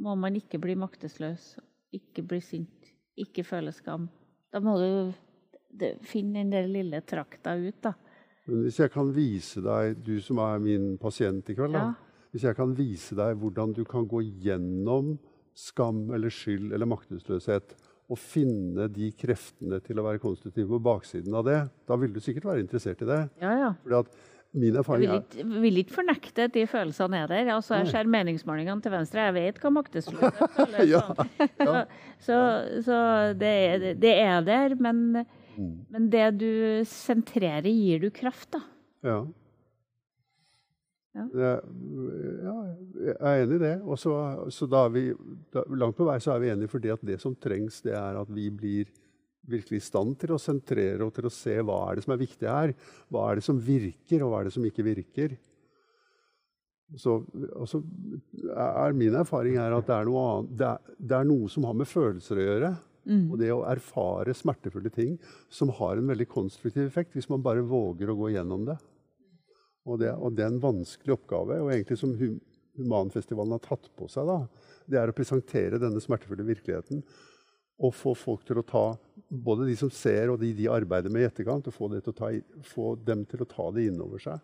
må 0.01 0.15
man 0.19 0.37
ikke 0.39 0.61
bli 0.63 0.77
maktesløs, 0.79 1.57
ikke 1.97 2.25
bli 2.27 2.41
sint, 2.45 2.93
ikke 3.21 3.45
føle 3.45 3.73
skam. 3.77 4.09
Da 4.53 4.61
må 4.63 4.77
du 4.81 5.91
finne 6.07 6.41
den 6.41 6.53
der 6.55 6.69
lille 6.71 7.03
trakta 7.07 7.55
ut, 7.61 7.81
da. 7.85 7.93
Men 8.49 8.65
hvis 8.65 8.81
jeg 8.81 8.91
kan 8.91 9.11
vise 9.15 9.61
deg, 9.63 9.99
du 10.03 10.17
som 10.25 10.41
er 10.43 10.63
min 10.63 10.95
pasient 10.99 11.51
i 11.53 11.55
kveld, 11.55 11.77
da, 11.77 11.85
Ja. 11.91 11.93
hvis 12.33 12.45
jeg 12.49 12.57
kan 12.57 12.73
vise 12.75 13.15
deg 13.15 13.37
hvordan 13.39 13.75
du 13.77 13.85
kan 13.85 14.07
gå 14.09 14.23
gjennom 14.43 15.19
skam 15.55 16.11
eller 16.15 16.31
skyld 16.31 16.73
eller 16.73 16.87
maktesløshet 16.87 17.75
og 18.11 18.19
finne 18.19 18.89
de 18.91 19.13
kreftene 19.15 19.79
til 19.87 20.01
å 20.01 20.05
være 20.09 20.19
konstruktiv 20.23 20.67
på 20.73 20.81
baksiden 20.83 21.35
av 21.39 21.45
det, 21.47 21.61
da 21.87 21.97
vil 22.01 22.11
du 22.13 22.19
sikkert 22.21 22.49
være 22.51 22.65
interessert 22.65 23.03
i 23.05 23.09
det. 23.09 23.21
Ja, 23.43 23.53
ja. 23.61 23.71
Fordi 23.85 24.01
at 24.01 24.21
min 24.51 24.73
Jeg 24.75 24.81
erfaring 24.83 25.05
vil 25.07 25.13
er 25.15 25.21
ikke, 25.23 25.45
vil 25.63 25.77
ikke 25.85 25.95
fornekte 25.95 26.47
at 26.49 26.55
de 26.57 26.65
følelsene 26.67 27.21
er 27.23 27.29
der. 27.31 27.51
Altså, 27.55 27.77
jeg 27.79 27.93
ser 27.93 28.09
meningsmålingene 28.11 28.83
til 28.83 28.91
venstre. 28.97 29.29
Jeg 29.29 29.37
vet 29.37 29.61
hva 29.63 29.71
maktesløshet 29.77 30.41
føles 30.57 30.89
Ja, 30.91 31.03
som. 31.07 31.31
ja. 31.63 31.85
Så, 32.19 32.39
så 32.89 32.97
det, 33.39 33.53
er, 33.71 33.85
det 34.03 34.17
er 34.25 34.41
der, 34.51 34.75
men, 34.83 35.27
Mm. 35.61 35.73
men 35.93 36.05
det 36.09 36.27
du 36.41 36.47
sentrerer, 36.89 37.67
gir 37.69 37.99
du 38.01 38.07
kraft, 38.15 38.47
da. 38.55 38.61
Ja. 39.05 39.17
Ja. 41.17 41.27
Ja, 41.35 42.57
jeg 43.03 43.15
er 43.19 43.45
enig 43.45 43.59
i 43.59 43.63
det. 43.65 43.75
Og 43.83 43.99
så, 43.99 44.15
så 44.55 44.69
da 44.71 44.85
er 44.87 44.93
vi 44.95 45.05
da, 45.51 45.65
langt 45.75 45.99
på 45.99 46.07
vei 46.07 46.19
så 46.23 46.35
er 46.35 46.43
vi 46.45 46.51
enige 46.53 46.71
fordi 46.71 46.93
at 46.95 47.03
det 47.07 47.19
som 47.23 47.35
trengs, 47.35 47.81
det 47.87 47.97
er 47.99 48.19
at 48.21 48.31
vi 48.31 48.47
blir 48.55 48.91
virkelig 49.51 49.81
i 49.81 49.87
stand 49.89 50.15
til 50.21 50.35
å 50.37 50.41
sentrere 50.41 51.03
og 51.03 51.15
til 51.17 51.27
å 51.27 51.33
se 51.35 51.57
hva 51.67 51.81
er 51.89 51.99
det 51.99 52.05
som 52.05 52.15
er 52.15 52.21
viktig 52.21 52.51
her. 52.51 52.75
Hva 53.11 53.31
er 53.31 53.41
det 53.41 53.47
som 53.47 53.59
virker, 53.59 54.23
og 54.23 54.31
hva 54.31 54.43
er 54.43 54.51
det 54.51 54.55
som 54.55 54.67
ikke 54.69 54.87
virker. 54.87 55.35
Så 56.99 57.21
så 57.71 57.81
er 58.51 58.95
Min 58.99 59.15
erfaring 59.15 59.59
er 59.63 59.75
at 59.77 59.87
det 59.87 59.97
er, 59.97 60.07
noe 60.07 60.23
annet, 60.29 60.55
det, 60.59 60.71
er, 60.71 60.95
det 61.11 61.19
er 61.19 61.29
noe 61.29 61.51
som 61.51 61.67
har 61.69 61.77
med 61.79 61.91
følelser 61.91 62.39
å 62.39 62.47
gjøre. 62.47 62.71
Og 63.33 63.37
det 63.41 63.51
å 63.51 63.65
erfare 63.67 64.35
smertefulle 64.37 64.91
ting 64.95 65.17
som 65.51 65.73
har 65.81 65.99
en 65.99 66.11
veldig 66.13 66.29
konstruktiv 66.31 66.85
effekt, 66.87 67.15
hvis 67.17 67.31
man 67.33 67.43
bare 67.43 67.65
våger 67.67 68.11
å 68.13 68.19
gå 68.19 68.31
gjennom 68.37 68.67
det. 68.69 68.77
Og 69.91 69.99
det, 69.99 70.13
og 70.15 70.37
det 70.37 70.47
er 70.47 70.53
en 70.53 70.63
vanskelig 70.63 71.17
oppgave, 71.17 71.59
og 71.65 71.73
egentlig 71.75 71.99
som 71.99 72.15
Hum- 72.19 72.39
Humanfestivalen 72.81 73.57
har 73.57 73.65
tatt 73.65 73.91
på 73.99 74.07
seg, 74.11 74.29
da, 74.29 74.39
det 74.91 75.01
er 75.01 75.11
å 75.11 75.17
presentere 75.17 75.81
denne 75.83 76.01
smertefulle 76.03 76.47
virkeligheten. 76.47 77.03
Og 77.81 77.95
få 77.97 78.13
folk 78.19 78.45
til 78.45 78.61
å 78.61 78.65
ta, 78.67 78.85
både 79.29 79.67
de 79.71 79.77
som 79.79 79.91
ser 79.93 80.33
og 80.33 80.41
de 80.43 80.51
de 80.57 80.69
arbeider 80.69 81.13
med 81.13 81.25
i 81.25 81.29
etterkant, 81.31 81.69
og 81.69 81.77
få, 81.77 81.89
ta, 82.13 82.33
få 82.69 82.95
dem 83.07 83.25
til 83.29 83.45
å 83.45 83.49
ta 83.49 83.71
det 83.73 83.87
inn 83.89 84.01
over 84.05 84.21
seg. 84.21 84.43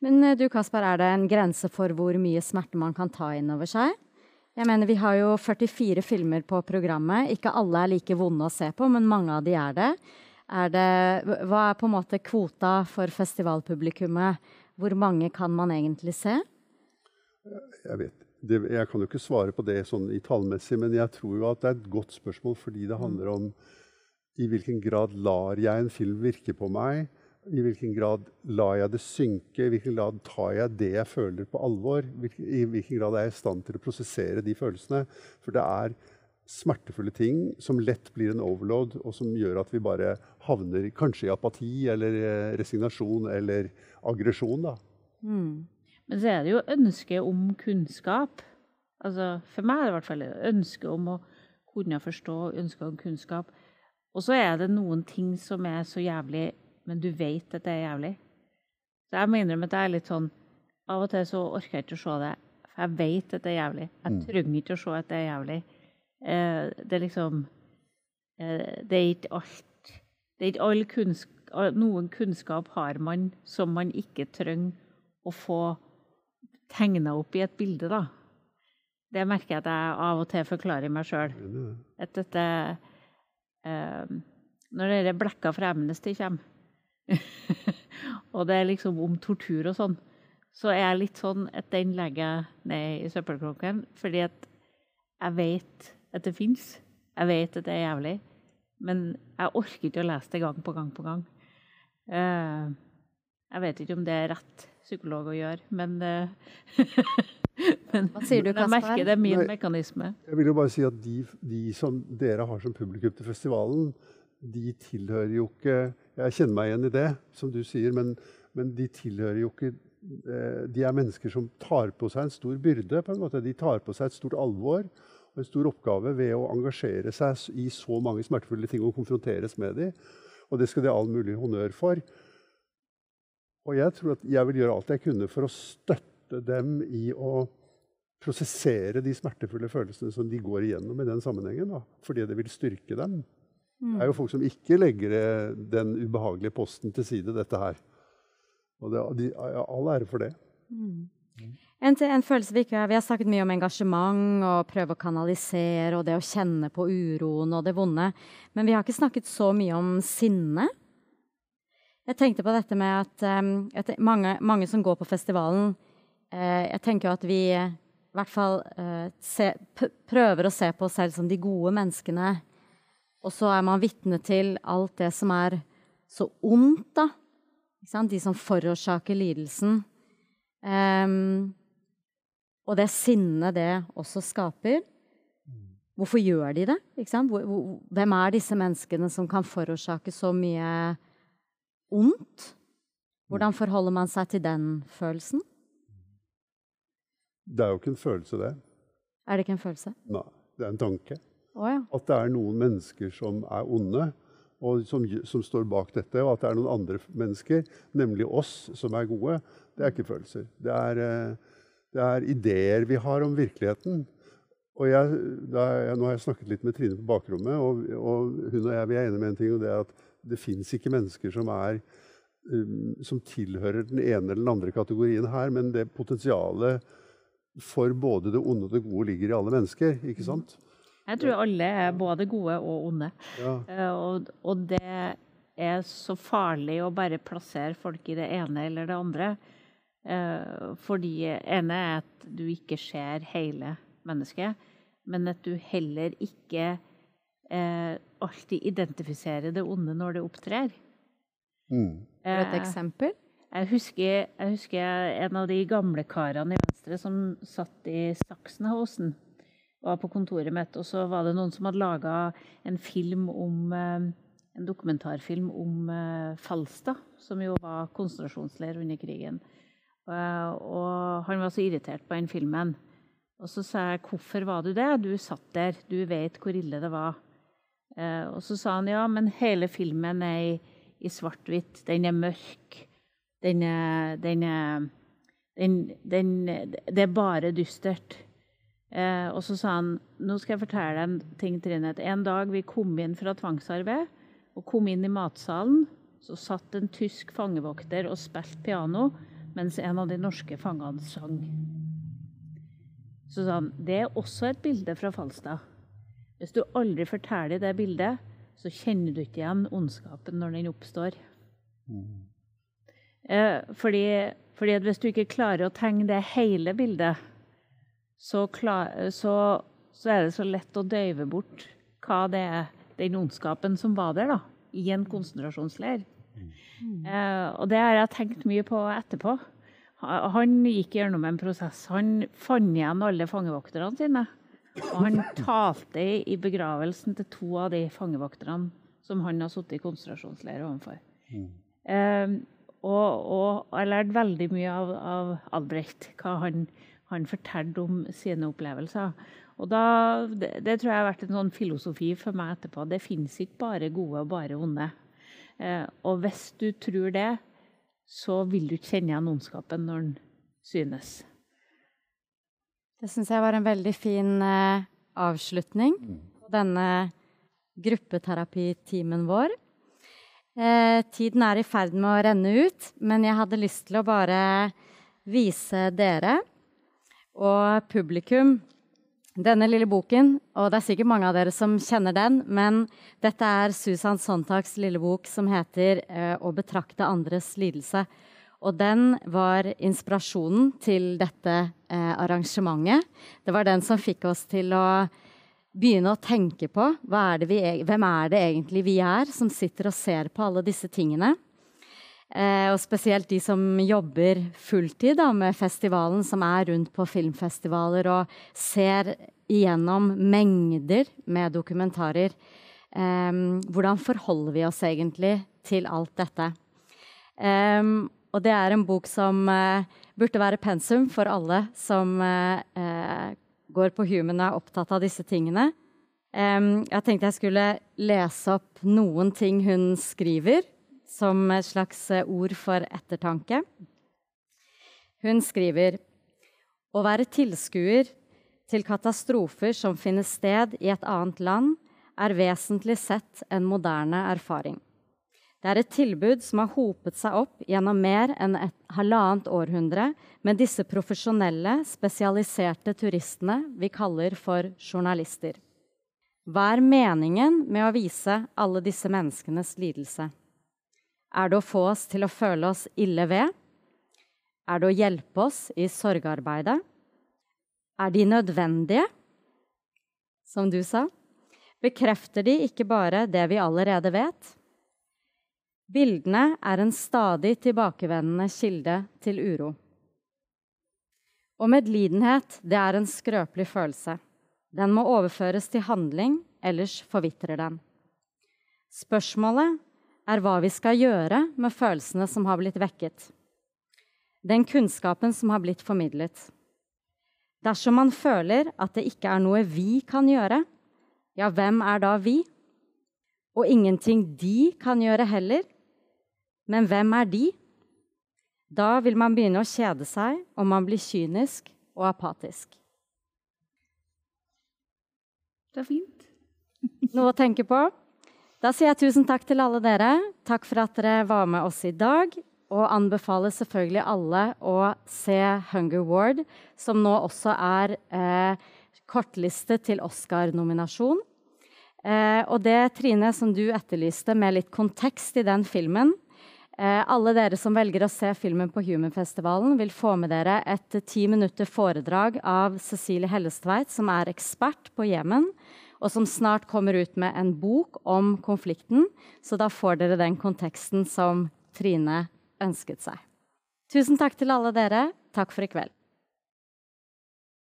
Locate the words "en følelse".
151.96-152.52, 197.92-198.38, 199.58-199.92